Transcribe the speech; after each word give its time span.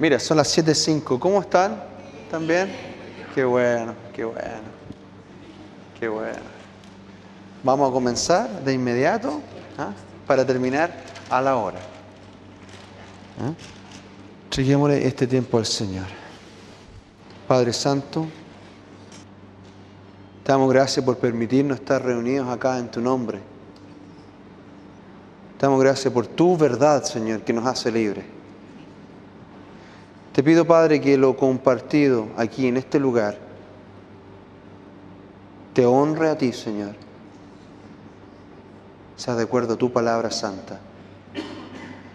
Mira, 0.00 0.18
son 0.18 0.38
las 0.38 0.56
7.05. 0.56 1.18
¿Cómo 1.18 1.42
están? 1.42 1.78
¿Están 2.24 2.46
bien? 2.46 2.72
Qué 3.34 3.44
bueno, 3.44 3.94
qué 4.14 4.24
bueno. 4.24 4.70
Qué 6.00 6.08
bueno. 6.08 6.38
Vamos 7.62 7.90
a 7.90 7.92
comenzar 7.92 8.64
de 8.64 8.72
inmediato 8.72 9.42
¿ah? 9.76 9.92
para 10.26 10.46
terminar 10.46 10.90
a 11.28 11.42
la 11.42 11.54
hora. 11.56 11.78
¿Ah? 13.42 13.52
Este 14.90 15.26
tiempo 15.26 15.58
al 15.58 15.66
Señor. 15.66 16.06
Padre 17.46 17.74
Santo, 17.74 18.26
te 20.42 20.50
damos 20.50 20.72
gracias 20.72 21.04
por 21.04 21.18
permitirnos 21.18 21.78
estar 21.78 22.02
reunidos 22.02 22.48
acá 22.48 22.78
en 22.78 22.90
tu 22.90 23.02
nombre. 23.02 23.38
Te 25.58 25.66
damos 25.66 25.78
gracias 25.78 26.10
por 26.10 26.26
tu 26.26 26.56
verdad, 26.56 27.04
Señor, 27.04 27.42
que 27.42 27.52
nos 27.52 27.66
hace 27.66 27.92
libres. 27.92 28.39
Te 30.32 30.42
pido, 30.42 30.64
Padre, 30.64 31.00
que 31.00 31.16
lo 31.16 31.36
compartido 31.36 32.28
aquí 32.36 32.66
en 32.66 32.76
este 32.76 33.00
lugar 33.00 33.50
te 35.74 35.86
honre 35.86 36.28
a 36.28 36.36
ti, 36.36 36.52
Señor. 36.52 36.94
Sea 39.16 39.34
de 39.34 39.44
acuerdo 39.44 39.74
a 39.74 39.76
tu 39.76 39.92
palabra 39.92 40.30
santa 40.30 40.80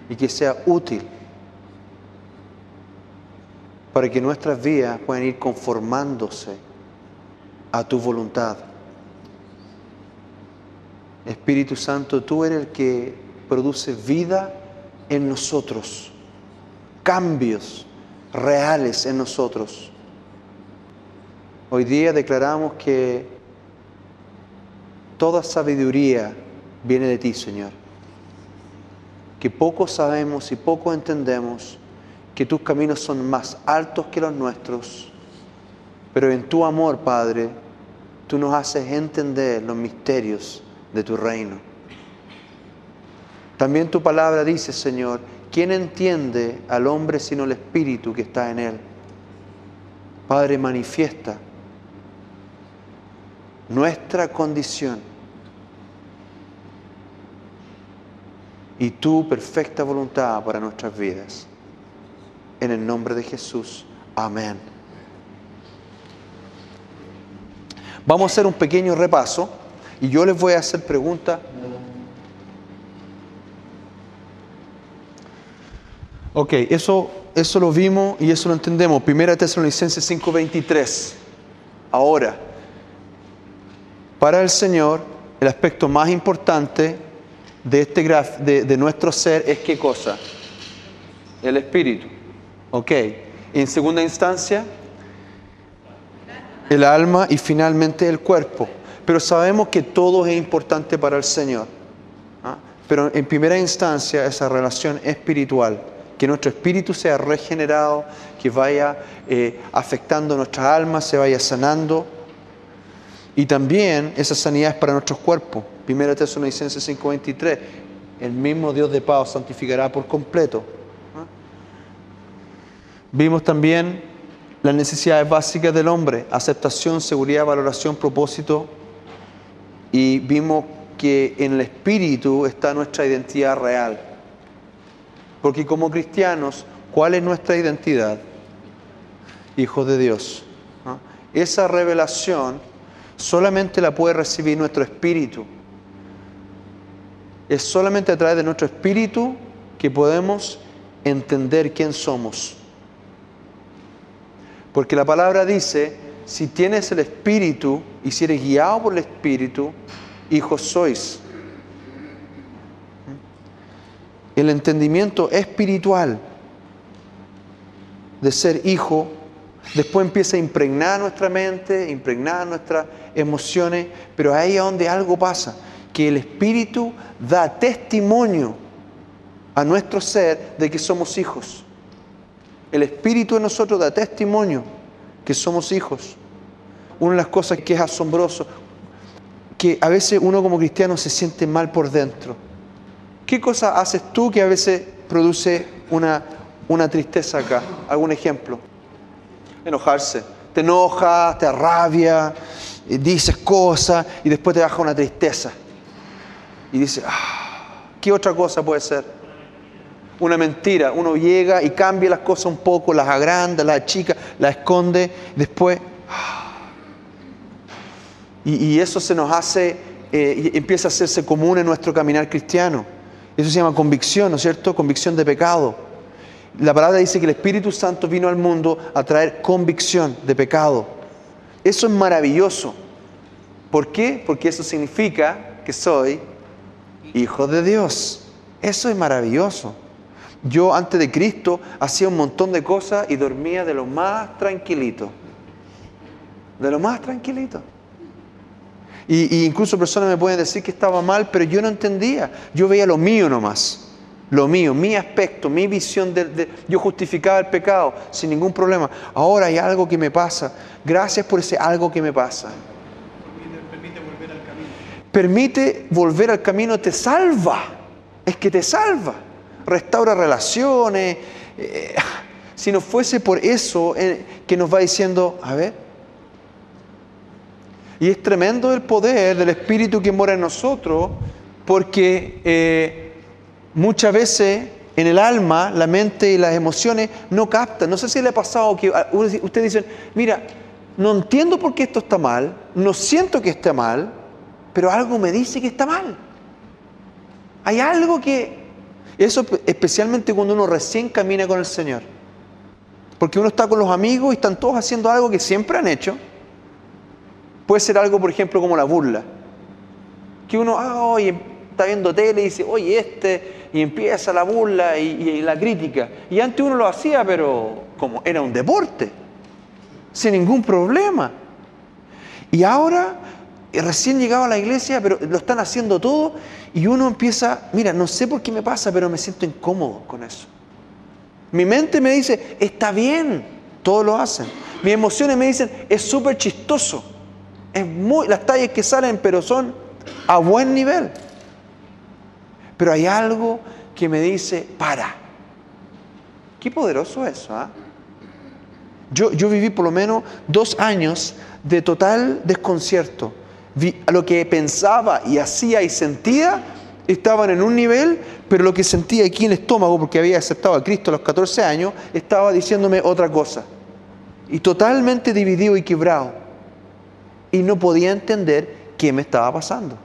y 0.09 0.15
que 0.15 0.27
sea 0.27 0.63
útil 0.65 1.01
para 3.93 4.09
que 4.09 4.19
nuestras 4.19 4.61
vidas 4.61 4.99
puedan 5.05 5.23
ir 5.23 5.39
conformándose 5.39 6.57
a 7.71 7.83
tu 7.87 7.99
voluntad. 7.99 8.57
Espíritu 11.25 11.75
Santo, 11.75 12.23
tú 12.23 12.43
eres 12.43 12.61
el 12.61 12.67
que 12.67 13.15
produce 13.47 13.93
vida 13.93 14.53
en 15.09 15.29
nosotros, 15.29 16.11
cambios 17.03 17.85
reales 18.35 19.05
en 19.05 19.17
nosotros. 19.17 19.91
Hoy 21.69 21.83
día 21.83 22.13
declaramos 22.13 22.73
que 22.73 23.25
toda 25.17 25.41
sabiduría 25.41 26.35
viene 26.83 27.07
de 27.07 27.17
ti, 27.17 27.33
Señor. 27.33 27.71
Que 29.39 29.49
poco 29.49 29.87
sabemos 29.87 30.51
y 30.51 30.55
poco 30.55 30.93
entendemos 30.93 31.77
que 32.33 32.45
tus 32.45 32.61
caminos 32.61 32.99
son 32.99 33.29
más 33.29 33.57
altos 33.65 34.07
que 34.07 34.19
los 34.19 34.33
nuestros, 34.33 35.11
pero 36.13 36.31
en 36.31 36.43
tu 36.43 36.65
amor, 36.65 36.99
Padre, 36.99 37.49
tú 38.27 38.37
nos 38.37 38.53
haces 38.53 38.91
entender 38.91 39.63
los 39.63 39.75
misterios 39.75 40.61
de 40.93 41.03
tu 41.03 41.15
reino. 41.15 41.57
También 43.57 43.89
tu 43.89 44.01
palabra 44.01 44.43
dice, 44.43 44.73
Señor, 44.73 45.21
¿quién 45.55 45.71
entiende 45.71 46.59
al 46.67 46.85
hombre 46.85 47.17
sino 47.17 47.45
el 47.45 47.53
Espíritu 47.53 48.11
que 48.11 48.23
está 48.23 48.51
en 48.51 48.59
él? 48.59 48.77
Padre, 50.27 50.57
manifiesta 50.57 51.37
nuestra 53.69 54.27
condición 54.27 54.99
y 58.77 58.89
tu 58.89 59.29
perfecta 59.29 59.83
voluntad 59.83 60.43
para 60.43 60.59
nuestras 60.59 60.97
vidas. 60.97 61.47
En 62.59 62.71
el 62.71 62.85
nombre 62.85 63.15
de 63.15 63.23
Jesús. 63.23 63.85
Amén. 64.13 64.59
Vamos 68.05 68.29
a 68.29 68.33
hacer 68.33 68.45
un 68.45 68.53
pequeño 68.53 68.93
repaso 68.93 69.49
y 70.01 70.09
yo 70.09 70.25
les 70.25 70.37
voy 70.37 70.51
a 70.51 70.59
hacer 70.59 70.85
preguntas. 70.85 71.39
Ok, 76.37 76.51
eso, 76.69 77.09
eso 77.33 77.61
lo 77.61 77.71
vimos 77.71 78.17
y 78.19 78.29
eso 78.29 78.49
lo 78.49 78.55
entendemos. 78.55 79.01
Primera 79.03 79.37
Tesalonicenses 79.37 80.03
5:23. 80.11 81.13
Ahora, 81.91 82.35
para 84.19 84.41
el 84.41 84.49
Señor, 84.49 84.99
el 85.39 85.47
aspecto 85.47 85.87
más 85.87 86.09
importante 86.09 86.97
de, 87.63 87.81
este 87.81 88.03
graf, 88.03 88.39
de, 88.39 88.65
de 88.65 88.75
nuestro 88.75 89.13
ser 89.13 89.45
es 89.47 89.59
qué 89.59 89.79
cosa? 89.79 90.17
El 91.41 91.55
espíritu. 91.55 92.07
Ok. 92.69 92.91
En 93.53 93.65
segunda 93.65 94.03
instancia, 94.03 94.65
el 96.69 96.83
alma 96.83 97.27
y 97.29 97.37
finalmente 97.37 98.09
el 98.09 98.19
cuerpo. 98.19 98.67
Pero 99.05 99.21
sabemos 99.21 99.69
que 99.69 99.83
todo 99.83 100.25
es 100.25 100.35
importante 100.35 100.97
para 100.97 101.15
el 101.15 101.23
Señor. 101.23 101.65
¿ah? 102.43 102.57
Pero 102.89 103.09
en 103.15 103.25
primera 103.25 103.57
instancia 103.57 104.25
esa 104.25 104.49
relación 104.49 104.99
espiritual, 105.01 105.94
que 106.17 106.27
nuestro 106.27 106.49
espíritu 106.49 106.93
sea 106.93 107.17
regenerado, 107.17 108.05
que 108.41 108.49
vaya 108.49 108.97
eh, 109.27 109.59
afectando 109.71 110.37
nuestra 110.37 110.75
alma, 110.75 111.01
se 111.01 111.17
vaya 111.17 111.39
sanando. 111.39 112.05
Y 113.35 113.45
también 113.45 114.13
esa 114.15 114.35
sanidad 114.35 114.71
es 114.71 114.77
para 114.77 114.93
nuestros 114.93 115.19
cuerpos. 115.19 115.63
Primera 115.85 116.15
Tesalonicenses 116.15 116.87
5:23, 116.87 117.59
el 118.21 118.31
mismo 118.31 118.71
Dios 118.71 118.91
de 118.91 119.01
paz 119.01 119.33
santificará 119.33 119.91
por 119.91 120.07
completo 120.07 120.63
Vimos 123.17 123.45
también 123.45 124.01
las 124.61 124.75
necesidades 124.75 125.29
básicas 125.29 125.73
del 125.73 125.87
hombre, 125.87 126.25
aceptación, 126.31 126.99
seguridad, 126.99 127.45
valoración, 127.45 127.95
propósito. 127.95 128.65
Y 129.93 130.19
vimos 130.19 130.65
que 130.97 131.33
en 131.37 131.53
el 131.53 131.61
espíritu 131.61 132.45
está 132.45 132.73
nuestra 132.73 133.05
identidad 133.05 133.57
real. 133.57 133.97
Porque 135.45 135.63
como 135.63 135.91
cristianos, 135.91 136.65
¿cuál 136.91 137.13
es 137.13 137.21
nuestra 137.21 137.55
identidad? 137.55 138.17
Hijos 139.55 139.85
de 139.85 139.99
Dios. 139.99 140.43
Esa 141.35 141.67
revelación 141.67 142.59
solamente 143.15 143.79
la 143.79 143.93
puede 143.93 144.15
recibir 144.15 144.57
nuestro 144.57 144.81
espíritu. 144.81 145.45
Es 147.47 147.61
solamente 147.61 148.11
a 148.11 148.17
través 148.17 148.37
de 148.37 148.43
nuestro 148.43 148.65
espíritu 148.65 149.35
que 149.77 149.91
podemos 149.91 150.57
entender 151.03 151.75
quién 151.75 151.93
somos. 151.93 152.57
Porque 154.73 154.95
la 154.95 155.05
palabra 155.05 155.45
dice, 155.45 155.95
si 156.25 156.47
tienes 156.47 156.91
el 156.91 156.97
Espíritu 156.97 157.83
y 158.03 158.09
si 158.09 158.23
eres 158.23 158.41
guiado 158.41 158.81
por 158.81 158.93
el 158.93 158.97
Espíritu, 158.97 159.71
hijos 160.31 160.63
sois. 160.63 161.19
El 164.35 164.49
entendimiento 164.49 165.29
espiritual 165.31 166.19
de 168.21 168.31
ser 168.31 168.61
hijo, 168.65 169.07
después 169.73 170.05
empieza 170.05 170.35
a 170.35 170.39
impregnar 170.39 170.99
nuestra 170.99 171.29
mente, 171.29 171.89
impregnar 171.89 172.47
nuestras 172.47 172.85
emociones, 173.13 173.87
pero 174.15 174.33
ahí 174.33 174.57
es 174.57 174.63
donde 174.63 174.89
algo 174.89 175.17
pasa, 175.17 175.55
que 175.93 176.07
el 176.07 176.17
Espíritu 176.17 176.91
da 177.19 177.59
testimonio 177.59 178.55
a 179.53 179.63
nuestro 179.63 180.01
ser 180.01 180.55
de 180.57 180.69
que 180.69 180.77
somos 180.77 181.17
hijos. 181.17 181.63
El 182.71 182.83
Espíritu 182.83 183.37
en 183.37 183.43
nosotros 183.43 183.79
da 183.79 183.91
testimonio 183.91 184.63
que 185.23 185.33
somos 185.33 185.71
hijos. 185.71 186.17
Una 186.99 187.11
de 187.11 187.17
las 187.17 187.27
cosas 187.27 187.59
que 187.59 187.73
es 187.73 187.79
asombroso, 187.79 188.45
que 189.57 189.77
a 189.79 189.87
veces 189.87 190.19
uno 190.21 190.43
como 190.43 190.57
cristiano 190.57 190.97
se 190.97 191.09
siente 191.09 191.47
mal 191.47 191.71
por 191.71 191.89
dentro. 191.89 192.35
¿Qué 193.25 193.41
cosa 193.41 193.79
haces 193.79 194.13
tú 194.13 194.29
que 194.29 194.41
a 194.41 194.45
veces 194.45 194.83
produce 195.09 195.67
una, 195.89 196.23
una 196.67 196.87
tristeza 196.89 197.39
acá? 197.39 197.61
¿Algún 197.87 198.11
ejemplo? 198.11 198.59
Enojarse. 199.63 200.23
Te 200.53 200.61
enojas, 200.61 201.37
te 201.37 201.45
arrabia, 201.45 202.33
eh, 202.87 202.97
dices 202.97 203.37
cosas 203.37 204.05
y 204.23 204.29
después 204.29 204.53
te 204.53 204.61
baja 204.61 204.81
una 204.81 204.95
tristeza. 204.95 205.51
Y 206.71 206.79
dices, 206.79 207.03
ah, 207.05 207.83
¿qué 207.99 208.11
otra 208.11 208.33
cosa 208.33 208.63
puede 208.63 208.81
ser? 208.81 209.15
una 210.19 210.37
mentira. 210.37 210.91
Uno 210.91 211.15
llega 211.15 211.61
y 211.63 211.71
cambia 211.71 212.09
las 212.09 212.19
cosas 212.19 212.45
un 212.45 212.57
poco, 212.57 212.93
las 212.93 213.07
agranda, 213.07 213.63
las 213.63 213.77
achica, 213.77 214.15
las 214.39 214.57
esconde, 214.57 215.11
después... 215.35 215.79
Y, 218.47 218.79
eso 218.79 218.99
se 218.99 219.15
nos 219.15 219.31
hace, 219.31 219.75
eh, 220.11 220.51
empieza 220.53 220.87
a 220.87 220.89
hacerse 220.89 221.25
común 221.25 221.57
en 221.57 221.65
nuestro 221.65 221.91
caminar 221.91 222.29
cristiano. 222.29 222.85
Eso 223.37 223.49
se 223.49 223.57
llama 223.57 223.75
convicción, 223.75 224.31
¿no 224.31 224.37
es 224.37 224.41
cierto? 224.41 224.75
Convicción 224.75 225.15
de 225.15 225.25
pecado. 225.25 225.75
La 226.59 226.73
palabra 226.73 226.97
dice 226.99 227.19
que 227.19 227.25
el 227.25 227.31
Espíritu 227.31 227.71
Santo 227.71 228.07
vino 228.07 228.29
al 228.29 228.37
mundo 228.37 228.77
a 228.93 229.03
traer 229.03 229.41
convicción 229.41 230.15
de 230.25 230.35
pecado. 230.35 230.85
Eso 231.63 231.87
es 231.87 231.93
maravilloso. 231.93 232.73
¿Por 233.71 233.91
qué? 233.91 234.23
Porque 234.25 234.47
eso 234.47 234.63
significa 234.63 235.61
que 235.65 235.73
soy 235.73 236.19
hijo 237.13 237.47
de 237.47 237.61
Dios. 237.61 238.21
Eso 238.61 238.89
es 238.89 238.95
maravilloso. 238.95 239.75
Yo 240.43 240.73
antes 240.73 240.99
de 240.99 241.11
Cristo 241.11 241.59
hacía 241.79 242.07
un 242.07 242.15
montón 242.15 242.51
de 242.51 242.63
cosas 242.63 243.07
y 243.09 243.15
dormía 243.15 243.65
de 243.65 243.73
lo 243.73 243.85
más 243.85 244.37
tranquilito. 244.37 245.09
De 246.59 246.71
lo 246.71 246.79
más 246.79 247.01
tranquilito. 247.01 247.61
Y, 249.07 249.45
incluso 249.45 249.77
personas 249.77 250.09
me 250.09 250.17
pueden 250.17 250.39
decir 250.39 250.63
que 250.63 250.71
estaba 250.71 251.01
mal, 251.01 251.29
pero 251.31 251.45
yo 251.45 251.61
no 251.61 251.67
entendía. 251.67 252.31
Yo 252.53 252.67
veía 252.67 252.85
lo 252.85 252.97
mío 252.97 253.29
nomás. 253.29 253.81
lo 254.31 254.47
mío, 254.47 254.73
mi 254.73 254.95
aspecto, 254.95 255.49
mi 255.49 255.67
visión 255.67 256.13
de, 256.13 256.49
yo 256.67 256.79
justificaba 256.79 257.39
el 257.39 257.47
pecado 257.47 257.93
sin 258.09 258.31
ningún 258.31 258.51
problema. 258.51 258.89
Ahora 259.13 259.45
hay 259.45 259.57
algo 259.57 259.87
que 259.87 259.97
me 259.97 260.09
pasa. 260.09 260.53
Gracias 260.83 261.25
por 261.25 261.39
ese 261.39 261.57
algo 261.57 261.91
que 261.91 262.01
me 262.01 262.11
pasa. 262.11 262.49
Permite 263.71 263.99
volver 263.99 264.31
al 264.31 264.43
camino. 264.43 264.67
Permite 265.11 265.87
volver 265.91 266.31
al 266.31 266.41
camino, 266.41 266.79
te 266.79 266.91
salva. 266.91 267.63
Es 268.25 268.35
que 268.37 268.49
te 268.49 268.63
salva. 268.63 269.13
Restaura 269.65 270.15
relaciones. 270.15 271.17
Eh, 271.57 271.95
si 272.55 272.71
no 272.71 272.81
fuese 272.81 273.19
por 273.19 273.37
eso 273.37 273.95
eh, 273.95 274.25
que 274.47 274.57
nos 274.57 274.73
va 274.73 274.79
diciendo, 274.79 275.39
a 275.43 275.53
ver, 275.53 275.84
y 277.99 278.09
es 278.09 278.21
tremendo 278.21 278.73
el 278.73 278.81
poder 278.81 279.37
del 279.37 279.49
Espíritu 279.49 280.01
que 280.01 280.11
mora 280.11 280.33
en 280.33 280.41
nosotros, 280.41 281.11
porque 281.65 282.41
eh, 282.43 283.13
muchas 283.73 284.13
veces 284.13 284.67
en 284.95 285.07
el 285.07 285.19
alma, 285.19 285.71
la 285.71 285.87
mente 285.87 286.31
y 286.33 286.37
las 286.37 286.53
emociones 286.53 287.09
no 287.29 287.49
captan. 287.49 287.89
No 287.89 287.97
sé 287.97 288.07
si 288.07 288.21
le 288.21 288.29
ha 288.29 288.33
pasado 288.33 288.75
que 288.77 288.91
ustedes 289.11 289.73
dicen, 289.73 289.85
mira, 290.13 290.41
no 290.97 291.11
entiendo 291.11 291.59
por 291.59 291.75
qué 291.75 291.83
esto 291.83 291.99
está 291.99 292.17
mal, 292.17 292.55
no 292.73 292.93
siento 292.93 293.41
que 293.41 293.49
esté 293.49 293.73
mal, 293.73 294.13
pero 294.73 294.89
algo 294.89 295.19
me 295.19 295.31
dice 295.31 295.59
que 295.59 295.67
está 295.67 295.85
mal. 295.85 296.17
Hay 297.63 297.79
algo 297.79 298.21
que... 298.21 298.65
Eso 299.17 299.45
especialmente 299.65 300.33
cuando 300.33 300.53
uno 300.53 300.67
recién 300.67 301.07
camina 301.07 301.47
con 301.47 301.59
el 301.59 301.65
Señor. 301.65 302.01
Porque 303.17 303.39
uno 303.39 303.47
está 303.47 303.67
con 303.67 303.79
los 303.79 303.89
amigos 303.89 304.33
y 304.33 304.35
están 304.35 304.57
todos 304.57 304.75
haciendo 304.75 305.09
algo 305.09 305.29
que 305.29 305.39
siempre 305.39 305.77
han 305.77 305.87
hecho. 305.87 306.17
Puede 307.65 307.79
ser 307.79 307.97
algo, 307.97 308.19
por 308.19 308.29
ejemplo, 308.29 308.61
como 308.61 308.77
la 308.77 308.83
burla. 308.83 309.23
Que 310.47 310.57
uno, 310.57 310.77
ah, 310.77 311.05
oye, 311.05 311.33
está 311.71 311.85
viendo 311.85 312.13
tele 312.13 312.41
y 312.41 312.45
dice, 312.45 312.63
oye, 312.63 312.99
este, 312.99 313.67
y 313.73 313.81
empieza 313.81 314.31
la 314.31 314.43
burla 314.43 314.97
y, 314.97 315.41
la 315.41 315.59
crítica. 315.59 316.07
Y 316.29 316.39
antes 316.39 316.65
uno 316.65 316.75
lo 316.75 316.87
hacía, 316.87 317.25
pero 317.25 317.83
como 317.97 318.21
era 318.23 318.41
un 318.41 318.53
deporte, 318.53 319.09
sin 320.13 320.33
ningún 320.33 320.61
problema. 320.61 321.31
Y 322.51 322.63
ahora, 322.63 323.15
eh, 323.73 323.81
recién 323.81 324.19
llegado 324.19 324.45
a 324.45 324.47
la 324.47 324.57
iglesia, 324.57 325.01
pero 325.01 325.17
lo 325.19 325.37
están 325.37 325.59
haciendo 325.59 325.99
todo, 325.99 326.35
y 326.73 326.87
uno 326.87 327.07
empieza, 327.07 327.69
mira, 327.73 327.91
no 327.91 328.07
sé 328.07 328.27
por 328.27 328.41
qué 328.41 328.51
me 328.51 328.61
pasa, 328.61 328.91
pero 328.91 329.09
me 329.09 329.17
siento 329.17 329.45
incómodo 329.45 330.03
con 330.07 330.23
eso. 330.23 330.47
Mi 331.51 331.65
mente 331.65 331.99
me 331.99 332.11
dice, 332.11 332.57
está 332.59 332.91
bien, 332.91 333.43
todos 333.83 334.05
lo 334.05 334.15
hacen. 334.15 334.45
Mis 334.83 334.93
emociones 334.93 335.35
me 335.35 335.47
dicen, 335.47 335.69
es 335.89 336.01
súper 336.01 336.37
chistoso. 336.37 337.14
Muy, 337.83 338.27
las 338.27 338.45
tallas 338.45 338.69
que 338.69 338.83
salen, 338.83 339.19
pero 339.21 339.41
son 339.41 339.75
a 340.27 340.37
buen 340.37 340.73
nivel. 340.73 341.11
Pero 342.77 342.91
hay 342.91 343.05
algo 343.05 343.59
que 343.93 344.07
me 344.07 344.21
dice, 344.21 344.67
para. 344.77 345.15
Qué 346.59 346.71
poderoso 346.71 347.25
eso. 347.25 347.53
¿ah? 347.53 347.69
Yo, 349.11 349.31
yo 349.31 349.49
viví 349.49 349.69
por 349.69 349.85
lo 349.85 349.91
menos 349.91 350.23
dos 350.47 350.77
años 350.79 351.35
de 351.63 351.81
total 351.81 352.41
desconcierto. 352.43 353.33
lo 354.11 354.25
que 354.25 354.45
pensaba 354.45 355.21
y 355.25 355.37
hacía 355.37 355.81
y 355.81 355.89
sentía 355.89 356.63
estaban 357.07 357.49
en 357.49 357.61
un 357.61 357.75
nivel, 357.75 358.19
pero 358.47 358.63
lo 358.63 358.73
que 358.73 358.83
sentía 358.83 359.25
aquí 359.25 359.45
en 359.45 359.51
el 359.51 359.59
estómago, 359.59 359.99
porque 359.99 360.19
había 360.19 360.37
aceptado 360.37 360.75
a 360.75 360.83
Cristo 360.83 361.11
a 361.11 361.13
los 361.13 361.21
14 361.21 361.63
años, 361.63 361.93
estaba 362.13 362.51
diciéndome 362.51 363.01
otra 363.03 363.29
cosa. 363.29 363.63
Y 364.49 364.59
totalmente 364.59 365.33
dividido 365.33 365.75
y 365.77 365.81
quebrado. 365.81 366.44
Y 367.55 367.63
no 367.63 367.79
podía 367.79 368.11
entender 368.11 368.75
qué 368.97 369.13
me 369.13 369.21
estaba 369.21 369.53
pasando. 369.53 369.97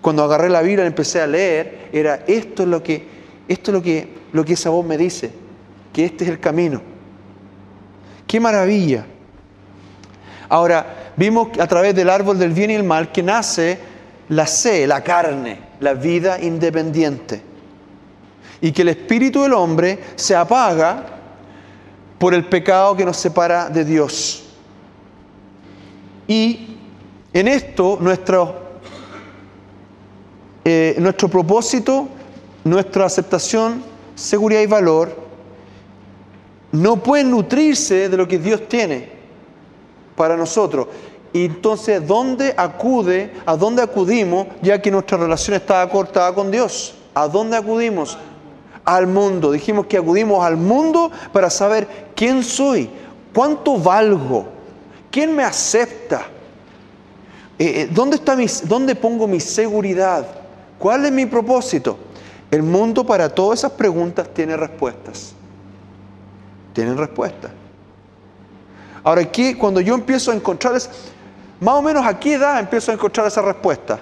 Cuando 0.00 0.22
agarré 0.22 0.48
la 0.48 0.62
Biblia 0.62 0.84
y 0.84 0.86
empecé 0.86 1.20
a 1.20 1.26
leer, 1.26 1.88
era 1.92 2.22
esto 2.28 2.62
es 2.62 2.68
lo 2.68 2.82
que, 2.82 3.04
esto 3.48 3.72
es 3.72 3.74
lo 3.74 3.82
que, 3.82 4.08
lo 4.32 4.44
que 4.44 4.52
esa 4.52 4.70
voz 4.70 4.86
me 4.86 4.96
dice, 4.96 5.32
que 5.92 6.04
este 6.04 6.24
es 6.24 6.30
el 6.30 6.38
camino. 6.38 6.80
¡Qué 8.28 8.38
maravilla! 8.38 9.06
Ahora, 10.48 11.12
vimos 11.16 11.48
a 11.58 11.66
través 11.66 11.96
del 11.96 12.10
árbol 12.10 12.38
del 12.38 12.52
bien 12.52 12.70
y 12.70 12.74
el 12.74 12.84
mal 12.84 13.10
que 13.10 13.24
nace 13.24 13.78
la 14.28 14.46
C, 14.46 14.86
la 14.86 15.02
carne, 15.02 15.58
la 15.80 15.94
vida 15.94 16.40
independiente. 16.40 17.42
Y 18.60 18.70
que 18.70 18.82
el 18.82 18.90
espíritu 18.90 19.42
del 19.42 19.52
hombre 19.52 19.98
se 20.14 20.36
apaga 20.36 21.06
por 22.18 22.34
el 22.34 22.44
pecado 22.44 22.96
que 22.96 23.04
nos 23.04 23.16
separa 23.16 23.68
de 23.68 23.84
Dios. 23.84 24.44
Y 26.28 26.67
en 27.40 27.48
esto 27.48 27.98
nuestro, 28.00 28.54
eh, 30.64 30.96
nuestro 30.98 31.28
propósito, 31.28 32.08
nuestra 32.64 33.06
aceptación, 33.06 33.82
seguridad 34.14 34.60
y 34.60 34.66
valor 34.66 35.28
no 36.72 37.02
pueden 37.02 37.30
nutrirse 37.30 38.08
de 38.08 38.16
lo 38.16 38.26
que 38.26 38.38
Dios 38.38 38.68
tiene 38.68 39.10
para 40.16 40.36
nosotros. 40.36 40.88
Y 41.32 41.46
entonces, 41.46 42.06
¿dónde 42.06 42.54
acude, 42.56 43.32
a 43.46 43.56
dónde 43.56 43.82
acudimos, 43.82 44.48
ya 44.62 44.80
que 44.80 44.90
nuestra 44.90 45.18
relación 45.18 45.56
está 45.56 45.88
cortada 45.88 46.34
con 46.34 46.50
Dios? 46.50 46.94
¿A 47.14 47.28
dónde 47.28 47.56
acudimos? 47.56 48.18
Al 48.84 49.06
mundo. 49.06 49.52
Dijimos 49.52 49.86
que 49.86 49.98
acudimos 49.98 50.44
al 50.44 50.56
mundo 50.56 51.10
para 51.32 51.50
saber 51.50 51.86
quién 52.14 52.42
soy, 52.42 52.90
cuánto 53.34 53.78
valgo, 53.78 54.46
quién 55.10 55.36
me 55.36 55.44
acepta, 55.44 56.26
eh, 57.58 57.82
eh, 57.82 57.88
¿dónde, 57.90 58.16
está 58.16 58.36
¿dónde 58.64 58.94
pongo 58.94 59.26
mi 59.26 59.40
seguridad? 59.40 60.26
¿Cuál 60.78 61.06
es 61.06 61.12
mi 61.12 61.26
propósito? 61.26 61.98
El 62.50 62.62
mundo 62.62 63.04
para 63.04 63.28
todas 63.28 63.60
esas 63.60 63.72
preguntas 63.72 64.28
tiene 64.32 64.56
respuestas. 64.56 65.32
Tienen 66.72 66.96
respuestas. 66.96 67.50
Ahora 69.02 69.22
aquí, 69.22 69.54
cuando 69.54 69.80
yo 69.80 69.94
empiezo 69.94 70.30
a 70.30 70.34
encontrarles 70.34 70.88
más 71.60 71.74
o 71.74 71.82
menos 71.82 72.06
a 72.06 72.18
qué 72.18 72.34
edad 72.34 72.60
empiezo 72.60 72.90
a 72.90 72.94
encontrar 72.94 73.26
esa 73.26 73.42
respuesta. 73.42 73.98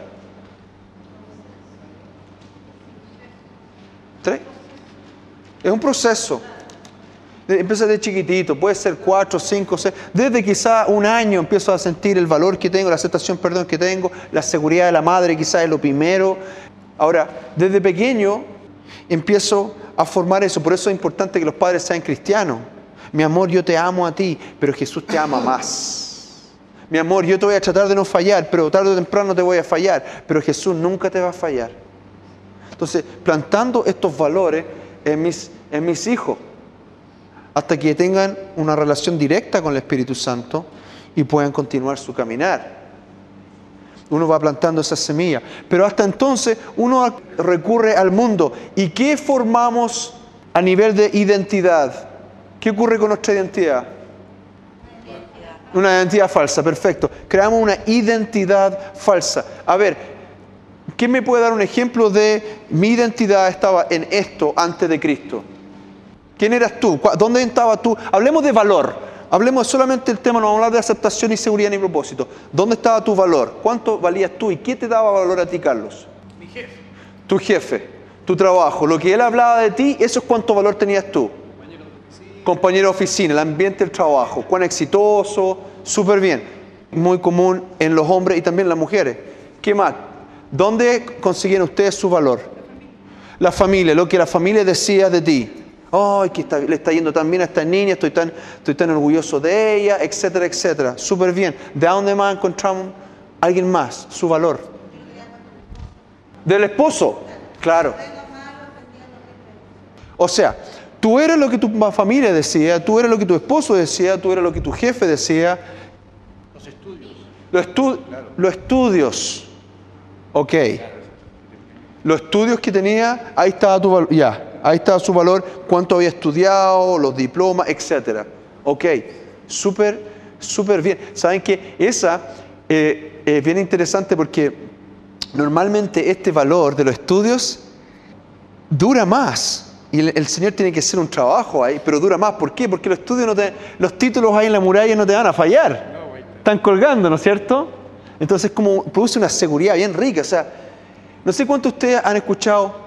¿Tres? 4.23 4.41
Es 5.63 5.71
un 5.73 5.81
proceso. 5.81 6.43
Empieza 7.49 7.87
de 7.87 8.01
chiquitito, 8.01 8.59
puede 8.59 8.75
ser 8.75 8.97
cuatro, 8.97 9.39
cinco, 9.39 9.79
seis. 9.79 9.95
Desde 10.13 10.43
quizá 10.43 10.87
un 10.89 11.07
año 11.07 11.39
empiezo 11.39 11.73
a 11.73 11.79
sentir 11.79 12.19
el 12.19 12.27
valor 12.27 12.59
que 12.59 12.69
tengo, 12.69 12.89
la 12.89 12.97
aceptación, 12.97 13.39
perdón, 13.39 13.67
que 13.67 13.79
tengo, 13.79 14.11
la 14.33 14.43
seguridad 14.43 14.87
de 14.87 14.93
la 14.93 15.03
madre 15.03 15.37
quizás 15.37 15.63
es 15.63 15.69
lo 15.69 15.79
primero. 15.79 16.37
Ahora, 16.99 17.29
desde 17.55 17.81
pequeño 17.81 18.45
empiezo 19.09 19.77
a 19.97 20.05
formar 20.05 20.43
eso. 20.43 20.61
Por 20.61 20.73
eso 20.73 20.91
es 20.91 20.97
importante 20.97 21.39
que 21.39 21.45
los 21.45 21.55
padres 21.55 21.85
sean 21.85 22.01
cristianos. 22.01 22.59
Mi 23.13 23.23
amor, 23.23 23.49
yo 23.49 23.65
te 23.65 23.79
amo 23.79 24.05
a 24.07 24.13
ti, 24.13 24.37
pero 24.59 24.73
Jesús 24.73 25.07
te 25.07 25.17
ama 25.17 25.41
más. 25.41 26.07
Mi 26.91 26.99
amor, 26.99 27.25
yo 27.25 27.39
te 27.39 27.47
voy 27.47 27.55
a 27.55 27.61
tratar 27.61 27.89
de 27.89 27.95
no 27.95 28.05
fallar, 28.05 28.49
pero 28.51 28.71
tarde 28.71 28.91
o 28.91 28.95
temprano 28.95 29.35
te 29.35 29.43
voy 29.43 29.59
a 29.59 29.65
fallar, 29.65 30.25
pero 30.27 30.43
Jesús 30.43 30.75
nunca 30.75 31.11
te 31.11 31.21
va 31.21 31.31
a 31.31 31.33
fallar. 31.33 31.71
Entonces, 32.71 33.05
plantando 33.25 33.85
estos 33.87 34.17
valores 34.17 34.65
en 35.05 35.23
mis, 35.23 35.51
en 35.71 35.85
mis 35.85 36.07
hijos, 36.07 36.37
hasta 37.57 37.79
que 37.79 37.95
tengan 37.95 38.37
una 38.57 38.77
relación 38.77 39.17
directa 39.17 39.63
con 39.63 39.73
el 39.73 39.79
Espíritu 39.79 40.15
Santo 40.15 40.67
y 41.15 41.25
puedan 41.25 41.53
continuar 41.53 41.97
su 41.97 42.13
caminar. 42.13 42.85
Uno 44.11 44.29
va 44.29 44.39
plantando 44.39 44.83
esa 44.83 44.95
semilla, 44.95 45.41
pero 45.67 45.87
hasta 45.87 46.05
entonces 46.05 46.59
uno 46.77 47.17
recurre 47.39 47.97
al 47.97 48.11
mundo. 48.11 48.53
¿Y 48.75 48.91
qué 48.91 49.17
formamos 49.17 50.13
a 50.53 50.61
nivel 50.61 50.95
de 50.95 51.09
identidad? 51.15 52.11
¿Qué 52.61 52.69
ocurre 52.69 52.99
con 52.99 53.09
nuestra 53.09 53.33
identidad? 53.33 53.87
Una 55.73 55.97
identidad 55.97 56.31
falsa, 56.31 56.63
perfecto. 56.63 57.11
Creamos 57.27 57.59
una 57.63 57.79
identidad 57.87 58.93
falsa. 58.95 59.47
A 59.65 59.79
ver, 59.79 59.97
¿quién 60.95 61.11
me 61.11 61.23
puede 61.23 61.43
dar 61.45 61.55
un 61.55 61.63
ejemplo 61.63 62.11
de 62.11 62.59
mi 62.69 62.89
identidad 62.89 63.49
estaba 63.49 63.87
en 63.89 64.07
esto 64.11 64.53
antes 64.55 64.91
de 64.91 65.01
Cristo? 65.01 65.43
¿Quién 66.37 66.53
eras 66.53 66.79
tú? 66.81 67.01
¿Dónde 67.19 67.43
estabas 67.43 67.83
tú? 67.83 67.97
Hablemos 68.13 68.43
de 68.43 68.53
valor. 68.53 68.95
Hablemos 69.31 69.67
solamente 69.67 70.13
del 70.13 70.21
tema, 70.21 70.39
no 70.41 70.47
vamos 70.47 70.55
a 70.55 70.67
hablar 70.67 70.73
de 70.73 70.79
aceptación 70.79 71.33
y 71.33 71.37
seguridad 71.37 71.71
ni 71.71 71.79
propósito. 71.79 72.29
¿Dónde 72.53 72.77
estaba 72.77 73.03
tu 73.03 73.15
valor? 73.15 73.59
¿Cuánto 73.63 73.99
valías 73.99 74.31
tú? 74.39 74.53
¿Y 74.53 74.59
qué 74.59 74.77
te 74.77 74.87
daba 74.87 75.11
valor 75.11 75.41
a 75.41 75.47
ti, 75.47 75.59
Carlos? 75.59 76.07
Mi 76.39 76.47
jefe. 76.47 76.77
Tu 77.27 77.39
jefe, 77.39 77.91
tu 78.25 78.37
trabajo. 78.37 78.87
Lo 78.87 78.99
que 78.99 79.13
él 79.13 79.21
hablaba 79.21 79.61
de 79.61 79.73
ti, 79.73 79.97
eso 79.99 80.21
es 80.21 80.25
cuánto 80.25 80.55
valor 80.55 80.77
tenías 80.77 81.11
tú 81.11 81.31
compañero 82.47 82.91
de 82.91 82.91
oficina, 82.95 83.35
el 83.35 83.41
ambiente 83.41 83.81
del 83.81 83.91
trabajo, 83.91 84.45
cuán 84.47 84.63
exitoso, 84.63 85.59
súper 85.83 86.21
bien. 86.21 86.45
Muy 86.93 87.19
común 87.19 87.65
en 87.81 87.97
los 87.97 88.09
hombres 88.09 88.39
y 88.39 88.41
también 88.41 88.67
en 88.67 88.69
las 88.69 88.79
mujeres. 88.79 89.19
¿Qué 89.61 89.75
más? 89.75 89.95
¿Dónde 90.53 91.05
consiguen 91.21 91.63
ustedes 91.63 91.97
su 91.97 92.09
valor? 92.09 92.41
La 93.41 93.51
familia, 93.51 93.97
lo 93.97 94.09
que 94.09 94.17
la 94.17 94.27
familia 94.29 94.65
decía 94.65 95.11
de 95.11 95.21
ti. 95.21 95.53
Ay, 95.93 96.31
que 96.31 96.45
le 96.69 96.75
está 96.75 96.93
yendo 96.93 97.13
tan 97.13 97.31
bien 97.31 97.43
a 97.43 97.45
esta 97.45 97.65
niña, 97.65 97.93
estoy 97.95 98.11
tan, 98.11 98.33
estoy 98.59 98.75
tan 98.75 98.91
orgulloso 98.91 99.39
de 99.41 99.77
ella, 99.77 99.99
etcétera, 100.01 100.45
etcétera. 100.47 100.99
Súper 100.99 101.33
bien. 101.33 101.55
¿De 101.75 101.87
dónde 101.87 102.15
más 102.15 102.35
encontramos 102.35 102.89
alguien 103.41 103.71
más? 103.71 104.07
Su 104.11 104.29
valor. 104.29 104.61
Del 106.45 106.65
esposo, 106.65 107.21
claro. 107.61 107.95
O 110.17 110.29
sea, 110.29 110.57
tú 111.01 111.19
eres 111.21 111.37
lo 111.37 111.49
que 111.49 111.59
tu 111.59 111.69
familia 111.93 112.33
decía, 112.33 112.83
tú 112.85 112.99
eres 112.99 113.11
lo 113.11 113.19
que 113.19 113.27
tu 113.27 113.35
esposo 113.35 113.75
decía, 113.75 114.21
tú 114.21 114.33
eres 114.33 114.43
lo 114.43 114.53
que 114.53 114.61
tu 114.61 114.73
jefe 114.73 115.07
decía. 115.07 115.59
Los 116.55 116.67
estudios. 116.67 117.13
Los, 117.53 117.67
estu- 117.69 117.99
los 118.37 118.53
estudios. 118.53 119.49
Ok. 120.33 120.55
Los 122.05 122.21
estudios 122.23 122.61
que 122.61 122.71
tenía, 122.73 123.33
ahí 123.37 123.51
estaba 123.51 123.81
tu 123.81 123.91
valor. 123.91 124.09
Ya, 124.11 124.56
ahí 124.67 124.77
estaba 124.77 124.99
su 124.99 125.13
valor, 125.13 125.45
cuánto 125.69 125.95
había 125.95 126.09
estudiado, 126.09 126.99
los 126.99 127.17
diplomas, 127.17 127.69
etc. 127.69 128.27
Ok. 128.65 128.85
Súper, 129.47 130.03
súper 130.41 130.83
bien. 130.83 130.99
¿Saben 131.15 131.41
que 131.41 131.77
Esa 131.79 132.21
eh, 132.69 133.23
es 133.25 133.45
bien 133.45 133.59
interesante 133.59 134.17
porque 134.17 134.53
normalmente 135.35 136.11
este 136.11 136.33
valor 136.33 136.75
de 136.75 136.85
los 136.85 136.95
estudios 136.95 137.61
dura 138.69 139.07
más. 139.07 139.73
Y 139.93 140.01
el, 140.01 140.27
Señor 140.27 140.53
tiene 140.53 140.73
que 140.73 140.81
hacer 140.81 140.99
un 140.99 141.09
trabajo 141.09 141.63
ahí, 141.63 141.81
pero 141.85 142.01
dura 142.01 142.19
más. 142.19 142.33
¿Por 142.33 142.53
qué? 142.53 142.69
Porque 142.69 142.89
los 142.89 142.99
estudios 142.99 143.25
no 143.25 143.37
te, 143.37 143.53
los 143.79 143.97
títulos 143.97 144.35
ahí 144.35 144.47
en 144.47 144.53
la 144.53 144.61
muralla 144.61 144.97
no 144.97 145.07
te 145.07 145.15
van 145.15 145.29
a 145.29 145.33
fallar. 145.33 145.95
Están 146.39 146.59
colgando, 146.59 147.09
¿no 147.09 147.15
es 147.15 147.23
cierto? 147.23 147.69
Entonces 148.19 148.51
como 148.51 148.83
produce 148.83 149.21
una 149.21 149.29
seguridad 149.29 149.77
bien 149.77 149.95
rica. 149.95 150.23
O 150.23 150.25
sea, 150.25 150.53
no 151.25 151.33
sé 151.33 151.47
cuántos 151.47 151.73
de 151.73 151.77
ustedes 151.77 152.01
han 152.05 152.17
escuchado, 152.17 152.86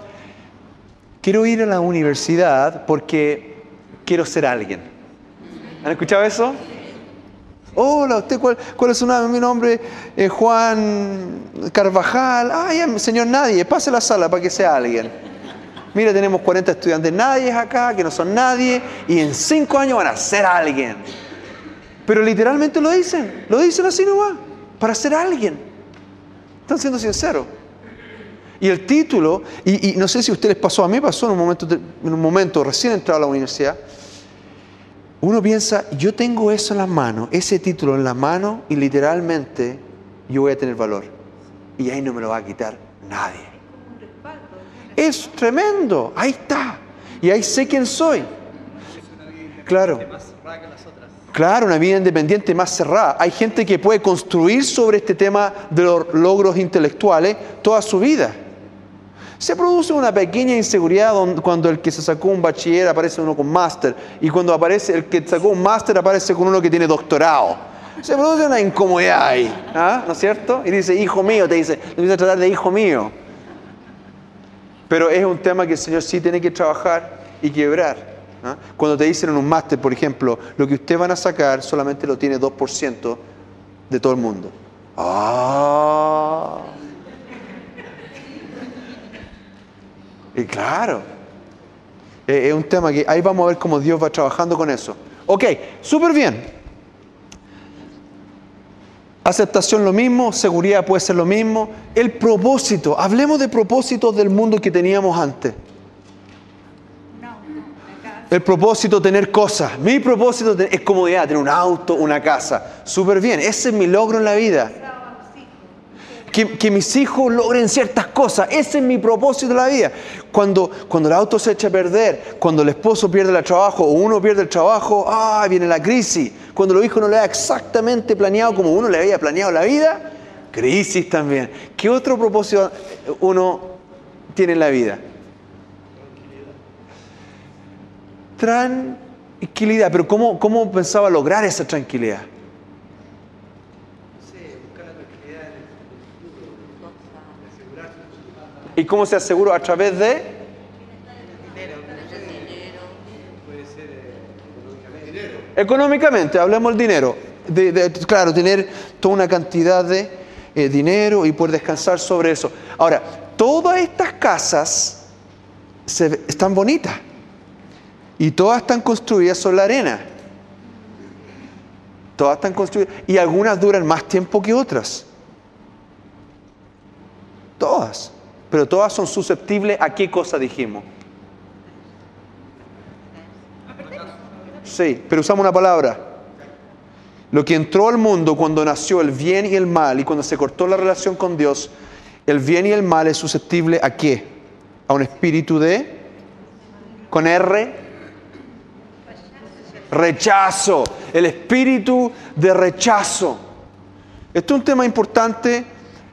quiero 1.21 1.45
ir 1.45 1.61
a 1.61 1.65
la 1.65 1.79
universidad 1.79 2.85
porque 2.85 3.63
quiero 4.05 4.25
ser 4.25 4.45
alguien. 4.45 4.81
¿Han 5.83 5.91
escuchado 5.91 6.23
eso? 6.23 6.53
Hola, 7.75 8.17
¿usted 8.17 8.39
cuál, 8.39 8.57
es 8.89 8.97
su 8.97 9.05
nombre? 9.05 9.31
Mi 9.31 9.39
nombre 9.39 9.79
es 10.15 10.29
Juan 10.31 11.51
Carvajal. 11.71 12.51
Ay, 12.51 12.99
señor 12.99 13.27
nadie, 13.27 13.63
pase 13.63 13.91
la 13.91 14.01
sala 14.01 14.29
para 14.29 14.41
que 14.41 14.49
sea 14.49 14.75
alguien. 14.75 15.09
Mira, 15.93 16.13
tenemos 16.13 16.41
40 16.41 16.71
estudiantes 16.71 17.11
nadie 17.13 17.51
acá, 17.51 17.95
que 17.95 18.03
no 18.03 18.11
son 18.11 18.33
nadie, 18.33 18.81
y 19.07 19.19
en 19.19 19.33
5 19.33 19.77
años 19.77 19.97
van 19.97 20.07
a 20.07 20.15
ser 20.15 20.45
alguien. 20.45 20.97
Pero 22.05 22.21
literalmente 22.21 22.81
lo 22.81 22.89
dicen, 22.89 23.45
lo 23.49 23.59
dicen 23.59 23.85
así 23.85 24.05
nomás, 24.05 24.33
para 24.79 24.93
ser 24.93 25.13
alguien. 25.13 25.59
Están 26.61 26.79
siendo 26.79 26.99
sinceros. 26.99 27.45
Y 28.61 28.67
el 28.67 28.85
título, 28.85 29.43
y, 29.63 29.93
no 29.95 30.07
sé 30.07 30.21
si 30.21 30.31
a 30.31 30.33
ustedes 30.33 30.55
pasó, 30.55 30.83
a 30.83 30.87
mí 30.87 30.99
pasó 30.99 31.27
en 31.27 31.31
un 31.33 31.37
momento, 31.37 31.67
en 31.69 32.13
un 32.13 32.21
momento 32.21 32.63
recién 32.63 32.93
entrado 32.93 33.17
a 33.17 33.21
la 33.21 33.27
universidad, 33.27 33.77
uno 35.21 35.41
piensa, 35.41 35.89
yo 35.91 36.13
tengo 36.13 36.51
eso 36.51 36.73
en 36.73 36.77
las 36.77 36.87
manos, 36.87 37.29
ese 37.31 37.59
título 37.59 37.95
en 37.95 38.03
las 38.03 38.15
manos, 38.15 38.61
y 38.69 38.75
literalmente 38.75 39.79
yo 40.29 40.41
voy 40.41 40.53
a 40.53 40.57
tener 40.57 40.75
valor. 40.75 41.03
Y 41.77 41.89
ahí 41.89 42.01
no 42.01 42.13
me 42.13 42.21
lo 42.21 42.29
va 42.29 42.37
a 42.37 42.45
quitar 42.45 42.77
nadie. 43.09 43.47
Es 44.95 45.29
tremendo, 45.35 46.13
ahí 46.15 46.31
está. 46.31 46.77
Y 47.21 47.29
ahí 47.29 47.43
sé 47.43 47.67
quién 47.67 47.85
soy. 47.85 48.23
Claro. 49.65 49.99
Claro, 51.31 51.67
una 51.67 51.77
vida 51.77 51.97
independiente 51.97 52.53
más 52.55 52.75
cerrada. 52.75 53.15
Hay 53.19 53.31
gente 53.31 53.65
que 53.65 53.79
puede 53.79 54.01
construir 54.01 54.65
sobre 54.65 54.97
este 54.97 55.15
tema 55.15 55.53
de 55.69 55.83
los 55.83 56.13
logros 56.13 56.57
intelectuales 56.57 57.37
toda 57.61 57.81
su 57.81 57.99
vida. 57.99 58.33
Se 59.39 59.55
produce 59.55 59.93
una 59.93 60.13
pequeña 60.13 60.53
inseguridad 60.53 61.13
cuando 61.41 61.69
el 61.69 61.79
que 61.79 61.91
se 61.91 62.01
sacó 62.01 62.27
un 62.27 62.41
bachiller 62.41 62.89
aparece 62.89 63.21
uno 63.21 63.37
con 63.37 63.47
máster 63.47 63.95
y 64.19 64.29
cuando 64.29 64.53
aparece 64.53 64.93
el 64.93 65.05
que 65.05 65.25
sacó 65.25 65.47
un 65.47 65.63
máster 65.63 65.97
aparece 65.97 66.33
con 66.33 66.47
uno 66.47 66.61
que 66.61 66.69
tiene 66.69 66.85
doctorado. 66.85 67.55
Se 68.01 68.15
produce 68.15 68.45
una 68.45 68.59
incomodidad 68.59 69.27
ahí, 69.27 69.53
¿ah? 69.73 70.03
¿no 70.05 70.11
es 70.11 70.19
cierto? 70.19 70.61
Y 70.65 70.71
dice, 70.71 70.93
hijo 70.93 71.23
mío, 71.23 71.47
te 71.47 71.55
dice, 71.55 71.77
te 71.77 71.89
empieza 71.91 72.15
a 72.15 72.17
tratar 72.17 72.37
de 72.37 72.49
hijo 72.49 72.69
mío. 72.69 73.11
Pero 74.89 75.09
es 75.09 75.23
un 75.23 75.37
tema 75.37 75.65
que 75.65 75.73
el 75.73 75.77
Señor 75.77 76.01
sí 76.01 76.19
tiene 76.19 76.41
que 76.41 76.51
trabajar 76.51 77.19
y 77.41 77.49
quebrar. 77.49 77.95
¿ah? 78.43 78.57
Cuando 78.75 78.97
te 78.97 79.05
dicen 79.05 79.29
en 79.29 79.37
un 79.37 79.47
máster, 79.47 79.79
por 79.79 79.93
ejemplo, 79.93 80.37
lo 80.57 80.67
que 80.67 80.73
ustedes 80.73 80.99
van 80.99 81.11
a 81.11 81.15
sacar 81.15 81.63
solamente 81.63 82.05
lo 82.05 82.17
tiene 82.17 82.37
2% 82.37 83.17
de 83.89 83.99
todo 84.01 84.11
el 84.11 84.19
mundo. 84.19 84.51
¡Ah! 84.97 86.57
Y 90.35 90.43
claro, 90.43 91.01
es 92.27 92.45
es 92.45 92.53
un 92.53 92.63
tema 92.63 92.91
que 92.91 93.05
ahí 93.07 93.21
vamos 93.21 93.45
a 93.45 93.47
ver 93.47 93.57
cómo 93.57 93.79
Dios 93.79 94.01
va 94.01 94.09
trabajando 94.09 94.57
con 94.57 94.69
eso. 94.69 94.95
Ok, 95.25 95.43
súper 95.81 96.13
bien. 96.13 96.59
Aceptación 99.23 99.85
lo 99.85 99.93
mismo, 99.93 100.31
seguridad 100.31 100.85
puede 100.85 101.01
ser 101.01 101.15
lo 101.15 101.25
mismo. 101.25 101.69
El 101.93 102.13
propósito, 102.13 102.99
hablemos 102.99 103.39
de 103.39 103.47
propósitos 103.47 104.15
del 104.15 104.29
mundo 104.29 104.59
que 104.59 104.71
teníamos 104.71 105.17
antes. 105.19 105.53
El 108.29 108.43
propósito 108.43 109.01
tener 109.01 109.31
cosas. 109.31 109.77
Mi 109.79 109.99
propósito 109.99 110.55
es 110.59 110.81
comodidad, 110.81 111.23
tener 111.23 111.37
un 111.37 111.49
auto, 111.49 111.95
una 111.95 112.21
casa. 112.21 112.81
Súper 112.83 113.19
bien, 113.19 113.39
ese 113.39 113.69
es 113.69 113.75
mi 113.75 113.87
logro 113.87 114.19
en 114.19 114.25
la 114.25 114.35
vida. 114.35 114.71
Que, 116.31 116.71
mis 116.71 116.95
hijos 116.95 117.33
logren 117.33 117.67
ciertas 117.67 118.07
cosas. 118.07 118.49
Ese 118.51 118.77
es 118.77 118.83
mi 118.83 118.97
propósito 118.97 119.51
en 119.51 119.57
la 119.57 119.67
vida. 119.67 119.91
Cuando, 120.31 120.69
cuando 120.87 121.09
el 121.09 121.15
auto 121.15 121.39
se 121.39 121.51
echa 121.51 121.67
a 121.67 121.71
perder, 121.71 122.37
cuando 122.39 122.61
el 122.61 122.69
esposo 122.69 123.09
pierde 123.09 123.35
el 123.35 123.43
trabajo 123.43 123.83
o 123.83 123.91
uno 123.91 124.21
pierde 124.21 124.43
el 124.43 124.49
trabajo, 124.49 125.05
ah, 125.07 125.45
viene 125.49 125.67
la 125.67 125.81
crisis. 125.81 126.31
Cuando 126.53 126.75
los 126.75 126.85
hijos 126.85 127.01
no 127.01 127.07
le 127.07 127.17
da 127.17 127.25
exactamente 127.25 128.15
planeado 128.15 128.53
como 128.53 128.73
uno 128.73 128.89
le 128.89 128.99
había 128.99 129.17
planeado 129.17 129.51
la 129.51 129.63
vida, 129.63 130.11
crisis 130.51 131.09
también. 131.09 131.49
¿Qué 131.75 131.89
otro 131.89 132.17
propósito 132.17 132.71
uno 133.21 133.61
tiene 134.35 134.53
en 134.53 134.59
la 134.59 134.69
vida? 134.69 134.99
Tranquilidad. 138.37 139.91
Pero 139.91 140.07
¿cómo, 140.07 140.39
cómo 140.39 140.71
pensaba 140.71 141.09
lograr 141.09 141.43
esa 141.43 141.65
tranquilidad? 141.65 142.21
¿Y 148.79 148.85
cómo 148.85 149.05
se 149.05 149.17
aseguró? 149.17 149.53
A 149.53 149.59
través 149.59 149.97
de... 149.99 150.39
Económicamente, 155.55 156.39
hablemos 156.39 156.71
del 156.71 156.87
dinero. 156.87 157.15
Claro, 158.07 158.33
tener 158.33 158.69
toda 159.01 159.15
una 159.15 159.27
cantidad 159.27 159.83
de 159.83 160.09
eh, 160.55 160.69
dinero 160.69 161.25
y 161.25 161.33
poder 161.33 161.53
descansar 161.53 161.99
sobre 161.99 162.31
eso. 162.31 162.49
Ahora, 162.77 163.01
todas 163.35 163.79
estas 163.79 164.13
casas 164.13 165.07
están 165.85 166.55
bonitas 166.55 166.93
y 168.17 168.31
todas 168.31 168.61
están 168.61 168.79
construidas 168.79 169.37
sobre 169.37 169.57
la 169.57 169.63
arena. 169.63 169.99
Todas 172.15 172.35
están 172.35 172.53
construidas 172.53 172.93
y 173.07 173.17
algunas 173.17 173.59
duran 173.59 173.85
más 173.85 174.05
tiempo 174.05 174.41
que 174.41 174.53
otras. 174.53 175.05
Todas. 177.57 178.13
Pero 178.49 178.67
todas 178.67 178.93
son 178.93 179.05
susceptibles 179.05 179.77
a 179.79 179.93
qué 179.93 180.09
cosa 180.09 180.39
dijimos. 180.39 180.83
Sí, 184.63 185.03
pero 185.07 185.21
usamos 185.21 185.43
una 185.43 185.51
palabra. 185.51 185.99
Lo 187.31 187.45
que 187.45 187.55
entró 187.55 187.89
al 187.89 187.97
mundo 187.97 188.35
cuando 188.35 188.65
nació 188.65 189.01
el 189.01 189.11
bien 189.11 189.45
y 189.45 189.55
el 189.55 189.67
mal 189.67 189.99
y 189.99 190.03
cuando 190.03 190.23
se 190.23 190.37
cortó 190.37 190.67
la 190.67 190.77
relación 190.77 191.15
con 191.15 191.37
Dios, 191.37 191.69
el 192.25 192.39
bien 192.39 192.65
y 192.65 192.71
el 192.71 192.83
mal 192.83 193.07
es 193.07 193.17
susceptible 193.17 193.79
a 193.81 193.95
qué? 193.95 194.25
A 194.87 194.93
un 194.93 195.03
espíritu 195.03 195.59
de, 195.59 195.99
con 197.09 197.27
R, 197.27 197.75
rechazo, 199.91 200.83
el 201.13 201.25
espíritu 201.25 202.11
de 202.35 202.53
rechazo. 202.53 203.37
Esto 204.33 204.53
es 204.53 204.59
un 204.59 204.65
tema 204.65 204.85
importante 204.85 205.65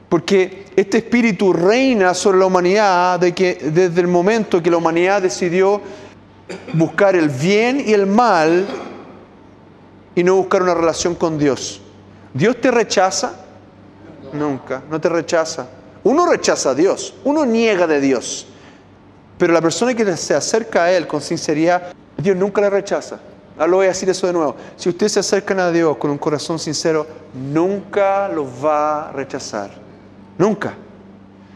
porque 0.09 0.65
este 0.75 0.99
espíritu 0.99 1.51
reina 1.51 2.13
sobre 2.13 2.37
la 2.37 2.45
humanidad 2.45 3.19
de 3.19 3.33
que 3.33 3.55
desde 3.55 4.01
el 4.01 4.07
momento 4.07 4.63
que 4.63 4.71
la 4.71 4.77
humanidad 4.77 5.21
decidió 5.21 5.81
buscar 6.73 7.15
el 7.15 7.29
bien 7.29 7.83
y 7.85 7.93
el 7.93 8.07
mal 8.07 8.65
y 10.15 10.23
no 10.23 10.35
buscar 10.35 10.63
una 10.63 10.73
relación 10.73 11.13
con 11.15 11.37
Dios. 11.37 11.81
¿Dios 12.33 12.59
te 12.61 12.71
rechaza? 12.71 13.33
Nunca, 14.33 14.81
no 14.89 14.99
te 14.99 15.09
rechaza. 15.09 15.67
Uno 16.03 16.25
rechaza 16.25 16.69
a 16.69 16.75
Dios, 16.75 17.13
uno 17.25 17.45
niega 17.45 17.85
de 17.85 17.99
Dios. 17.99 18.47
Pero 19.37 19.53
la 19.53 19.61
persona 19.61 19.93
que 19.93 20.17
se 20.17 20.33
acerca 20.33 20.85
a 20.85 20.91
Él 20.91 21.05
con 21.05 21.21
sinceridad, 21.21 21.93
Dios 22.17 22.35
nunca 22.35 22.61
le 22.61 22.69
rechaza. 22.69 23.19
Ahora 23.57 23.67
lo 23.67 23.77
voy 23.77 23.85
a 23.87 23.89
decir 23.89 24.09
eso 24.09 24.25
de 24.27 24.33
nuevo. 24.33 24.55
Si 24.75 24.89
ustedes 24.89 25.13
se 25.13 25.19
acercan 25.19 25.59
a 25.59 25.71
Dios 25.71 25.97
con 25.97 26.11
un 26.11 26.17
corazón 26.17 26.59
sincero, 26.59 27.05
nunca 27.33 28.29
los 28.29 28.47
va 28.63 29.09
a 29.09 29.11
rechazar. 29.11 29.86
Nunca. 30.37 30.73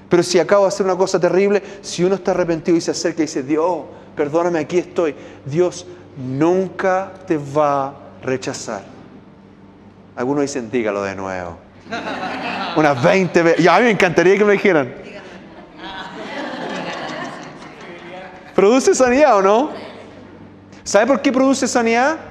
Pero 0.10 0.24
si 0.24 0.40
acabo 0.40 0.64
de 0.64 0.70
hacer 0.70 0.86
una 0.86 0.96
cosa 0.96 1.20
terrible, 1.20 1.64
si 1.82 2.04
uno 2.04 2.16
está 2.16 2.32
arrepentido 2.32 2.78
y 2.78 2.82
se 2.82 2.92
acerca 2.92 3.22
y 3.22 3.26
dice, 3.26 3.44
Dios, 3.44 3.84
perdóname, 4.16 4.60
aquí 4.60 4.78
estoy. 4.78 5.16
Dios 5.46 5.86
nunca 6.18 7.14
te 7.26 7.38
va 7.38 7.88
a 7.88 7.94
rechazar. 8.22 8.84
Algunos 10.16 10.42
dicen, 10.42 10.70
dígalo 10.70 11.04
de 11.04 11.16
nuevo. 11.16 11.58
Unas 12.76 13.02
20 13.02 13.42
veces. 13.42 13.64
Y 13.64 13.68
a 13.68 13.78
mí 13.78 13.86
me 13.86 13.92
encantaría 13.92 14.38
que 14.38 14.46
me 14.46 14.54
dijeran. 14.54 14.94
¿Produce 18.54 18.94
sanidad 18.94 19.38
o 19.38 19.42
no? 19.42 19.72
¿Sabe 20.84 21.08
por 21.08 21.22
qué 21.22 21.32
produce 21.32 21.68
sanidad? 21.68 22.31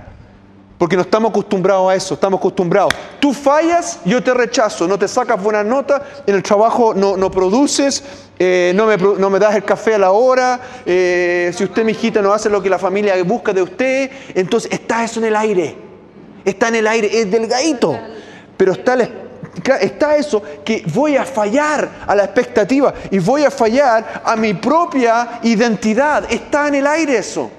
Porque 0.80 0.96
no 0.96 1.02
estamos 1.02 1.28
acostumbrados 1.28 1.92
a 1.92 1.94
eso, 1.94 2.14
estamos 2.14 2.38
acostumbrados. 2.38 2.94
Tú 3.20 3.34
fallas, 3.34 4.00
yo 4.06 4.22
te 4.22 4.32
rechazo, 4.32 4.88
no 4.88 4.99
te 4.99 5.08
sacas 5.08 5.42
buenas 5.42 5.66
notas, 5.66 6.00
en 6.26 6.34
el 6.34 6.42
trabajo 6.42 6.94
no, 6.94 7.18
no 7.18 7.30
produces, 7.30 8.02
eh, 8.38 8.72
no, 8.75 8.87
me, 8.87 8.96
no, 8.96 9.28
me, 9.28 9.38
das 9.38 9.54
el 9.56 9.62
café 9.62 9.96
a 9.96 9.99
la 9.99 10.12
hora, 10.12 10.58
eh, 10.87 11.52
si 11.54 11.64
usted, 11.64 11.84
mi 11.84 11.92
hijita, 11.92 12.22
no 12.22 12.32
hace 12.32 12.49
lo 12.49 12.62
que 12.62 12.70
la 12.70 12.78
familia 12.78 13.22
busca 13.25 13.52
de 13.52 13.60
usted, 13.60 14.10
entonces 14.34 14.72
está 14.72 15.04
eso 15.04 15.20
en 15.20 15.26
el 15.26 15.37
aire, 15.37 15.76
está 16.46 16.68
en 16.68 16.76
el 16.76 16.87
aire, 16.87 17.10
es 17.12 17.30
delgadito, 17.30 17.99
pero 18.56 18.72
está, 18.72 18.96
está 19.82 20.16
eso 20.16 20.42
que 20.64 20.82
voy 20.94 21.14
a 21.14 21.26
fallar 21.26 21.90
a 22.06 22.14
la 22.14 22.25
expectativa 22.25 22.94
y 23.10 23.18
voy 23.18 23.44
a 23.44 23.50
fallar 23.50 24.22
a 24.25 24.34
mi 24.34 24.54
propia 24.54 25.40
identidad, 25.42 26.25
está 26.32 26.68
en 26.68 26.76
el 26.76 26.87
aire 26.87 27.18
eso. 27.18 27.50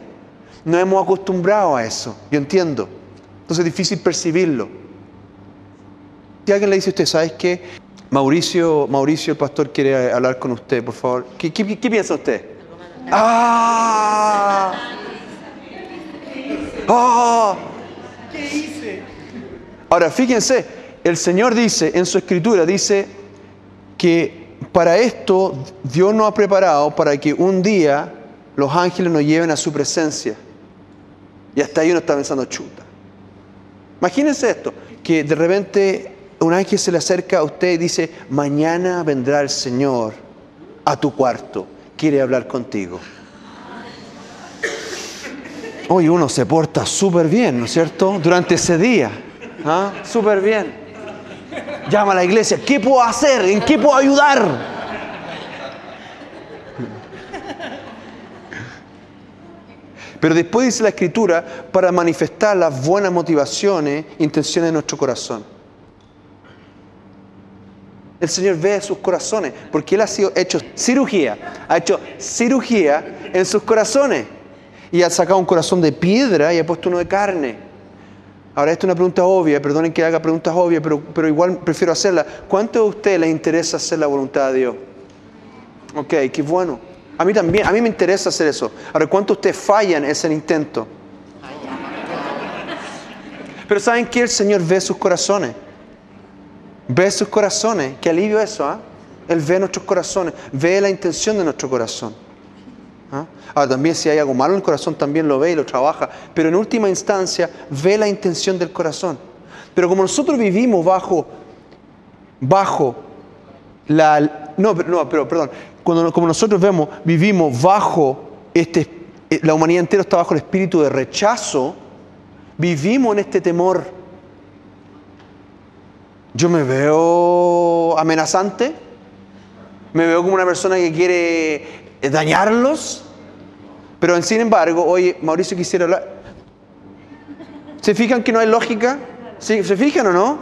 No 0.66 0.80
hemos 0.80 1.04
acostumbrado 1.04 1.76
a 1.76 1.86
eso, 1.86 2.16
yo 2.32 2.40
entiendo. 2.40 3.01
Entonces 3.42 3.66
es 3.66 3.72
difícil 3.72 4.00
percibirlo. 4.00 4.70
Si 6.46 6.52
alguien 6.52 6.70
le 6.70 6.76
dice 6.78 6.90
a 6.90 6.92
usted, 6.92 7.06
¿sabes 7.06 7.34
qué? 7.34 7.62
Mauricio, 8.10 8.88
Mauricio, 8.88 9.32
el 9.32 9.38
pastor, 9.38 9.72
quiere 9.72 10.12
hablar 10.12 10.38
con 10.38 10.52
usted, 10.52 10.84
por 10.84 10.94
favor. 10.94 11.26
¿Qué, 11.38 11.50
piensa 11.50 12.16
usted? 12.16 12.46
¡Ah! 13.10 14.74
¡Ah! 16.88 17.56
¿Qué 18.32 18.46
hice? 18.46 19.02
Ahora, 19.90 20.10
fíjense, 20.10 20.66
el 21.04 21.16
Señor 21.16 21.56
dice 21.56 21.92
en 21.96 22.06
su 22.06 22.18
escritura, 22.18 22.66
dice 22.66 23.08
que 23.98 24.58
para 24.72 24.98
esto 24.98 25.64
Dios 25.84 26.14
nos 26.14 26.28
ha 26.28 26.34
preparado 26.34 26.96
para 26.96 27.18
que 27.18 27.34
un 27.34 27.62
día 27.62 28.14
los 28.56 28.76
ángeles 28.76 29.12
nos 29.12 29.24
lleven 29.24 29.52
a 29.52 29.56
su 29.56 29.72
presencia. 29.72 30.36
Y 31.56 31.62
hasta 31.62 31.82
ahí 31.82 31.92
uno 31.92 32.00
está 32.00 32.16
pensando, 32.16 32.46
chuta. 32.46 32.84
Imagínense 34.02 34.50
esto, 34.50 34.74
que 35.04 35.24
de 35.24 35.36
repente 35.36 36.12
un 36.40 36.54
ángel 36.54 36.80
se 36.80 36.92
le 36.92 36.98
acerca 36.98 37.38
a 37.38 37.44
usted 37.44 37.74
y 37.74 37.78
dice, 37.78 38.10
mañana 38.32 39.04
vendrá 39.04 39.42
el 39.42 39.50
Señor 39.50 40.14
a 40.84 41.00
tu 41.00 41.14
cuarto, 41.14 41.68
quiere 41.96 42.20
hablar 42.20 42.48
contigo. 42.48 43.00
Hoy 45.88 46.10
uno 46.10 46.28
se 46.30 46.48
porta 46.48 46.84
súper 46.84 47.28
bien, 47.28 47.60
¿no 47.60 47.66
es 47.66 47.74
cierto? 47.74 48.18
Durante 48.24 48.56
ese 48.56 48.80
día, 48.80 49.12
¿ah? 49.64 49.94
súper 50.04 50.42
bien. 50.42 50.74
Llama 51.88 52.14
a 52.14 52.16
la 52.16 52.24
iglesia, 52.24 52.60
¿qué 52.66 52.80
puedo 52.80 53.04
hacer? 53.04 53.46
¿En 53.46 53.62
qué 53.62 53.78
puedo 53.78 53.96
ayudar? 53.96 54.71
Pero 60.22 60.36
después 60.36 60.68
dice 60.68 60.84
la 60.84 60.90
escritura 60.90 61.44
para 61.72 61.92
manifestar 61.92 62.56
las 62.56 62.86
buenas 62.86 63.12
motivaciones, 63.12 64.06
intenciones 64.20 64.68
de 64.68 64.72
nuestro 64.72 64.96
corazón. 64.96 65.44
El 68.20 68.30
Señor 68.30 68.56
ve 68.58 68.80
sus 68.82 69.00
corazones, 69.00 69.52
porque 69.72 69.96
Él 69.96 70.02
ha 70.02 70.08
sido 70.08 70.32
hecho 70.36 70.60
cirugía, 70.76 71.66
ha 71.68 71.76
hecho 71.76 72.00
cirugía 72.20 73.32
en 73.34 73.44
sus 73.44 73.64
corazones. 73.64 74.28
Y 74.92 75.02
ha 75.02 75.10
sacado 75.10 75.40
un 75.40 75.46
corazón 75.46 75.82
de 75.82 75.92
piedra 75.92 76.54
y 76.54 76.60
ha 76.60 76.66
puesto 76.66 76.90
uno 76.90 77.00
de 77.00 77.08
carne. 77.08 77.56
Ahora, 78.54 78.74
esta 78.74 78.82
es 78.82 78.90
una 78.90 78.96
pregunta 78.96 79.24
obvia, 79.24 79.60
perdonen 79.60 79.92
que 79.92 80.04
haga 80.04 80.22
preguntas 80.22 80.54
obvias, 80.56 80.84
pero, 80.84 81.00
pero 81.00 81.28
igual 81.28 81.58
prefiero 81.64 81.94
hacerla. 81.94 82.24
¿Cuánto 82.48 82.82
a 82.82 82.84
usted 82.84 83.20
le 83.20 83.28
interesa 83.28 83.78
hacer 83.78 83.98
la 83.98 84.06
voluntad 84.06 84.52
de 84.52 84.60
Dios? 84.60 84.76
Ok, 85.96 86.14
qué 86.32 86.44
bueno. 86.44 86.91
A 87.22 87.24
mí 87.24 87.36
también, 87.36 87.68
a 87.68 87.72
mí 87.72 87.80
me 87.82 87.88
interesa 87.88 88.30
hacer 88.30 88.48
eso. 88.48 88.72
Ahora, 88.92 89.06
¿cuánto 89.06 89.34
ustedes 89.34 89.56
fallan 89.56 90.04
en 90.04 90.10
ese 90.10 90.34
intento? 90.34 90.88
Pero 93.68 93.80
¿saben 93.80 94.08
que 94.08 94.22
El 94.22 94.28
Señor 94.28 94.60
ve 94.66 94.82
sus 94.82 94.98
corazones. 94.98 95.52
Ve 96.88 97.12
sus 97.12 97.28
corazones. 97.28 97.94
Qué 98.02 98.10
alivio 98.10 98.40
eso, 98.40 98.66
¿ah? 98.66 98.80
Él 99.28 99.40
ve 99.40 99.60
nuestros 99.60 99.86
corazones, 99.86 100.34
ve 100.52 100.82
la 100.82 100.90
intención 100.90 101.38
de 101.38 101.44
nuestro 101.44 101.70
corazón. 101.70 102.16
¿ah? 103.12 103.26
Ahora 103.54 103.70
también 103.70 103.94
si 103.94 104.10
hay 104.10 104.18
algo 104.18 104.34
malo 104.34 104.54
en 104.54 104.58
el 104.58 104.64
corazón, 104.64 104.96
también 104.96 105.28
lo 105.28 105.38
ve 105.38 105.52
y 105.52 105.56
lo 105.56 105.64
trabaja. 105.64 106.10
Pero 106.34 106.50
en 106.50 106.56
última 106.56 106.90
instancia, 106.90 107.52
ve 107.70 108.00
la 108.00 108.08
intención 108.08 108.58
del 108.58 108.74
corazón. 108.74 109.20
Pero 109.76 109.88
como 109.88 110.02
nosotros 110.02 110.40
vivimos 110.40 110.84
bajo, 110.84 111.28
bajo 112.40 112.96
la... 113.90 114.54
No, 114.58 114.74
no, 114.74 115.08
pero 115.08 115.28
perdón 115.28 115.52
cuando 115.84 116.12
como 116.12 116.28
nosotros 116.28 116.60
vemos, 116.60 116.90
vivimos 117.04 117.62
bajo 117.62 118.32
este, 118.54 118.88
eh, 119.30 119.40
la 119.44 119.54
humanidad 119.54 119.82
entera 119.82 120.02
está 120.02 120.18
bajo 120.18 120.34
el 120.34 120.40
espíritu 120.40 120.82
de 120.82 120.90
rechazo, 120.90 121.76
vivimos 122.58 123.14
en 123.14 123.20
este 123.20 123.40
temor. 123.40 123.86
Yo 126.34 126.50
me 126.50 126.64
veo 126.64 127.98
amenazante, 127.98 128.74
me 129.94 130.06
veo 130.06 130.22
como 130.22 130.36
una 130.36 130.46
persona 130.46 130.76
que 130.76 130.92
quiere 130.92 131.56
eh, 132.02 132.10
dañarlos, 132.10 133.06
pero 134.00 134.22
sin 134.22 134.42
embargo, 134.42 134.86
oye, 134.86 135.18
Mauricio 135.22 135.56
quisiera 135.56 135.86
hablar. 135.86 136.22
¿Se 137.82 137.96
fijan 137.96 138.24
que 138.24 138.32
no 138.32 138.40
hay 138.40 138.48
lógica? 138.48 139.00
¿Se 139.40 139.64
fijan 139.64 140.08
o 140.08 140.12
no? 140.12 140.38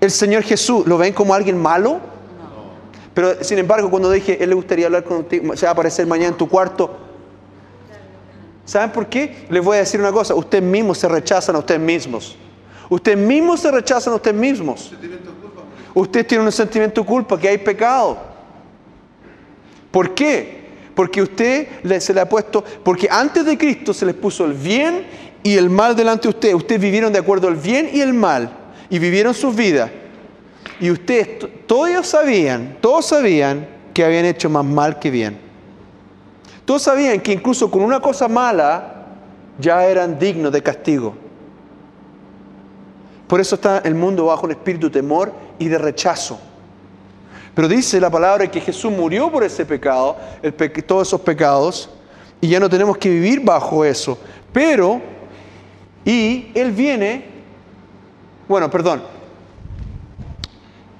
El 0.00 0.10
Señor 0.10 0.42
Jesús, 0.44 0.86
¿lo 0.86 0.96
ven 0.96 1.12
como 1.12 1.34
alguien 1.34 1.60
malo? 1.60 2.00
Pero 3.18 3.42
sin 3.42 3.58
embargo, 3.58 3.90
cuando 3.90 4.12
dije, 4.12 4.40
Él 4.40 4.50
le 4.50 4.54
gustaría 4.54 4.86
hablar 4.86 5.02
contigo, 5.02 5.56
se 5.56 5.66
va 5.66 5.70
a 5.70 5.72
aparecer 5.72 6.06
mañana 6.06 6.28
en 6.28 6.36
tu 6.36 6.48
cuarto. 6.48 6.96
¿Saben 8.64 8.92
por 8.92 9.08
qué? 9.08 9.44
Les 9.50 9.60
voy 9.60 9.74
a 9.74 9.80
decir 9.80 9.98
una 9.98 10.12
cosa, 10.12 10.36
ustedes 10.36 10.62
mismos 10.62 10.98
se 10.98 11.08
rechazan 11.08 11.56
a 11.56 11.58
ustedes 11.58 11.80
mismos. 11.80 12.36
Ustedes 12.88 13.18
mismos 13.18 13.58
se 13.58 13.72
rechazan 13.72 14.12
a 14.12 14.16
ustedes 14.16 14.36
mismos. 14.36 14.94
Usted 15.94 16.24
tiene 16.28 16.44
un 16.44 16.52
sentimiento 16.52 17.00
de 17.00 17.06
culpa, 17.08 17.36
que 17.36 17.48
hay 17.48 17.58
pecado. 17.58 18.18
¿Por 19.90 20.14
qué? 20.14 20.68
Porque 20.94 21.20
usted 21.20 21.66
se 21.98 22.14
le 22.14 22.20
ha 22.20 22.28
puesto, 22.28 22.62
porque 22.84 23.08
antes 23.10 23.44
de 23.44 23.58
Cristo 23.58 23.92
se 23.92 24.06
les 24.06 24.14
puso 24.14 24.44
el 24.44 24.52
bien 24.52 25.04
y 25.42 25.56
el 25.56 25.70
mal 25.70 25.96
delante 25.96 26.28
de 26.28 26.28
ustedes. 26.28 26.54
Ustedes 26.54 26.80
vivieron 26.80 27.12
de 27.12 27.18
acuerdo 27.18 27.48
al 27.48 27.56
bien 27.56 27.90
y 27.92 28.00
el 28.00 28.14
mal 28.14 28.52
y 28.88 29.00
vivieron 29.00 29.34
sus 29.34 29.56
vidas. 29.56 29.90
Y 30.80 30.90
ustedes, 30.90 31.46
todos 31.66 32.06
sabían, 32.06 32.78
todos 32.80 33.06
sabían 33.06 33.66
que 33.92 34.04
habían 34.04 34.24
hecho 34.24 34.48
más 34.48 34.64
mal 34.64 34.98
que 34.98 35.10
bien. 35.10 35.38
Todos 36.64 36.82
sabían 36.82 37.20
que 37.20 37.32
incluso 37.32 37.70
con 37.70 37.82
una 37.82 38.00
cosa 38.00 38.28
mala 38.28 39.06
ya 39.58 39.84
eran 39.84 40.18
dignos 40.18 40.52
de 40.52 40.62
castigo. 40.62 41.14
Por 43.26 43.40
eso 43.40 43.56
está 43.56 43.78
el 43.78 43.94
mundo 43.94 44.26
bajo 44.26 44.46
un 44.46 44.52
espíritu 44.52 44.86
de 44.86 45.00
temor 45.00 45.32
y 45.58 45.68
de 45.68 45.78
rechazo. 45.78 46.38
Pero 47.54 47.66
dice 47.66 48.00
la 48.00 48.08
palabra 48.08 48.48
que 48.48 48.60
Jesús 48.60 48.92
murió 48.92 49.30
por 49.32 49.42
ese 49.42 49.66
pecado, 49.66 50.16
todos 50.86 51.08
esos 51.08 51.20
pecados, 51.20 51.90
y 52.40 52.48
ya 52.48 52.60
no 52.60 52.70
tenemos 52.70 52.96
que 52.96 53.10
vivir 53.10 53.40
bajo 53.40 53.84
eso. 53.84 54.16
Pero, 54.52 55.00
y 56.04 56.52
Él 56.54 56.70
viene, 56.70 57.24
bueno, 58.46 58.70
perdón, 58.70 59.02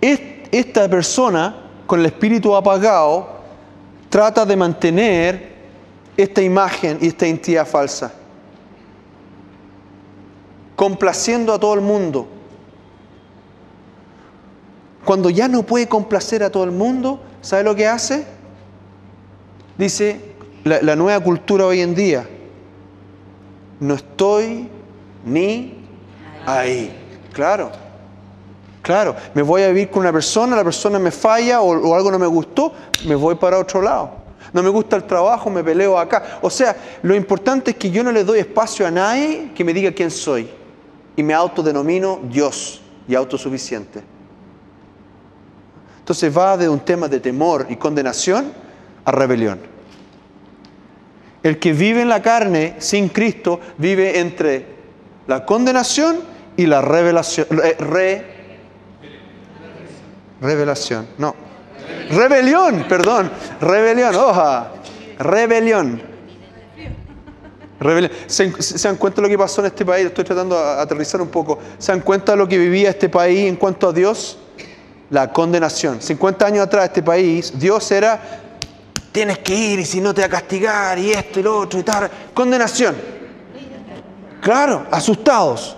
esta 0.01 0.89
persona 0.89 1.57
con 1.87 2.01
el 2.01 2.07
espíritu 2.07 2.55
apagado 2.55 3.39
trata 4.09 4.45
de 4.45 4.57
mantener 4.57 5.59
esta 6.17 6.43
imagen 6.43 6.99
y 7.01 7.09
esta 7.09 7.27
identidad 7.27 7.67
falsa, 7.67 8.13
complaciendo 10.77 11.53
a 11.53 11.59
todo 11.59 11.75
el 11.75 11.81
mundo. 11.81 12.29
Cuando 15.05 15.31
ya 15.31 15.49
no 15.49 15.63
puede 15.63 15.89
complacer 15.89 16.43
a 16.43 16.51
todo 16.51 16.65
el 16.65 16.73
mundo, 16.73 17.21
¿sabe 17.41 17.63
lo 17.63 17.75
que 17.75 17.87
hace? 17.87 18.27
Dice 19.79 20.21
la, 20.65 20.83
la 20.83 20.97
nueva 20.97 21.23
cultura 21.23 21.67
hoy 21.67 21.81
en 21.81 21.95
día, 21.95 22.29
no 23.81 23.95
estoy 23.95 24.69
ni 25.25 25.75
ahí. 26.45 26.93
Claro. 27.33 27.88
Claro, 28.89 29.15
me 29.35 29.43
voy 29.43 29.61
a 29.61 29.69
vivir 29.69 29.91
con 29.91 30.01
una 30.01 30.13
persona, 30.15 30.57
la 30.57 30.65
persona 30.65 30.99
me 30.99 31.11
falla 31.11 31.61
o, 31.61 31.95
algo 31.95 32.11
no 32.11 32.19
me 32.19 32.27
gustó, 32.27 32.73
me 33.07 33.15
voy 33.15 33.35
para 33.35 33.59
otro 33.59 33.83
lado. 33.83 34.13
No 34.51 34.63
me 34.63 34.71
gusta 34.71 34.97
el 34.97 35.05
trabajo, 35.05 35.51
me 35.51 35.63
peleo 35.63 35.99
acá. 35.99 36.39
O 36.41 36.49
sea, 36.49 36.75
lo 37.03 37.15
importante 37.15 37.73
es 37.73 37.77
que 37.77 37.91
yo 37.91 38.03
no 38.03 38.11
le 38.11 38.25
doy 38.25 38.39
espacio 38.39 38.87
a 38.87 38.91
nadie 38.91 39.51
que 39.55 39.63
me 39.63 39.75
diga 39.75 39.93
quién 39.93 40.11
soy. 40.11 40.49
Y 41.17 41.23
me 41.23 41.35
autodenomino 41.35 42.21
Dios 42.31 42.81
y 43.07 43.15
autosuficiente. 43.15 44.03
Entonces 45.99 46.35
va 46.35 46.57
de 46.57 46.71
un 46.71 46.81
tema 46.81 47.09
de 47.09 47.21
temor 47.21 47.67
y 47.69 47.77
condenación 47.77 48.55
a 49.05 49.13
rebelión. 49.13 49.61
El 51.43 51.59
que 51.59 51.75
vive 51.75 52.01
en 52.01 52.09
la 52.09 52.23
carne 52.23 52.77
sin 52.79 53.11
Cristo 53.11 53.61
vive 53.77 54.19
entre 54.19 54.65
la 55.27 55.45
condenación 55.45 56.21
y 56.57 56.65
la 56.65 56.81
revelación, 56.81 57.49
re, 57.51 58.38
Revelación, 60.41 61.09
no. 61.19 61.35
Rebelión, 62.11 62.87
perdón. 62.89 63.31
Rebelión, 63.61 64.15
hoja. 64.15 64.69
Rebelión. 65.19 66.03
Rebelión. 67.81 68.13
¿Se, 68.27 68.53
dan 68.89 68.97
cuenta 68.97 69.21
lo 69.21 69.29
que 69.29 69.39
pasó 69.39 69.61
en 69.61 69.69
este 69.69 69.85
país? 69.85 70.07
Estoy 70.07 70.25
tratando 70.25 70.57
de 70.57 70.81
aterrizar 70.81 71.21
un 71.21 71.29
poco. 71.29 71.59
¿Se 71.79 71.93
dan 71.93 72.01
cuenta 72.01 72.35
lo 72.35 72.49
que 72.49 72.59
vivía 72.59 72.91
este 72.91 73.09
país 73.09 73.49
en 73.49 73.57
cuanto 73.57 73.89
a 73.89 73.93
Dios? 73.93 74.39
La 75.11 75.33
condenación. 75.33 76.01
50 76.01 76.47
años 76.47 76.67
atrás 76.67 76.87
este 76.87 77.03
país, 77.03 77.53
Dios 77.59 77.91
era, 77.91 78.21
tienes 79.11 79.39
que 79.39 79.55
ir 79.55 79.81
y 79.81 79.85
si 79.85 80.01
no 80.01 80.13
te 80.13 80.21
va 80.21 80.27
a 80.27 80.31
castigar 80.31 80.99
y 80.99 81.13
esto 81.13 81.41
y 81.41 81.43
lo 81.43 81.59
otro 81.59 81.81
y 81.81 81.83
tal. 81.83 82.11
Condenación. 82.35 82.97
Claro, 84.41 84.87
asustados. 84.91 85.77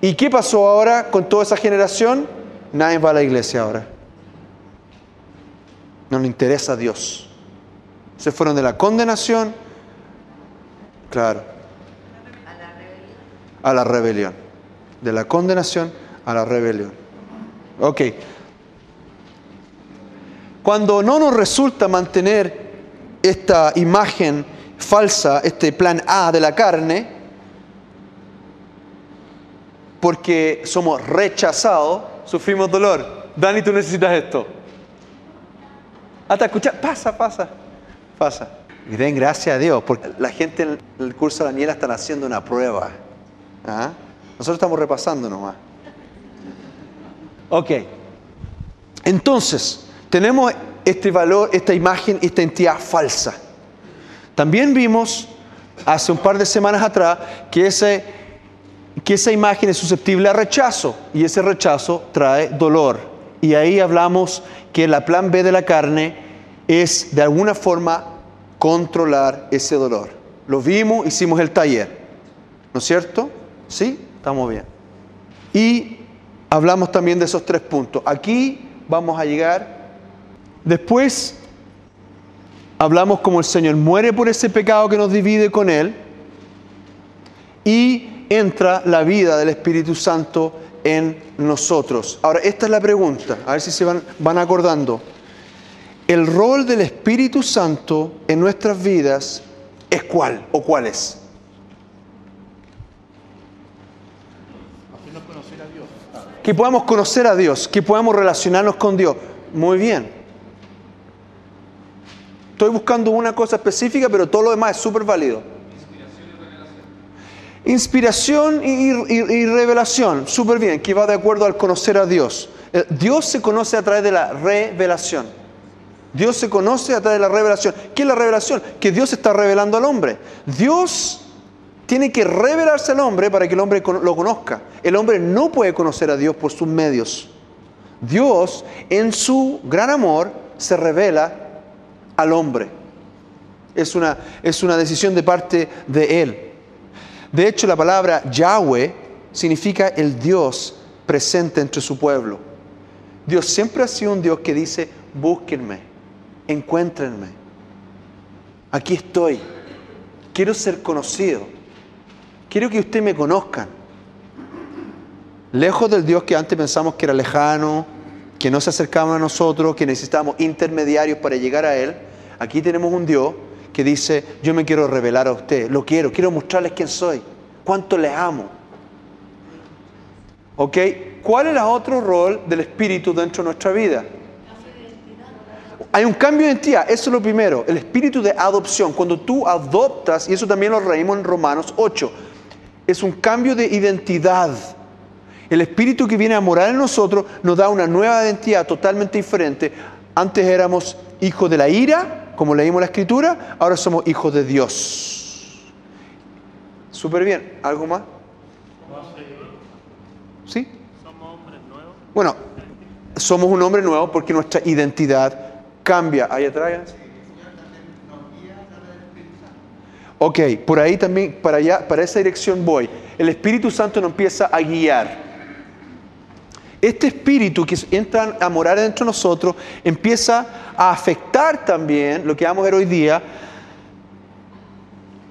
¿Y 0.00 0.14
qué 0.14 0.30
pasó 0.30 0.66
ahora 0.68 1.10
con 1.10 1.28
toda 1.28 1.42
esa 1.42 1.56
generación? 1.56 2.43
Nadie 2.74 2.98
va 2.98 3.10
a 3.10 3.12
la 3.14 3.22
iglesia 3.22 3.62
ahora. 3.62 3.86
No 6.10 6.18
le 6.18 6.26
interesa 6.26 6.72
a 6.72 6.76
Dios. 6.76 7.30
Se 8.16 8.32
fueron 8.32 8.56
de 8.56 8.62
la 8.62 8.76
condenación, 8.76 9.54
claro, 11.08 11.42
a 13.62 13.72
la 13.72 13.84
rebelión. 13.84 14.34
De 15.00 15.12
la 15.12 15.24
condenación 15.24 15.92
a 16.26 16.34
la 16.34 16.44
rebelión. 16.44 16.92
Ok. 17.80 18.00
Cuando 20.64 21.00
no 21.00 21.20
nos 21.20 21.32
resulta 21.32 21.86
mantener 21.86 22.72
esta 23.22 23.72
imagen 23.76 24.44
falsa, 24.78 25.40
este 25.44 25.72
plan 25.72 26.02
A 26.08 26.32
de 26.32 26.40
la 26.40 26.56
carne, 26.56 27.08
porque 30.00 30.62
somos 30.64 31.06
rechazados, 31.06 32.13
sufrimos 32.24 32.70
dolor. 32.70 33.28
Dani, 33.36 33.62
tú 33.62 33.72
necesitas 33.72 34.12
esto. 34.12 34.46
Hasta 36.28 36.46
escuchar, 36.46 36.80
pasa, 36.80 37.16
pasa, 37.16 37.48
pasa. 38.18 38.48
Y 38.90 38.96
den 38.96 39.14
gracias 39.14 39.56
a 39.56 39.58
Dios, 39.58 39.82
porque 39.84 40.10
la 40.18 40.28
gente 40.30 40.62
en 40.62 40.78
el 40.98 41.14
curso 41.14 41.44
de 41.44 41.50
Daniela 41.50 41.72
están 41.72 41.90
haciendo 41.90 42.26
una 42.26 42.44
prueba. 42.44 42.90
¿Ah? 43.66 43.90
Nosotros 44.38 44.56
estamos 44.56 44.78
repasando 44.78 45.28
nomás. 45.28 45.54
Ok. 47.48 47.70
Entonces, 49.04 49.86
tenemos 50.10 50.52
este 50.84 51.10
valor, 51.10 51.50
esta 51.52 51.72
imagen, 51.72 52.18
esta 52.20 52.42
entidad 52.42 52.78
falsa. 52.78 53.34
También 54.34 54.74
vimos 54.74 55.28
hace 55.86 56.12
un 56.12 56.18
par 56.18 56.38
de 56.38 56.46
semanas 56.46 56.82
atrás 56.82 57.18
que, 57.50 57.66
ese, 57.66 58.04
que 59.04 59.14
esa 59.14 59.30
imagen 59.30 59.68
es 59.68 59.76
susceptible 59.76 60.28
a 60.28 60.32
rechazo 60.32 60.96
y 61.12 61.24
ese 61.24 61.42
rechazo 61.42 62.04
trae 62.12 62.48
dolor. 62.48 62.98
Y 63.42 63.54
ahí 63.54 63.78
hablamos 63.78 64.42
que 64.72 64.88
la 64.88 65.04
plan 65.04 65.30
B 65.30 65.42
de 65.42 65.52
la 65.52 65.62
carne 65.62 66.16
es 66.66 67.14
de 67.14 67.20
alguna 67.20 67.54
forma 67.54 68.04
controlar 68.58 69.48
ese 69.50 69.76
dolor. 69.76 70.08
Lo 70.46 70.62
vimos, 70.62 71.06
hicimos 71.06 71.38
el 71.38 71.50
taller. 71.50 72.04
¿No 72.72 72.78
es 72.78 72.84
cierto? 72.84 73.28
¿Sí? 73.68 73.98
Estamos 74.16 74.48
bien. 74.48 74.64
Y 75.52 75.98
hablamos 76.48 76.90
también 76.90 77.18
de 77.18 77.26
esos 77.26 77.44
tres 77.44 77.60
puntos. 77.60 78.02
Aquí 78.06 78.66
vamos 78.88 79.20
a 79.20 79.26
llegar. 79.26 79.92
Después 80.64 81.38
hablamos 82.78 83.20
como 83.20 83.38
el 83.38 83.44
Señor 83.44 83.76
muere 83.76 84.14
por 84.14 84.30
ese 84.30 84.48
pecado 84.48 84.88
que 84.88 84.96
nos 84.96 85.12
divide 85.12 85.50
con 85.50 85.68
Él. 85.68 85.94
Y 87.66 88.13
entra 88.28 88.82
la 88.84 89.02
vida 89.02 89.36
del 89.36 89.48
Espíritu 89.48 89.94
Santo 89.94 90.52
en 90.82 91.22
nosotros. 91.38 92.18
Ahora, 92.22 92.40
esta 92.40 92.66
es 92.66 92.70
la 92.70 92.80
pregunta, 92.80 93.38
a 93.46 93.52
ver 93.52 93.60
si 93.60 93.70
se 93.70 93.84
van, 93.84 94.02
van 94.18 94.38
acordando. 94.38 95.00
El 96.06 96.26
rol 96.26 96.66
del 96.66 96.82
Espíritu 96.82 97.42
Santo 97.42 98.20
en 98.28 98.40
nuestras 98.40 98.82
vidas 98.82 99.42
es 99.88 100.04
cuál 100.04 100.46
o 100.52 100.62
cuál 100.62 100.86
es. 100.86 101.18
Que 106.42 106.54
podamos 106.54 106.82
conocer 106.84 107.26
a 107.26 107.34
Dios, 107.34 107.66
que 107.66 107.80
podamos 107.80 108.14
relacionarnos 108.14 108.76
con 108.76 108.98
Dios. 108.98 109.16
Muy 109.54 109.78
bien. 109.78 110.12
Estoy 112.52 112.68
buscando 112.68 113.10
una 113.10 113.34
cosa 113.34 113.56
específica, 113.56 114.08
pero 114.10 114.28
todo 114.28 114.42
lo 114.42 114.50
demás 114.50 114.76
es 114.76 114.82
súper 114.82 115.04
válido. 115.04 115.53
Inspiración 117.66 118.62
y, 118.62 119.46
revelación, 119.46 120.28
súper 120.28 120.58
bien, 120.58 120.80
que 120.80 120.92
va 120.92 121.06
de 121.06 121.14
acuerdo 121.14 121.46
al 121.46 121.56
conocer 121.56 121.96
a 121.96 122.04
Dios. 122.04 122.50
Eh, 122.72 122.84
Dios 122.90 123.24
se 123.24 123.40
conoce 123.40 123.76
a 123.76 123.82
través 123.82 124.02
de 124.02 124.12
la 124.12 124.32
revelación. 124.32 125.26
Dios 126.12 126.36
se 126.36 126.50
conoce 126.50 126.94
a 126.94 127.00
través 127.00 127.18
de 127.18 127.26
la 127.26 127.34
revelación. 127.34 127.74
¿Qué 127.94 128.02
es 128.02 128.08
la 128.08 128.14
revelación? 128.14 128.62
Que 128.78 128.92
Dios 128.92 129.12
está 129.12 129.32
revelando 129.32 129.78
al 129.78 129.84
hombre. 129.84 130.18
Dios 130.44 131.22
tiene 131.86 132.12
que 132.12 132.24
revelarse 132.24 132.92
al 132.92 133.00
hombre 133.00 133.30
para 133.30 133.48
que 133.48 133.54
el 133.54 133.60
hombre 133.60 133.82
lo 134.02 134.14
conozca. 134.14 134.60
El 134.82 134.94
hombre 134.96 135.18
no 135.18 135.50
puede 135.50 135.72
conocer 135.72 136.10
a 136.10 136.16
Dios 136.16 136.36
por 136.36 136.52
sus 136.52 136.68
medios. 136.68 137.30
Dios, 138.00 138.64
en 138.90 139.12
su 139.12 139.60
gran 139.64 139.90
amor, 139.90 140.30
se 140.58 140.76
revela 140.76 141.32
al 142.16 142.32
hombre. 142.32 142.68
Es 143.74 143.94
una, 143.94 144.18
es 144.42 144.62
una 144.62 144.76
decisión 144.76 145.14
de 145.14 145.22
parte 145.22 145.68
de 145.86 146.22
Él. 146.22 146.43
De 147.34 147.48
hecho, 147.48 147.66
la 147.66 147.74
palabra 147.74 148.22
Yahweh 148.30 148.94
significa 149.32 149.88
el 149.88 150.20
Dios 150.20 150.76
presente 151.04 151.60
entre 151.60 151.82
su 151.82 151.98
pueblo. 151.98 152.38
Dios 153.26 153.46
siempre 153.46 153.82
ha 153.82 153.88
sido 153.88 154.12
un 154.12 154.22
Dios 154.22 154.38
que 154.38 154.54
dice, 154.54 154.88
búsquenme, 155.12 155.80
encuéntrenme. 156.46 157.26
Aquí 158.70 158.94
estoy. 158.94 159.40
Quiero 160.32 160.54
ser 160.54 160.80
conocido. 160.80 161.40
Quiero 162.48 162.70
que 162.70 162.78
ustedes 162.78 163.04
me 163.04 163.16
conozcan. 163.16 163.66
Lejos 165.50 165.90
del 165.90 166.06
Dios 166.06 166.22
que 166.22 166.36
antes 166.36 166.56
pensamos 166.56 166.94
que 166.94 167.06
era 167.06 167.14
lejano, 167.14 167.84
que 168.38 168.48
no 168.48 168.60
se 168.60 168.70
acercaba 168.70 169.16
a 169.16 169.18
nosotros, 169.18 169.74
que 169.74 169.86
necesitábamos 169.86 170.36
intermediarios 170.38 171.18
para 171.18 171.34
llegar 171.34 171.64
a 171.64 171.74
Él, 171.74 171.96
aquí 172.38 172.62
tenemos 172.62 172.92
un 172.92 173.04
Dios 173.04 173.34
que 173.74 173.84
dice, 173.84 174.24
yo 174.42 174.54
me 174.54 174.64
quiero 174.64 174.86
revelar 174.86 175.28
a 175.28 175.32
usted, 175.32 175.68
lo 175.68 175.84
quiero, 175.84 176.10
quiero 176.10 176.30
mostrarles 176.30 176.72
quién 176.72 176.88
soy, 176.88 177.20
cuánto 177.62 177.98
les 177.98 178.12
amo. 178.12 178.46
¿Ok? 180.56 180.78
¿Cuál 181.22 181.48
es 181.48 181.52
el 181.52 181.58
otro 181.58 182.00
rol 182.00 182.40
del 182.46 182.60
Espíritu 182.60 183.12
dentro 183.12 183.42
de 183.42 183.48
nuestra 183.48 183.72
vida? 183.72 184.04
Hay 185.92 186.04
un 186.04 186.12
cambio 186.12 186.46
de 186.46 186.52
identidad, 186.52 186.90
eso 186.90 187.10
es 187.10 187.12
lo 187.12 187.20
primero, 187.20 187.64
el 187.68 187.76
espíritu 187.76 188.20
de 188.20 188.30
adopción. 188.30 188.92
Cuando 188.92 189.20
tú 189.20 189.46
adoptas, 189.46 190.28
y 190.28 190.32
eso 190.32 190.46
también 190.46 190.72
lo 190.72 190.80
reímos 190.80 191.18
en 191.18 191.24
Romanos 191.24 191.72
8, 191.76 192.10
es 192.86 193.02
un 193.02 193.12
cambio 193.12 193.54
de 193.54 193.66
identidad. 193.66 194.50
El 195.48 195.60
espíritu 195.60 196.08
que 196.08 196.16
viene 196.16 196.34
a 196.34 196.40
morar 196.40 196.70
en 196.70 196.78
nosotros 196.78 197.26
nos 197.42 197.56
da 197.56 197.68
una 197.68 197.86
nueva 197.86 198.24
identidad 198.24 198.66
totalmente 198.66 199.18
diferente. 199.18 199.72
Antes 200.14 200.44
éramos 200.46 200.96
hijos 201.20 201.48
de 201.48 201.58
la 201.58 201.68
ira, 201.68 202.23
como 202.36 202.54
leímos 202.54 202.80
la 202.80 202.86
escritura, 202.86 203.56
ahora 203.58 203.76
somos 203.76 204.06
hijos 204.06 204.32
de 204.32 204.44
Dios. 204.44 205.72
Súper 206.90 207.24
bien, 207.24 207.58
¿algo 207.62 207.86
más? 207.86 208.02
¿Sí? 210.46 210.68
Somos 211.02 211.34
hombres 211.34 211.60
nuevos. 211.68 211.94
Bueno, 212.14 212.36
somos 213.16 213.48
un 213.48 213.62
hombre 213.62 213.82
nuevo 213.82 214.10
porque 214.10 214.32
nuestra 214.32 214.60
identidad 214.64 215.62
cambia. 215.82 216.28
Ahí 216.30 216.44
atrás. 216.44 216.94
Ok, 220.18 220.38
por 220.64 220.78
ahí 220.78 220.96
también, 220.96 221.38
para 221.42 221.58
allá, 221.58 221.86
para 221.86 222.02
esa 222.02 222.18
dirección 222.18 222.64
voy. 222.64 222.88
El 223.18 223.28
Espíritu 223.28 223.70
Santo 223.70 224.00
nos 224.00 224.10
empieza 224.10 224.46
a 224.46 224.60
guiar. 224.60 225.23
Este 226.84 227.06
espíritu 227.06 227.64
que 227.64 227.78
entra 227.92 228.36
a 228.38 228.50
morar 228.50 228.78
dentro 228.78 229.06
de 229.06 229.08
nosotros 229.08 229.54
empieza 229.82 230.74
a 230.76 230.90
afectar 230.90 231.64
también 231.64 232.26
lo 232.26 232.36
que 232.36 232.44
vamos 232.44 232.60
a 232.60 232.64
ver 232.66 232.74
hoy 232.74 232.84
día, 232.84 233.22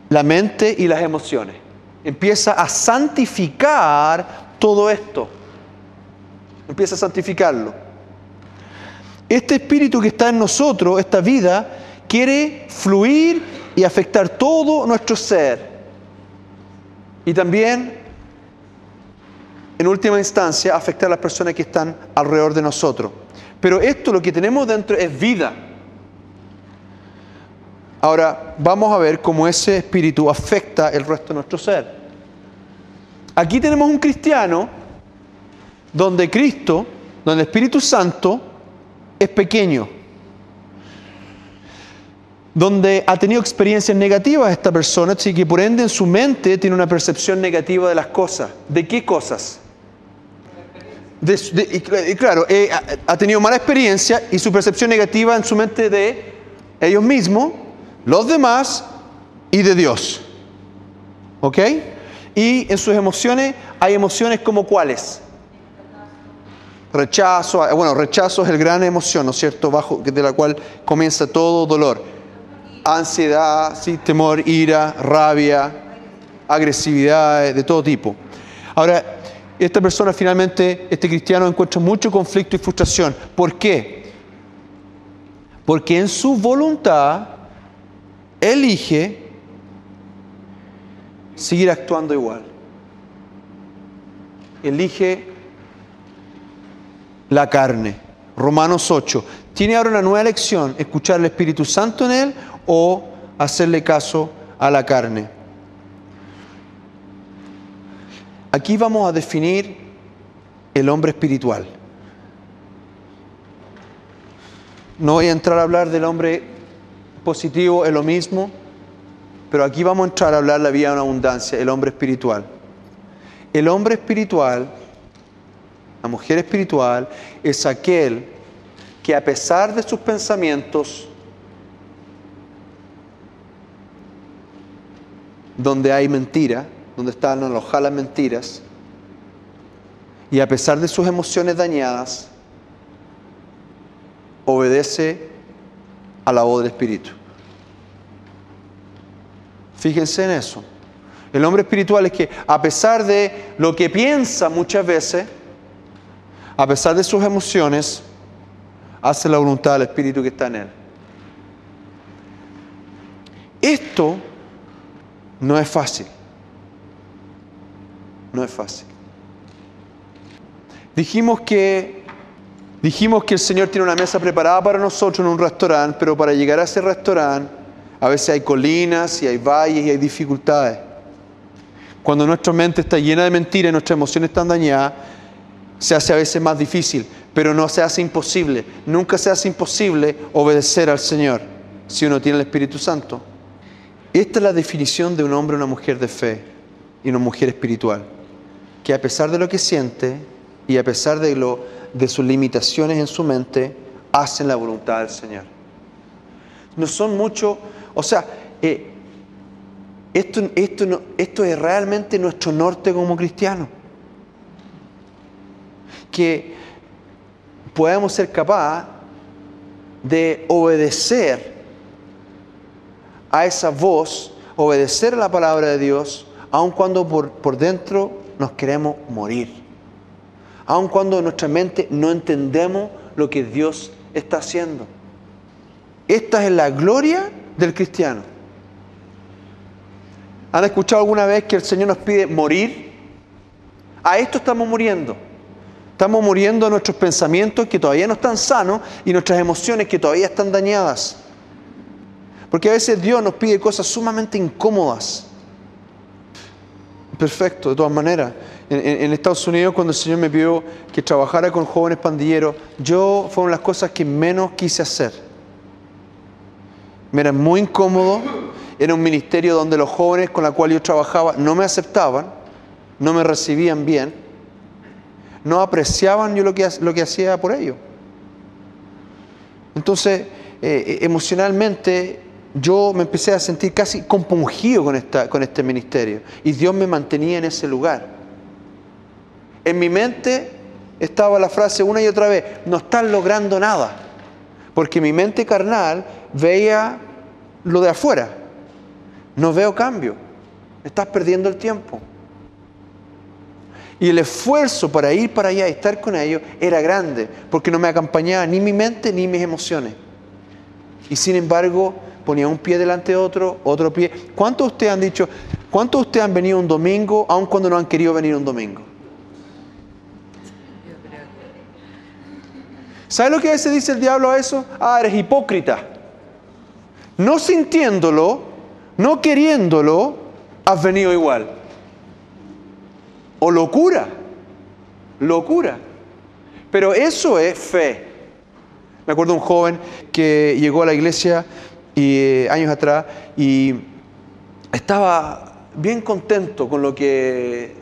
la 0.09 0.23
mente 0.23 0.75
y 0.75 0.87
las 0.87 0.99
emociones. 1.03 1.55
Empieza 2.03 2.53
a 2.53 2.67
santificar 2.67 4.55
todo 4.57 4.89
esto. 4.89 5.29
Empieza 6.67 6.95
a 6.95 6.97
santificarlo. 6.97 7.71
Este 9.29 9.53
espíritu 9.53 10.01
que 10.01 10.07
está 10.07 10.29
en 10.29 10.39
nosotros, 10.39 10.99
esta 10.99 11.21
vida, 11.21 11.69
quiere 12.07 12.65
fluir 12.67 13.43
y 13.75 13.83
afectar 13.83 14.27
todo 14.27 14.87
nuestro 14.87 15.15
ser. 15.15 15.69
Y 17.25 17.33
también, 17.35 18.02
en 19.83 19.87
última 19.89 20.17
instancia, 20.17 20.73
afectar 20.75 21.07
a 21.07 21.09
las 21.11 21.19
personas 21.19 21.53
que 21.53 21.63
están 21.63 21.93
alrededor 22.15 22.53
de 22.53 22.61
nosotros. 22.61 23.11
Pero 23.59 23.81
esto 23.81 24.13
lo 24.13 24.21
que 24.21 24.31
tenemos 24.31 24.65
dentro 24.65 24.97
es 24.97 25.19
vida. 25.19 25.53
Ahora, 27.99 28.55
vamos 28.57 28.93
a 28.93 28.97
ver 28.97 29.19
cómo 29.19 29.45
ese 29.45 29.77
espíritu 29.77 30.29
afecta 30.29 30.87
el 30.89 31.03
resto 31.03 31.29
de 31.29 31.33
nuestro 31.33 31.57
ser. 31.57 32.03
Aquí 33.35 33.59
tenemos 33.59 33.89
un 33.89 33.99
cristiano 33.99 34.69
donde 35.91 36.29
Cristo, 36.29 36.85
donde 37.25 37.41
el 37.41 37.47
Espíritu 37.47 37.81
Santo 37.81 38.41
es 39.19 39.29
pequeño. 39.29 39.87
donde 42.55 43.03
ha 43.07 43.17
tenido 43.17 43.41
experiencias 43.41 43.97
negativas 43.97 44.51
esta 44.51 44.71
persona, 44.71 45.13
así 45.13 45.33
que 45.33 45.43
por 45.43 45.59
ende 45.59 45.81
en 45.81 45.89
su 45.89 46.05
mente 46.05 46.57
tiene 46.59 46.75
una 46.75 46.85
percepción 46.85 47.41
negativa 47.41 47.89
de 47.89 47.95
las 47.95 48.07
cosas. 48.07 48.51
¿De 48.69 48.87
qué 48.87 49.03
cosas? 49.03 49.59
Y 51.23 51.79
cl- 51.79 52.09
y 52.11 52.15
claro, 52.15 52.45
eh, 52.49 52.69
ha- 53.07 53.17
tenido 53.17 53.39
mala 53.39 53.55
experiencia 53.55 54.23
y 54.31 54.37
su 54.39 54.51
percepción 54.51 54.89
negativa 54.89 55.35
en 55.35 55.43
su 55.43 55.55
mente 55.55 55.89
de 55.89 56.33
ellos 56.81 57.01
mismos, 57.01 57.53
los 58.05 58.27
demás 58.27 58.83
y 59.49 59.61
de 59.61 59.73
Dios. 59.73 60.21
¿Ok? 61.39 61.59
Y 62.35 62.69
en 62.71 62.77
sus 62.77 62.93
emociones 62.95 63.55
hay 63.79 63.93
emociones 63.93 64.39
como 64.41 64.65
cuáles? 64.65 65.21
Rechazo, 66.91 67.67
eh, 67.67 67.73
bueno, 67.73 67.93
rechazo 67.95 68.43
es 68.43 68.49
el 68.49 68.57
gran 68.57 68.83
emoción, 68.83 69.25
¿no 69.25 69.31
es 69.31 69.37
cierto? 69.37 69.71
Bajo, 69.71 70.01
de 70.03 70.21
la 70.21 70.33
cual 70.33 70.55
comienza 70.85 71.25
todo 71.25 71.65
dolor. 71.65 72.03
Ansiedad, 72.83 73.75
sí, 73.81 73.97
temor, 73.97 74.47
ira, 74.47 74.93
rabia, 74.99 75.73
agresividad 76.47 77.47
eh, 77.47 77.53
de 77.53 77.63
todo 77.63 77.81
tipo. 77.81 78.15
Ahora, 78.75 79.12
esta 79.59 79.81
persona 79.81 80.13
finalmente, 80.13 80.87
este 80.89 81.07
cristiano, 81.07 81.47
encuentra 81.47 81.79
mucho 81.79 82.11
conflicto 82.11 82.55
y 82.55 82.59
frustración. 82.59 83.15
¿Por 83.35 83.57
qué? 83.57 84.11
Porque 85.65 85.97
en 85.97 86.07
su 86.07 86.35
voluntad 86.35 87.27
elige 88.41 89.29
seguir 91.35 91.69
actuando 91.69 92.13
igual. 92.13 92.43
Elige 94.63 95.25
la 97.29 97.49
carne. 97.49 97.95
Romanos 98.35 98.89
8. 98.89 99.25
Tiene 99.53 99.75
ahora 99.75 99.91
una 99.91 100.01
nueva 100.01 100.21
elección, 100.21 100.75
escuchar 100.77 101.19
al 101.19 101.25
Espíritu 101.25 101.63
Santo 101.63 102.05
en 102.05 102.11
él 102.11 102.33
o 102.65 103.03
hacerle 103.37 103.83
caso 103.83 104.31
a 104.57 104.71
la 104.71 104.85
carne. 104.85 105.42
Aquí 108.55 108.77
vamos 108.77 109.09
a 109.09 109.11
definir 109.11 109.75
el 110.75 110.87
hombre 110.87 111.09
espiritual. 111.09 111.65
No 114.99 115.13
voy 115.13 115.25
a 115.25 115.31
entrar 115.31 115.57
a 115.57 115.63
hablar 115.63 115.89
del 115.89 116.03
hombre 116.03 116.43
positivo, 117.23 117.83
es 117.83 117.91
lo 117.91 118.03
mismo, 118.03 118.51
pero 119.49 119.63
aquí 119.63 119.81
vamos 119.81 120.05
a 120.05 120.09
entrar 120.09 120.35
a 120.35 120.37
hablar 120.37 120.61
la 120.61 120.69
vida 120.69 120.93
en 120.93 120.99
abundancia, 120.99 121.57
el 121.57 121.67
hombre 121.67 121.89
espiritual. 121.89 122.45
El 123.51 123.67
hombre 123.67 123.95
espiritual, 123.95 124.69
la 126.03 126.07
mujer 126.07 126.37
espiritual, 126.37 127.09
es 127.41 127.65
aquel 127.65 128.23
que 129.01 129.15
a 129.15 129.25
pesar 129.25 129.73
de 129.73 129.81
sus 129.81 129.99
pensamientos, 129.99 131.07
donde 135.57 135.91
hay 135.91 136.07
mentira, 136.07 136.67
donde 136.95 137.11
están 137.11 137.43
alojadas 137.43 137.83
las 137.83 137.91
mentiras, 137.91 138.61
y 140.31 140.39
a 140.39 140.47
pesar 140.47 140.79
de 140.79 140.87
sus 140.87 141.07
emociones 141.07 141.57
dañadas, 141.57 142.27
obedece 144.45 145.29
a 146.25 146.33
la 146.33 146.43
voz 146.43 146.63
del 146.63 146.71
Espíritu. 146.71 147.11
Fíjense 149.77 150.23
en 150.23 150.31
eso. 150.31 150.63
El 151.31 151.43
hombre 151.45 151.63
espiritual 151.63 152.05
es 152.05 152.11
que 152.11 152.29
a 152.47 152.61
pesar 152.61 153.03
de 153.03 153.53
lo 153.57 153.75
que 153.75 153.89
piensa 153.89 154.49
muchas 154.49 154.85
veces, 154.85 155.25
a 156.55 156.67
pesar 156.67 156.95
de 156.95 157.03
sus 157.03 157.23
emociones, 157.23 158.03
hace 159.01 159.27
la 159.27 159.37
voluntad 159.37 159.73
del 159.73 159.83
Espíritu 159.83 160.21
que 160.21 160.29
está 160.29 160.47
en 160.47 160.55
él. 160.55 160.67
Esto 163.61 164.17
no 165.39 165.57
es 165.57 165.67
fácil. 165.67 166.07
No 168.33 168.43
es 168.43 168.51
fácil. 168.51 168.85
Dijimos 170.95 171.41
que 171.41 172.03
dijimos 172.81 173.23
que 173.23 173.35
el 173.35 173.39
Señor 173.39 173.69
tiene 173.69 173.83
una 173.83 173.95
mesa 173.95 174.19
preparada 174.19 174.61
para 174.61 174.77
nosotros 174.77 175.25
en 175.25 175.31
un 175.31 175.39
restaurante, 175.39 175.97
pero 175.99 176.17
para 176.17 176.33
llegar 176.33 176.59
a 176.59 176.63
ese 176.63 176.81
restaurante 176.81 177.49
a 177.99 178.09
veces 178.09 178.29
hay 178.29 178.41
colinas 178.41 179.23
y 179.23 179.27
hay 179.27 179.37
valles 179.37 179.85
y 179.85 179.89
hay 179.91 179.97
dificultades. 179.97 180.77
Cuando 182.03 182.27
nuestra 182.27 182.51
mente 182.51 182.81
está 182.81 182.99
llena 182.99 183.23
de 183.23 183.29
mentiras 183.29 183.69
y 183.69 183.71
nuestras 183.71 183.95
emociones 183.95 184.29
están 184.29 184.49
dañadas, 184.49 184.91
se 185.79 185.95
hace 185.95 186.11
a 186.11 186.17
veces 186.17 186.41
más 186.41 186.57
difícil, 186.57 187.05
pero 187.33 187.53
no 187.53 187.69
se 187.69 187.81
hace 187.81 188.01
imposible. 188.01 188.65
Nunca 188.85 189.17
se 189.17 189.29
hace 189.29 189.47
imposible 189.47 190.17
obedecer 190.33 190.89
al 190.89 190.99
Señor 190.99 191.41
si 191.87 192.05
uno 192.05 192.21
tiene 192.21 192.39
el 192.39 192.45
Espíritu 192.45 192.77
Santo. 192.77 193.21
Esta 194.11 194.39
es 194.39 194.43
la 194.43 194.53
definición 194.53 195.15
de 195.15 195.23
un 195.23 195.33
hombre 195.33 195.55
o 195.55 195.57
una 195.57 195.65
mujer 195.65 195.97
de 195.97 196.07
fe 196.07 196.41
y 197.03 197.09
una 197.09 197.19
mujer 197.19 197.49
espiritual, 197.49 198.03
que 198.83 198.93
a 198.93 199.01
pesar 199.01 199.31
de 199.31 199.39
lo 199.39 199.47
que 199.47 199.57
siente 199.57 200.17
y 200.67 200.77
a 200.77 200.83
pesar 200.83 201.19
de, 201.19 201.35
lo, 201.35 201.59
de 201.93 202.07
sus 202.07 202.25
limitaciones 202.25 202.97
en 202.97 203.07
su 203.07 203.23
mente, 203.23 203.75
hacen 204.11 204.47
la 204.47 204.55
voluntad 204.55 204.99
del 204.99 205.09
Señor. 205.09 205.43
No 206.75 206.85
son 206.87 207.17
muchos, 207.17 207.57
o 207.93 208.03
sea, 208.03 208.25
eh, 208.61 208.91
esto, 210.13 210.49
esto, 210.55 211.01
esto 211.17 211.43
es 211.43 211.57
realmente 211.57 212.19
nuestro 212.19 212.51
norte 212.51 212.93
como 212.93 213.15
cristianos. 213.15 213.67
Que 216.11 216.53
podamos 217.73 218.13
ser 218.13 218.31
capaces 218.31 218.89
de 220.03 220.45
obedecer 220.49 221.53
a 223.31 223.45
esa 223.45 223.69
voz, 223.69 224.33
obedecer 224.55 225.13
a 225.13 225.17
la 225.17 225.31
palabra 225.31 225.67
de 225.67 225.79
Dios, 225.79 226.27
aun 226.51 226.69
cuando 226.69 227.07
por, 227.07 227.31
por 227.31 227.57
dentro 227.57 228.22
nos 228.39 228.51
queremos 228.51 228.95
morir, 229.09 229.53
aun 230.65 230.87
cuando 230.87 231.17
en 231.17 231.23
nuestra 231.25 231.47
mente 231.47 231.87
no 231.89 232.11
entendemos 232.11 232.89
lo 233.15 233.29
que 233.29 233.43
Dios 233.43 233.91
está 234.13 234.37
haciendo. 234.37 234.85
Esta 236.07 236.45
es 236.45 236.51
la 236.51 236.69
gloria 236.69 237.31
del 237.57 237.73
cristiano. 237.73 238.21
¿Han 240.51 240.63
escuchado 240.65 241.01
alguna 241.01 241.25
vez 241.25 241.45
que 241.45 241.55
el 241.55 241.63
Señor 241.63 241.87
nos 241.87 241.97
pide 241.97 242.27
morir? 242.27 242.93
A 244.03 244.17
esto 244.17 244.37
estamos 244.37 244.67
muriendo. 244.67 245.15
Estamos 245.91 246.23
muriendo 246.23 246.69
nuestros 246.69 246.97
pensamientos 246.97 247.67
que 247.67 247.79
todavía 247.79 248.07
no 248.07 248.13
están 248.13 248.37
sanos 248.37 248.81
y 249.05 249.13
nuestras 249.13 249.39
emociones 249.39 249.87
que 249.87 249.97
todavía 249.97 250.25
están 250.25 250.51
dañadas. 250.51 251.17
Porque 252.51 252.69
a 252.69 252.73
veces 252.73 253.01
Dios 253.01 253.23
nos 253.23 253.35
pide 253.35 253.59
cosas 253.59 253.87
sumamente 253.87 254.37
incómodas. 254.37 255.27
Perfecto, 257.17 257.69
de 257.69 257.75
todas 257.75 257.91
maneras. 257.91 258.33
En, 258.69 259.13
Estados 259.13 259.47
Unidos, 259.47 259.73
cuando 259.73 259.91
el 259.91 259.95
Señor 259.95 260.17
me 260.17 260.29
pidió 260.29 260.63
que 260.91 261.01
trabajara 261.01 261.51
con 261.51 261.65
jóvenes 261.65 261.99
pandilleros, 261.99 262.55
yo 262.79 263.29
fueron 263.31 263.51
las 263.51 263.59
cosas 263.59 263.91
que 263.91 264.03
menos 264.03 264.51
quise 264.53 264.81
hacer. 264.81 265.13
Me 267.11 267.21
era 267.21 267.31
muy 267.31 267.61
incómodo. 267.61 268.21
Era 268.79 268.95
un 268.95 269.03
ministerio 269.03 269.53
donde 269.53 269.77
los 269.77 269.89
jóvenes 269.89 270.31
con 270.31 270.43
los 270.43 270.53
cuales 270.53 270.77
yo 270.77 270.81
trabajaba 270.81 271.35
no 271.37 271.53
me 271.53 271.63
aceptaban, 271.63 272.33
no 272.97 273.13
me 273.13 273.23
recibían 273.23 273.85
bien, 273.85 274.13
no 275.43 275.61
apreciaban 275.61 276.35
yo 276.35 276.43
lo 276.43 276.55
que, 276.55 276.67
lo 276.81 276.93
que 276.93 277.03
hacía 277.03 277.39
por 277.39 277.53
ellos. 277.53 277.75
Entonces, 279.75 280.25
eh, 280.61 280.99
emocionalmente, 281.01 282.19
yo 282.53 282.93
me 282.93 283.01
empecé 283.01 283.33
a 283.33 283.39
sentir 283.39 283.73
casi 283.73 284.03
compungido 284.03 284.83
con, 284.83 284.95
esta, 284.95 285.29
con 285.29 285.41
este 285.41 285.63
ministerio. 285.63 286.21
Y 286.43 286.51
Dios 286.51 286.73
me 286.73 286.85
mantenía 286.85 287.39
en 287.39 287.45
ese 287.45 287.67
lugar. 287.67 288.05
En 289.65 289.79
mi 289.79 289.89
mente 289.89 290.51
estaba 290.99 291.39
la 291.39 291.49
frase 291.49 291.81
una 291.81 292.01
y 292.01 292.07
otra 292.07 292.27
vez, 292.27 292.43
no 292.65 292.77
estás 292.77 293.03
logrando 293.05 293.59
nada. 293.59 293.95
Porque 294.73 295.01
mi 295.01 295.13
mente 295.13 295.45
carnal 295.45 296.05
veía 296.33 296.99
lo 297.63 297.81
de 297.81 297.89
afuera. 297.89 298.29
No 299.35 299.51
veo 299.53 299.73
cambio. 299.73 300.15
Estás 300.83 301.07
perdiendo 301.07 301.49
el 301.49 301.55
tiempo. 301.55 301.99
Y 303.99 304.09
el 304.09 304.19
esfuerzo 304.19 304.91
para 304.91 305.13
ir 305.13 305.33
para 305.33 305.49
allá 305.49 305.67
y 305.67 305.71
estar 305.71 306.01
con 306.01 306.15
ellos 306.15 306.41
era 306.59 306.81
grande, 306.81 307.27
porque 307.49 307.71
no 307.71 307.79
me 307.79 307.87
acompañaba 307.87 308.45
ni 308.45 308.59
mi 308.59 308.73
mente 308.73 309.13
ni 309.13 309.27
mis 309.27 309.41
emociones. 309.41 309.93
Y 311.09 311.15
sin 311.15 311.35
embargo, 311.35 311.93
ponía 312.25 312.47
un 312.47 312.57
pie 312.57 312.77
delante 312.77 313.11
de 313.11 313.17
otro, 313.17 313.59
otro 313.63 313.91
pie. 313.91 314.11
¿Cuántos 314.35 314.67
de 314.67 314.73
ustedes 314.73 314.93
han 314.93 315.01
dicho, 315.01 315.27
cuántos 315.69 316.01
de 316.01 316.07
ustedes 316.07 316.23
han 316.25 316.33
venido 316.33 316.59
un 316.59 316.67
domingo, 316.67 317.25
aun 317.29 317.45
cuando 317.45 317.69
no 317.69 317.77
han 317.77 317.85
querido 317.85 318.13
venir 318.13 318.35
un 318.35 318.45
domingo? 318.45 318.81
¿Sabe 323.07 323.29
lo 323.29 323.39
que 323.39 323.49
a 323.49 323.51
veces 323.51 323.71
dice 323.71 323.91
el 323.91 323.99
diablo 323.99 324.31
a 324.31 324.39
eso? 324.39 324.65
Ah, 324.79 324.97
eres 324.99 325.13
hipócrita. 325.13 325.87
No 327.17 327.37
sintiéndolo, 327.37 328.41
no 328.97 329.21
queriéndolo, 329.21 330.15
has 330.65 330.81
venido 330.81 331.13
igual. 331.13 331.47
O 333.39 333.51
locura. 333.51 334.07
Locura. 335.19 335.77
Pero 336.71 336.93
eso 336.93 337.37
es 337.37 337.59
fe. 337.59 338.12
Me 339.05 339.13
acuerdo 339.13 339.33
de 339.33 339.39
un 339.39 339.45
joven 339.45 339.79
que 340.11 340.55
llegó 340.59 340.83
a 340.83 340.85
la 340.85 340.93
iglesia 340.93 341.45
eh, 341.95 342.47
años 342.49 342.69
atrás 342.71 343.05
y 343.35 343.73
estaba 344.71 345.67
bien 345.75 346.01
contento 346.01 346.69
con 346.69 346.81
lo 346.81 346.95
que, 346.95 347.73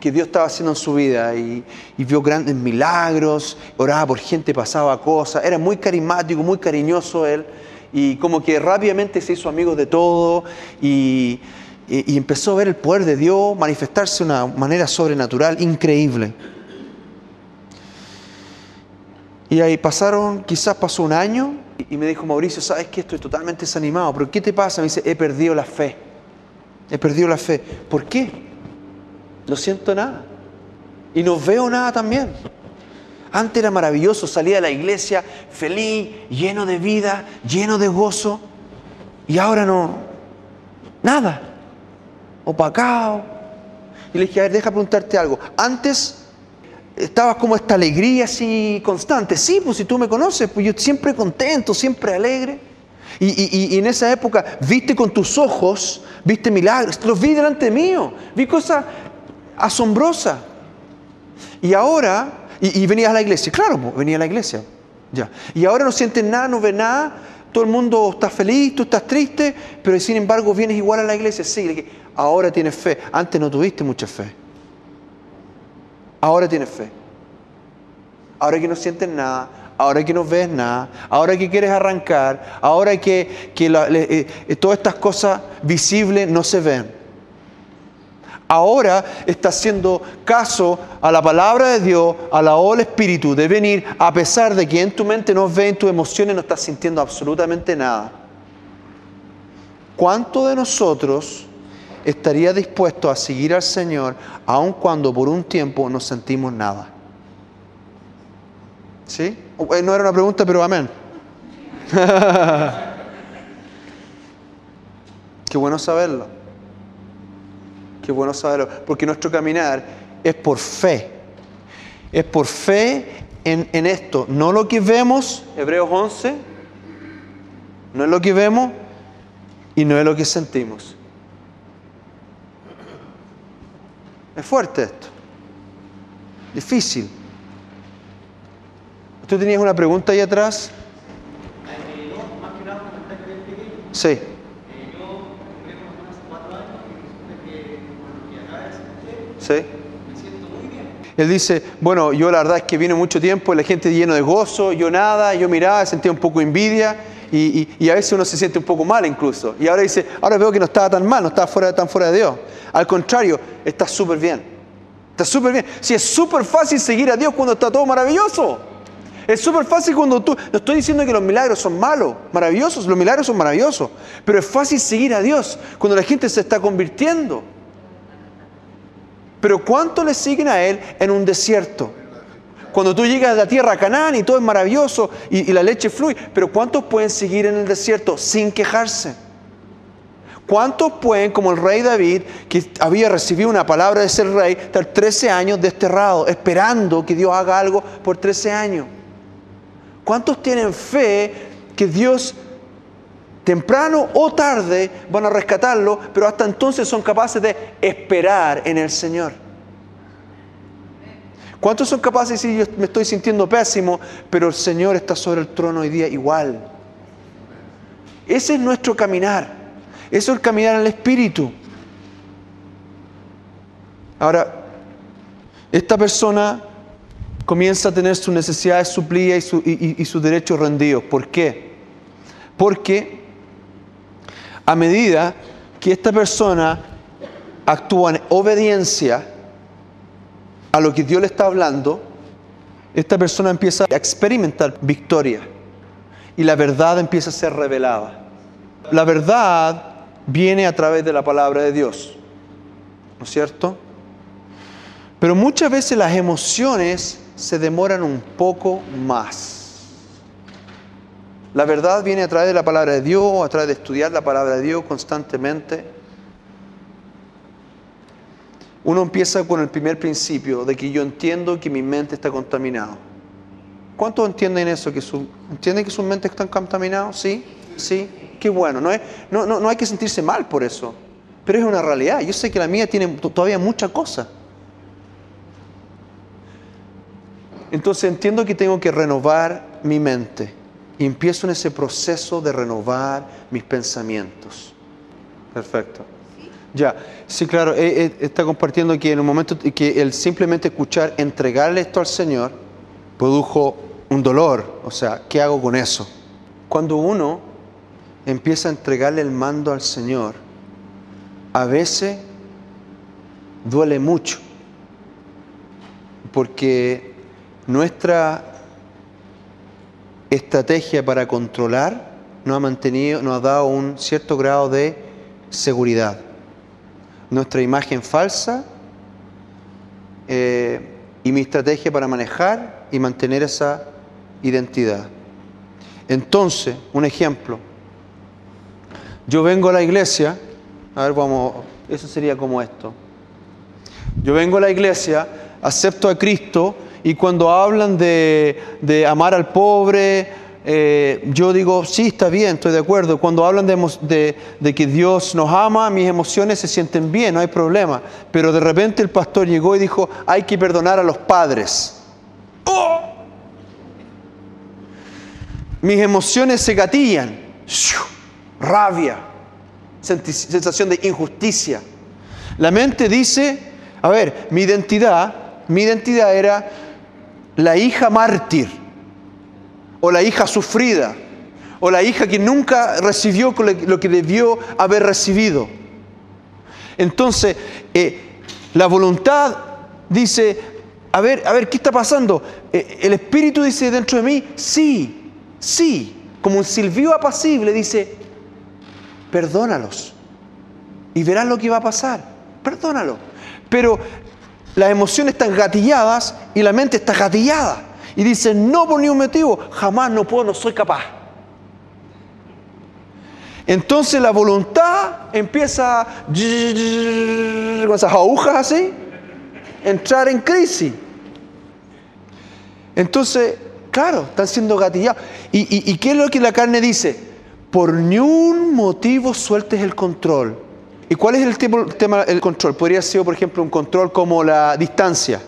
que 0.00 0.12
Dios 0.12 0.26
estaba 0.26 0.46
haciendo 0.46 0.72
en 0.72 0.76
su 0.76 0.94
vida 0.94 1.34
y, 1.34 1.64
vio 1.98 2.20
grandes 2.20 2.54
milagros, 2.54 3.56
oraba 3.76 4.06
por 4.06 4.18
gente, 4.18 4.52
pasaba 4.52 5.00
cosas, 5.00 5.44
era 5.44 5.56
muy 5.58 5.76
carismático, 5.76 6.42
muy 6.42 6.58
cariñoso 6.58 7.26
él 7.26 7.44
y 7.92 8.16
como 8.16 8.42
que 8.42 8.58
rápidamente 8.58 9.20
se 9.20 9.34
hizo 9.34 9.48
amigo 9.48 9.74
de 9.76 9.86
todo 9.86 10.44
y, 10.80 11.40
y- 11.88 12.12
y 12.12 12.16
empezó 12.16 12.52
a 12.52 12.54
ver 12.56 12.68
el 12.68 12.76
poder 12.76 13.04
de 13.04 13.16
Dios 13.16 13.56
manifestarse 13.56 14.24
de 14.24 14.30
una 14.30 14.46
manera 14.46 14.86
sobrenatural 14.86 15.60
increíble. 15.62 16.32
Y 19.52 19.60
ahí 19.60 19.76
pasaron, 19.76 20.44
quizás 20.44 20.74
pasó 20.76 21.02
un 21.02 21.12
año 21.12 21.52
y 21.90 21.98
me 21.98 22.06
dijo, 22.06 22.24
Mauricio, 22.24 22.62
¿sabes 22.62 22.86
qué? 22.86 23.02
Estoy 23.02 23.18
totalmente 23.18 23.66
desanimado, 23.66 24.10
pero 24.14 24.30
¿qué 24.30 24.40
te 24.40 24.50
pasa? 24.50 24.80
Me 24.80 24.86
dice, 24.86 25.02
he 25.04 25.14
perdido 25.14 25.54
la 25.54 25.64
fe. 25.64 25.94
He 26.90 26.96
perdido 26.96 27.28
la 27.28 27.36
fe. 27.36 27.58
¿Por 27.58 28.06
qué? 28.06 28.30
No 29.46 29.54
siento 29.54 29.94
nada. 29.94 30.24
Y 31.14 31.22
no 31.22 31.38
veo 31.38 31.68
nada 31.68 31.92
también. 31.92 32.32
Antes 33.30 33.58
era 33.58 33.70
maravilloso, 33.70 34.26
salía 34.26 34.54
de 34.54 34.62
la 34.62 34.70
iglesia 34.70 35.22
feliz, 35.50 36.08
lleno 36.30 36.64
de 36.64 36.78
vida, 36.78 37.26
lleno 37.46 37.76
de 37.76 37.88
gozo. 37.88 38.40
Y 39.28 39.36
ahora 39.36 39.66
no, 39.66 39.96
nada. 41.02 41.42
Opacado. 42.46 43.22
Y 44.14 44.18
le 44.18 44.24
dije, 44.28 44.40
a 44.40 44.44
ver, 44.44 44.52
deja 44.52 44.70
preguntarte 44.70 45.18
algo. 45.18 45.38
Antes 45.58 46.21
estabas 46.96 47.36
como 47.36 47.56
esta 47.56 47.74
alegría 47.74 48.24
así 48.24 48.80
constante. 48.84 49.36
Sí, 49.36 49.60
pues 49.64 49.76
si 49.76 49.84
tú 49.84 49.98
me 49.98 50.08
conoces, 50.08 50.48
pues 50.50 50.66
yo 50.66 50.72
siempre 50.76 51.14
contento, 51.14 51.72
siempre 51.74 52.14
alegre. 52.14 52.58
Y, 53.20 53.26
y- 53.28 53.74
y- 53.74 53.78
en 53.78 53.86
esa 53.86 54.10
época 54.10 54.58
viste 54.66 54.96
con 54.96 55.10
tus 55.12 55.36
ojos, 55.38 56.02
viste 56.24 56.50
milagros, 56.50 56.98
los 57.04 57.20
vi 57.20 57.34
delante 57.34 57.70
mío, 57.70 58.12
vi 58.34 58.46
cosas 58.46 58.84
asombrosas. 59.56 60.38
Y 61.60 61.74
ahora, 61.74 62.46
y, 62.60 62.80
y 62.80 62.86
venías 62.86 63.10
a 63.10 63.12
la 63.12 63.22
iglesia, 63.22 63.52
claro, 63.52 63.78
pues, 63.78 63.94
venía 63.96 64.16
a 64.16 64.18
la 64.18 64.26
iglesia, 64.26 64.62
ya. 65.12 65.30
Y 65.54 65.64
ahora 65.66 65.84
no 65.84 65.92
sientes 65.92 66.24
nada, 66.24 66.48
no 66.48 66.60
ves 66.60 66.74
nada, 66.74 67.14
todo 67.52 67.64
el 67.64 67.70
mundo 67.70 68.10
está 68.14 68.30
feliz, 68.30 68.74
tú 68.74 68.84
estás 68.84 69.06
triste, 69.06 69.54
pero 69.82 69.98
sin 70.00 70.16
embargo 70.16 70.54
vienes 70.54 70.76
igual 70.78 71.00
a 71.00 71.04
la 71.04 71.14
iglesia, 71.14 71.44
sí, 71.44 71.86
ahora 72.16 72.50
tienes 72.50 72.74
fe, 72.74 72.98
antes 73.12 73.40
no 73.40 73.50
tuviste 73.50 73.84
mucha 73.84 74.06
fe. 74.06 74.41
Ahora 76.22 76.48
tienes 76.48 76.68
fe. 76.68 76.88
Ahora 78.38 78.60
que 78.60 78.68
no 78.68 78.76
sientes 78.76 79.08
nada, 79.08 79.48
ahora 79.76 80.04
que 80.04 80.14
no 80.14 80.24
ves 80.24 80.48
nada, 80.48 80.88
ahora 81.10 81.36
que 81.36 81.50
quieres 81.50 81.70
arrancar, 81.70 82.58
ahora 82.60 82.96
que, 82.96 83.50
que 83.54 83.66
eh, 83.66 84.26
eh, 84.48 84.56
todas 84.56 84.78
estas 84.78 84.94
cosas 84.94 85.40
visibles 85.62 86.28
no 86.28 86.44
se 86.44 86.60
ven. 86.60 87.02
Ahora 88.46 89.04
estás 89.26 89.56
haciendo 89.56 90.00
caso 90.24 90.78
a 91.00 91.10
la 91.10 91.20
palabra 91.20 91.70
de 91.70 91.80
Dios, 91.80 92.14
a 92.30 92.40
la 92.40 92.54
del 92.54 92.80
Espíritu, 92.80 93.34
de 93.34 93.48
venir 93.48 93.84
a 93.98 94.12
pesar 94.12 94.54
de 94.54 94.68
que 94.68 94.80
en 94.80 94.92
tu 94.92 95.04
mente 95.04 95.34
no 95.34 95.48
ves, 95.48 95.70
en 95.70 95.76
tus 95.76 95.90
emociones 95.90 96.36
no 96.36 96.42
estás 96.42 96.60
sintiendo 96.60 97.00
absolutamente 97.00 97.74
nada. 97.74 98.12
¿Cuánto 99.96 100.46
de 100.46 100.54
nosotros 100.54 101.46
estaría 102.04 102.52
dispuesto 102.52 103.10
a 103.10 103.16
seguir 103.16 103.54
al 103.54 103.62
Señor 103.62 104.14
aun 104.46 104.72
cuando 104.72 105.12
por 105.12 105.28
un 105.28 105.44
tiempo 105.44 105.88
no 105.88 106.00
sentimos 106.00 106.52
nada? 106.52 106.88
¿Sí? 109.06 109.36
Eh, 109.58 109.82
No 109.82 109.94
era 109.94 110.04
una 110.04 110.12
pregunta, 110.12 110.44
pero 110.46 110.62
amén. 110.62 110.88
Qué 115.50 115.58
bueno 115.58 115.78
saberlo. 115.78 116.26
Qué 118.02 118.10
bueno 118.10 118.32
saberlo. 118.32 118.68
Porque 118.86 119.04
nuestro 119.04 119.30
caminar 119.30 119.84
es 120.24 120.34
por 120.34 120.58
fe. 120.58 121.10
Es 122.10 122.24
por 122.24 122.46
fe 122.46 123.06
en, 123.44 123.68
en 123.72 123.86
esto. 123.86 124.24
No 124.28 124.52
lo 124.52 124.66
que 124.66 124.80
vemos, 124.80 125.44
Hebreos 125.56 125.88
11, 125.90 126.34
no 127.94 128.04
es 128.04 128.10
lo 128.10 128.20
que 128.20 128.32
vemos 128.32 128.70
y 129.74 129.84
no 129.84 129.98
es 129.98 130.04
lo 130.04 130.16
que 130.16 130.24
sentimos. 130.24 130.96
Es 134.36 134.44
fuerte 134.44 134.84
esto. 134.84 135.08
Difícil. 136.54 137.08
¿Tú 139.26 139.38
tenías 139.38 139.60
una 139.60 139.74
pregunta 139.74 140.12
ahí 140.12 140.20
atrás? 140.20 140.70
Sí. 143.92 144.18
Sí. 149.38 149.54
Él 151.16 151.28
dice, 151.28 151.62
bueno, 151.80 152.12
yo 152.12 152.30
la 152.30 152.38
verdad 152.38 152.56
es 152.58 152.62
que 152.62 152.78
vine 152.78 152.94
mucho 152.94 153.20
tiempo, 153.20 153.54
la 153.54 153.62
gente 153.62 153.92
lleno 153.92 154.14
de 154.14 154.22
gozo, 154.22 154.72
yo 154.72 154.90
nada, 154.90 155.34
yo 155.34 155.48
miraba, 155.48 155.84
sentía 155.84 156.10
un 156.10 156.16
poco 156.16 156.40
envidia 156.40 156.96
y, 157.32 157.68
y- 157.78 157.90
a 157.90 157.94
veces 157.94 158.12
uno 158.12 158.24
se 158.24 158.36
siente 158.36 158.58
un 158.58 158.64
poco 158.64 158.84
mal 158.84 159.04
incluso. 159.06 159.54
Y 159.58 159.66
ahora 159.66 159.82
dice, 159.82 160.06
ahora 160.20 160.36
veo 160.38 160.52
que 160.52 160.58
no 160.58 160.66
estaba 160.66 160.90
tan 160.90 161.06
mal, 161.06 161.22
no 161.22 161.28
estaba 161.30 161.46
fuera, 161.48 161.74
tan 161.74 161.88
fuera 161.88 162.10
de 162.10 162.18
Dios. 162.18 162.34
Al 162.72 162.86
contrario, 162.86 163.40
está 163.64 163.88
súper 163.88 164.18
bien. 164.18 164.42
Está 165.10 165.24
súper 165.24 165.52
bien. 165.52 165.66
Si 165.80 165.94
es 165.94 166.02
súper 166.02 166.44
fácil 166.44 166.78
seguir 166.78 167.10
a 167.10 167.16
Dios 167.16 167.32
cuando 167.34 167.54
está 167.54 167.70
todo 167.70 167.84
maravilloso. 167.86 168.58
Es 169.26 169.40
súper 169.40 169.64
fácil 169.64 169.94
cuando 169.94 170.20
tú, 170.22 170.36
no 170.52 170.58
estoy 170.58 170.76
diciendo 170.76 171.04
que 171.06 171.12
los 171.12 171.22
milagros 171.22 171.58
son 171.60 171.78
malos, 171.78 172.14
maravillosos, 172.32 172.86
los 172.86 172.98
milagros 172.98 173.26
son 173.26 173.36
maravillosos, 173.36 173.88
pero 174.24 174.40
es 174.40 174.44
fácil 174.46 174.80
seguir 174.80 175.14
a 175.14 175.20
Dios 175.22 175.58
cuando 175.78 175.94
la 175.94 176.02
gente 176.02 176.28
se 176.28 176.40
está 176.40 176.58
convirtiendo. 176.58 177.42
Pero 179.40 179.64
¿cuánto 179.64 180.04
le 180.04 180.14
siguen 180.14 180.48
a 180.48 180.62
Él 180.62 180.80
en 180.98 181.10
un 181.10 181.24
desierto? 181.24 181.92
Cuando 182.72 182.94
tú 182.94 183.04
llegas 183.04 183.32
a 183.32 183.34
la 183.34 183.46
tierra 183.46 183.76
Canaán 183.76 184.14
y 184.14 184.22
todo 184.22 184.38
es 184.38 184.42
maravilloso 184.42 185.10
y, 185.30 185.50
y 185.50 185.52
la 185.52 185.62
leche 185.62 185.90
fluye, 185.90 186.16
pero 186.32 186.50
¿cuántos 186.50 186.84
pueden 186.84 187.10
seguir 187.10 187.46
en 187.46 187.56
el 187.56 187.68
desierto 187.68 188.16
sin 188.16 188.50
quejarse? 188.50 189.14
¿Cuántos 190.46 190.92
pueden, 191.00 191.32
como 191.32 191.52
el 191.52 191.56
rey 191.56 191.82
David, 191.82 192.22
que 192.48 192.70
había 192.80 193.08
recibido 193.08 193.48
una 193.48 193.64
palabra 193.64 194.02
de 194.02 194.08
ser 194.08 194.28
rey, 194.32 194.52
estar 194.52 194.84
13 194.84 195.30
años 195.30 195.60
desterrado, 195.60 196.26
esperando 196.26 197.06
que 197.06 197.14
Dios 197.14 197.32
haga 197.32 197.58
algo 197.58 197.80
por 197.80 198.16
13 198.16 198.52
años? 198.52 198.86
¿Cuántos 200.04 200.42
tienen 200.42 200.74
fe 200.74 201.32
que 201.76 201.86
Dios 201.86 202.34
temprano 203.44 204.08
o 204.14 204.34
tarde 204.34 204.90
van 205.10 205.26
a 205.26 205.30
rescatarlo, 205.30 205.98
pero 206.12 206.26
hasta 206.26 206.44
entonces 206.44 206.88
son 206.88 207.02
capaces 207.02 207.40
de 207.40 207.56
esperar 207.80 208.62
en 208.64 208.78
el 208.78 208.90
Señor? 208.90 209.41
¿Cuántos 211.62 211.88
son 211.88 212.00
capaces 212.00 212.42
de 212.42 212.48
decir, 212.48 212.66
yo 212.66 212.76
me 212.76 212.86
estoy 212.86 213.04
sintiendo 213.04 213.48
pésimo, 213.48 214.00
pero 214.28 214.48
el 214.48 214.52
Señor 214.52 214.96
está 214.96 215.14
sobre 215.14 215.42
el 215.42 215.46
trono 215.54 215.82
hoy 215.82 215.90
día 215.90 216.08
igual? 216.08 216.60
Ese 218.26 218.54
es 218.54 218.60
nuestro 218.60 218.96
caminar. 218.96 219.46
Eso 220.10 220.32
es 220.32 220.38
el 220.38 220.40
caminar 220.42 220.74
en 220.74 220.80
el 220.80 220.86
Espíritu. 220.88 221.52
Ahora, 224.18 224.64
esta 225.70 225.96
persona 225.96 226.64
comienza 227.46 227.90
a 227.90 227.92
tener 227.92 228.16
sus 228.16 228.34
necesidades 228.34 228.88
suplidas 228.88 229.38
y, 229.38 229.48
su- 229.48 229.62
y- 229.64 230.04
sus 230.04 230.20
derechos 230.20 230.58
rendidos. 230.58 231.04
¿Por 231.04 231.28
qué? 231.28 231.70
Porque 232.56 233.20
a 234.66 234.74
medida 234.74 235.32
que 235.78 235.92
esta 235.92 236.10
persona 236.10 236.80
actúa 237.66 238.10
en 238.16 238.20
obediencia 238.30 239.28
a 240.72 240.80
lo 240.80 240.94
que 240.94 241.04
Dios 241.04 241.20
le 241.20 241.26
está 241.26 241.46
hablando, 241.46 242.02
esta 242.94 243.18
persona 243.18 243.50
empieza 243.50 243.84
a 243.84 243.94
experimentar 243.94 244.74
victoria 244.80 245.40
y 246.36 246.44
la 246.44 246.56
verdad 246.56 246.98
empieza 246.98 247.30
a 247.30 247.32
ser 247.32 247.52
revelada. 247.52 248.26
La 248.90 249.04
verdad 249.04 249.92
viene 250.26 250.66
a 250.66 250.74
través 250.74 251.04
de 251.04 251.12
la 251.12 251.22
palabra 251.22 251.62
de 251.62 251.72
Dios, 251.72 252.14
¿no 253.18 253.24
es 253.24 253.30
cierto? 253.30 253.76
Pero 255.20 255.34
muchas 255.34 255.70
veces 255.70 255.96
las 255.96 256.16
emociones 256.16 257.20
se 257.36 257.58
demoran 257.58 258.02
un 258.02 258.20
poco 258.20 258.80
más. 259.06 259.60
La 261.54 261.64
verdad 261.66 262.02
viene 262.02 262.22
a 262.22 262.28
través 262.28 262.48
de 262.48 262.54
la 262.54 262.64
palabra 262.64 262.92
de 262.92 263.02
Dios, 263.02 263.44
a 263.44 263.48
través 263.48 263.68
de 263.68 263.74
estudiar 263.74 264.10
la 264.10 264.22
palabra 264.22 264.56
de 264.56 264.62
Dios 264.62 264.84
constantemente. 264.88 265.84
Uno 268.84 269.02
empieza 269.02 269.46
con 269.46 269.60
el 269.60 269.68
primer 269.68 269.98
principio 269.98 270.64
de 270.64 270.74
que 270.76 270.90
yo 270.90 271.02
entiendo 271.02 271.58
que 271.60 271.70
mi 271.70 271.82
mente 271.82 272.14
está 272.16 272.30
contaminada. 272.30 272.96
¿Cuántos 273.96 274.26
entienden 274.28 274.66
eso? 274.68 274.92
Que 274.92 275.00
su, 275.00 275.26
¿Entienden 275.50 275.84
que 275.84 275.90
sus 275.90 276.04
mentes 276.04 276.30
están 276.32 276.48
contaminadas? 276.48 277.16
Sí, 277.16 277.44
sí, 277.76 278.08
qué 278.40 278.48
bueno. 278.48 278.80
No, 278.80 278.90
es- 278.90 279.00
no, 279.30 279.46
no, 279.46 279.60
no 279.60 279.68
hay 279.68 279.76
que 279.76 279.86
sentirse 279.86 280.20
mal 280.22 280.48
por 280.48 280.64
eso, 280.64 280.94
pero 281.44 281.58
es 281.60 281.64
una 281.64 281.80
realidad. 281.80 282.20
Yo 282.22 282.32
sé 282.32 282.50
que 282.50 282.58
la 282.58 282.66
mía 282.66 282.86
tiene 282.88 283.06
todavía 283.08 283.58
mucha 283.58 283.88
cosa. 283.88 284.28
Entonces 287.70 288.04
entiendo 288.10 288.44
que 288.44 288.54
tengo 288.54 288.78
que 288.80 288.90
renovar 288.90 289.80
mi 289.82 289.98
mente. 290.00 290.54
y 290.98 291.04
empiezo 291.06 291.46
en 291.48 291.52
ese 291.52 291.70
proceso 291.72 292.40
de 292.40 292.52
renovar 292.52 293.26
mis 293.50 293.64
pensamientos. 293.64 294.72
Perfecto. 295.52 296.04
Ya, 296.74 296.96
sí, 297.26 297.46
claro, 297.46 297.74
eh, 297.74 298.04
eh, 298.06 298.16
está 298.20 298.44
compartiendo 298.44 298.98
que 298.98 299.12
en 299.12 299.20
un 299.20 299.26
momento 299.26 299.58
que 299.58 300.00
el 300.00 300.12
simplemente 300.12 300.68
escuchar, 300.68 301.12
entregarle 301.18 301.82
esto 301.82 302.00
al 302.00 302.06
Señor, 302.06 302.52
produjo 303.18 303.76
un 304.08 304.22
dolor. 304.22 304.80
O 304.84 304.90
sea, 304.90 305.22
¿qué 305.28 305.42
hago 305.42 305.60
con 305.60 305.76
eso? 305.76 306.08
Cuando 306.68 306.96
uno 306.96 307.40
empieza 308.24 308.68
a 308.68 308.72
entregarle 308.72 309.20
el 309.20 309.30
mando 309.30 309.72
al 309.72 309.82
Señor, 309.82 310.34
a 311.52 311.66
veces 311.66 312.18
duele 313.66 313.98
mucho, 313.98 314.38
porque 316.32 317.12
nuestra 317.66 318.42
estrategia 320.30 321.04
para 321.04 321.28
controlar 321.28 322.12
nos 322.46 322.56
ha 322.56 322.60
mantenido, 322.60 323.20
nos 323.20 323.36
ha 323.36 323.40
dado 323.40 323.66
un 323.66 323.98
cierto 323.98 324.38
grado 324.38 324.70
de 324.70 324.96
seguridad. 325.50 326.31
Nuestra 327.32 327.62
imagen 327.62 328.02
falsa 328.02 328.62
eh, 330.28 330.80
y 331.24 331.32
mi 331.32 331.40
estrategia 331.40 331.90
para 331.90 332.06
manejar 332.06 332.88
y 332.92 332.98
mantener 332.98 333.42
esa 333.42 333.84
identidad. 334.42 335.06
Entonces, 336.08 336.76
un 336.92 337.06
ejemplo. 337.06 337.58
Yo 339.26 339.42
vengo 339.42 339.70
a 339.70 339.72
la 339.72 339.82
iglesia, 339.82 340.38
a 340.94 341.04
ver, 341.04 341.14
vamos, 341.14 341.54
eso 341.88 342.06
sería 342.06 342.36
como 342.36 342.60
esto. 342.60 342.92
Yo 344.22 344.34
vengo 344.34 344.58
a 344.58 344.60
la 344.60 344.70
iglesia, 344.70 345.26
acepto 345.62 346.10
a 346.10 346.18
Cristo 346.18 346.74
y 347.02 347.14
cuando 347.14 347.48
hablan 347.48 347.96
de, 347.96 348.60
de 348.82 349.06
amar 349.06 349.34
al 349.34 349.48
pobre, 349.48 350.30
eh, 350.64 351.28
yo 351.32 351.52
digo, 351.52 351.84
sí, 351.84 352.08
está 352.08 352.28
bien, 352.28 352.54
estoy 352.54 352.72
de 352.72 352.78
acuerdo. 352.78 353.18
Cuando 353.18 353.44
hablan 353.44 353.66
de, 353.66 354.74
que 354.74 354.86
Dios 354.86 355.34
nos 355.34 355.50
ama, 355.50 355.90
mis 355.90 356.08
emociones 356.08 356.60
se 356.60 356.68
sienten 356.68 357.10
bien, 357.10 357.34
no 357.34 357.40
hay 357.40 357.48
problema. 357.48 358.00
Pero 358.30 358.52
de 358.52 358.60
repente 358.60 359.02
el 359.02 359.10
pastor 359.10 359.46
llegó 359.46 359.74
y 359.74 359.80
dijo, 359.80 360.08
hay 360.26 360.44
que 360.44 360.56
perdonar 360.56 360.98
a 360.98 361.02
los 361.02 361.18
padres. 361.18 362.02
¡Oh! 362.64 363.00
Mis 365.80 365.98
emociones 365.98 366.60
se 366.60 366.74
gatillan. 366.74 367.40
Rabia, 368.60 369.18
sensación 370.00 370.88
de 370.88 371.00
injusticia. 371.02 371.80
La 372.58 372.70
mente 372.70 373.08
dice, 373.08 373.58
a 374.00 374.08
ver, 374.08 374.46
mi 374.50 374.62
identidad, 374.62 375.34
mi 375.66 375.82
identidad 375.82 376.36
era 376.36 376.70
la 377.56 377.76
hija 377.76 378.10
mártir, 378.10 378.81
o 380.04 380.10
la 380.10 380.20
hija 380.20 380.48
sufrida, 380.48 381.14
o 381.78 381.88
la 381.88 382.02
hija 382.02 382.26
que 382.26 382.40
nunca 382.40 383.00
recibió 383.00 383.54
lo 383.86 384.00
que 384.00 384.08
debió 384.08 384.58
haber 384.76 385.04
recibido. 385.04 385.68
Entonces, 386.98 387.56
eh, 387.94 388.40
la 388.74 388.88
voluntad 388.88 389.56
dice, 390.08 390.60
a 391.12 391.20
ver, 391.20 391.46
a 391.46 391.52
ver, 391.52 391.68
¿qué 391.68 391.76
está 391.76 391.92
pasando? 391.92 392.42
Eh, 392.72 392.98
el 393.02 393.12
Espíritu 393.12 393.62
dice 393.62 393.92
dentro 393.92 394.18
de 394.18 394.24
mí, 394.24 394.44
sí, 394.56 395.30
sí, 395.60 396.16
como 396.40 396.58
un 396.58 396.64
silbido 396.64 397.14
apacible, 397.14 397.72
dice, 397.72 398.16
perdónalos. 399.30 400.14
Y 401.14 401.22
verás 401.22 401.46
lo 401.46 401.56
que 401.58 401.70
va 401.70 401.76
a 401.76 401.80
pasar. 401.82 402.24
Perdónalo. 402.64 403.18
Pero 403.68 404.00
las 404.74 404.90
emociones 404.90 405.34
están 405.34 405.54
gatilladas 405.54 406.34
y 406.54 406.62
la 406.62 406.72
mente 406.72 406.96
está 406.96 407.12
gatillada. 407.12 407.91
Y 408.16 408.24
dice, 408.24 408.54
no 408.54 408.86
por 408.86 409.00
ningún 409.00 409.18
motivo, 409.18 409.58
jamás 409.70 410.10
no 410.10 410.24
puedo, 410.24 410.44
no 410.44 410.54
soy 410.54 410.72
capaz. 410.72 411.02
Entonces 413.66 414.20
la 414.20 414.30
voluntad 414.30 415.30
empieza 415.32 416.06
con 416.26 417.94
esas 417.94 418.12
agujas 418.12 418.56
así, 418.56 418.92
entrar 419.84 420.28
en 420.28 420.40
crisis. 420.40 420.92
Entonces, 422.94 423.54
claro, 423.90 424.22
están 424.22 424.46
siendo 424.46 424.76
gatillados. 424.76 425.22
¿Y, 425.52 425.96
qué 425.98 426.10
es 426.10 426.16
lo 426.16 426.28
que 426.28 426.40
la 426.40 426.52
carne 426.52 426.80
dice? 426.80 427.18
Por 427.70 427.94
ningún 427.94 428.74
motivo 428.74 429.32
sueltes 429.32 429.80
el 429.80 429.94
control. 429.94 430.58
¿Y 431.08 431.14
cuál 431.14 431.36
es 431.36 431.42
el 431.42 431.56
tema 431.96 432.24
del 432.24 432.40
control? 432.40 432.74
Podría 432.74 433.00
ser, 433.00 433.22
por 433.22 433.34
ejemplo, 433.34 433.62
un 433.62 433.70
control 433.70 434.12
como 434.12 434.42
la 434.42 434.76
distancia, 434.76 435.40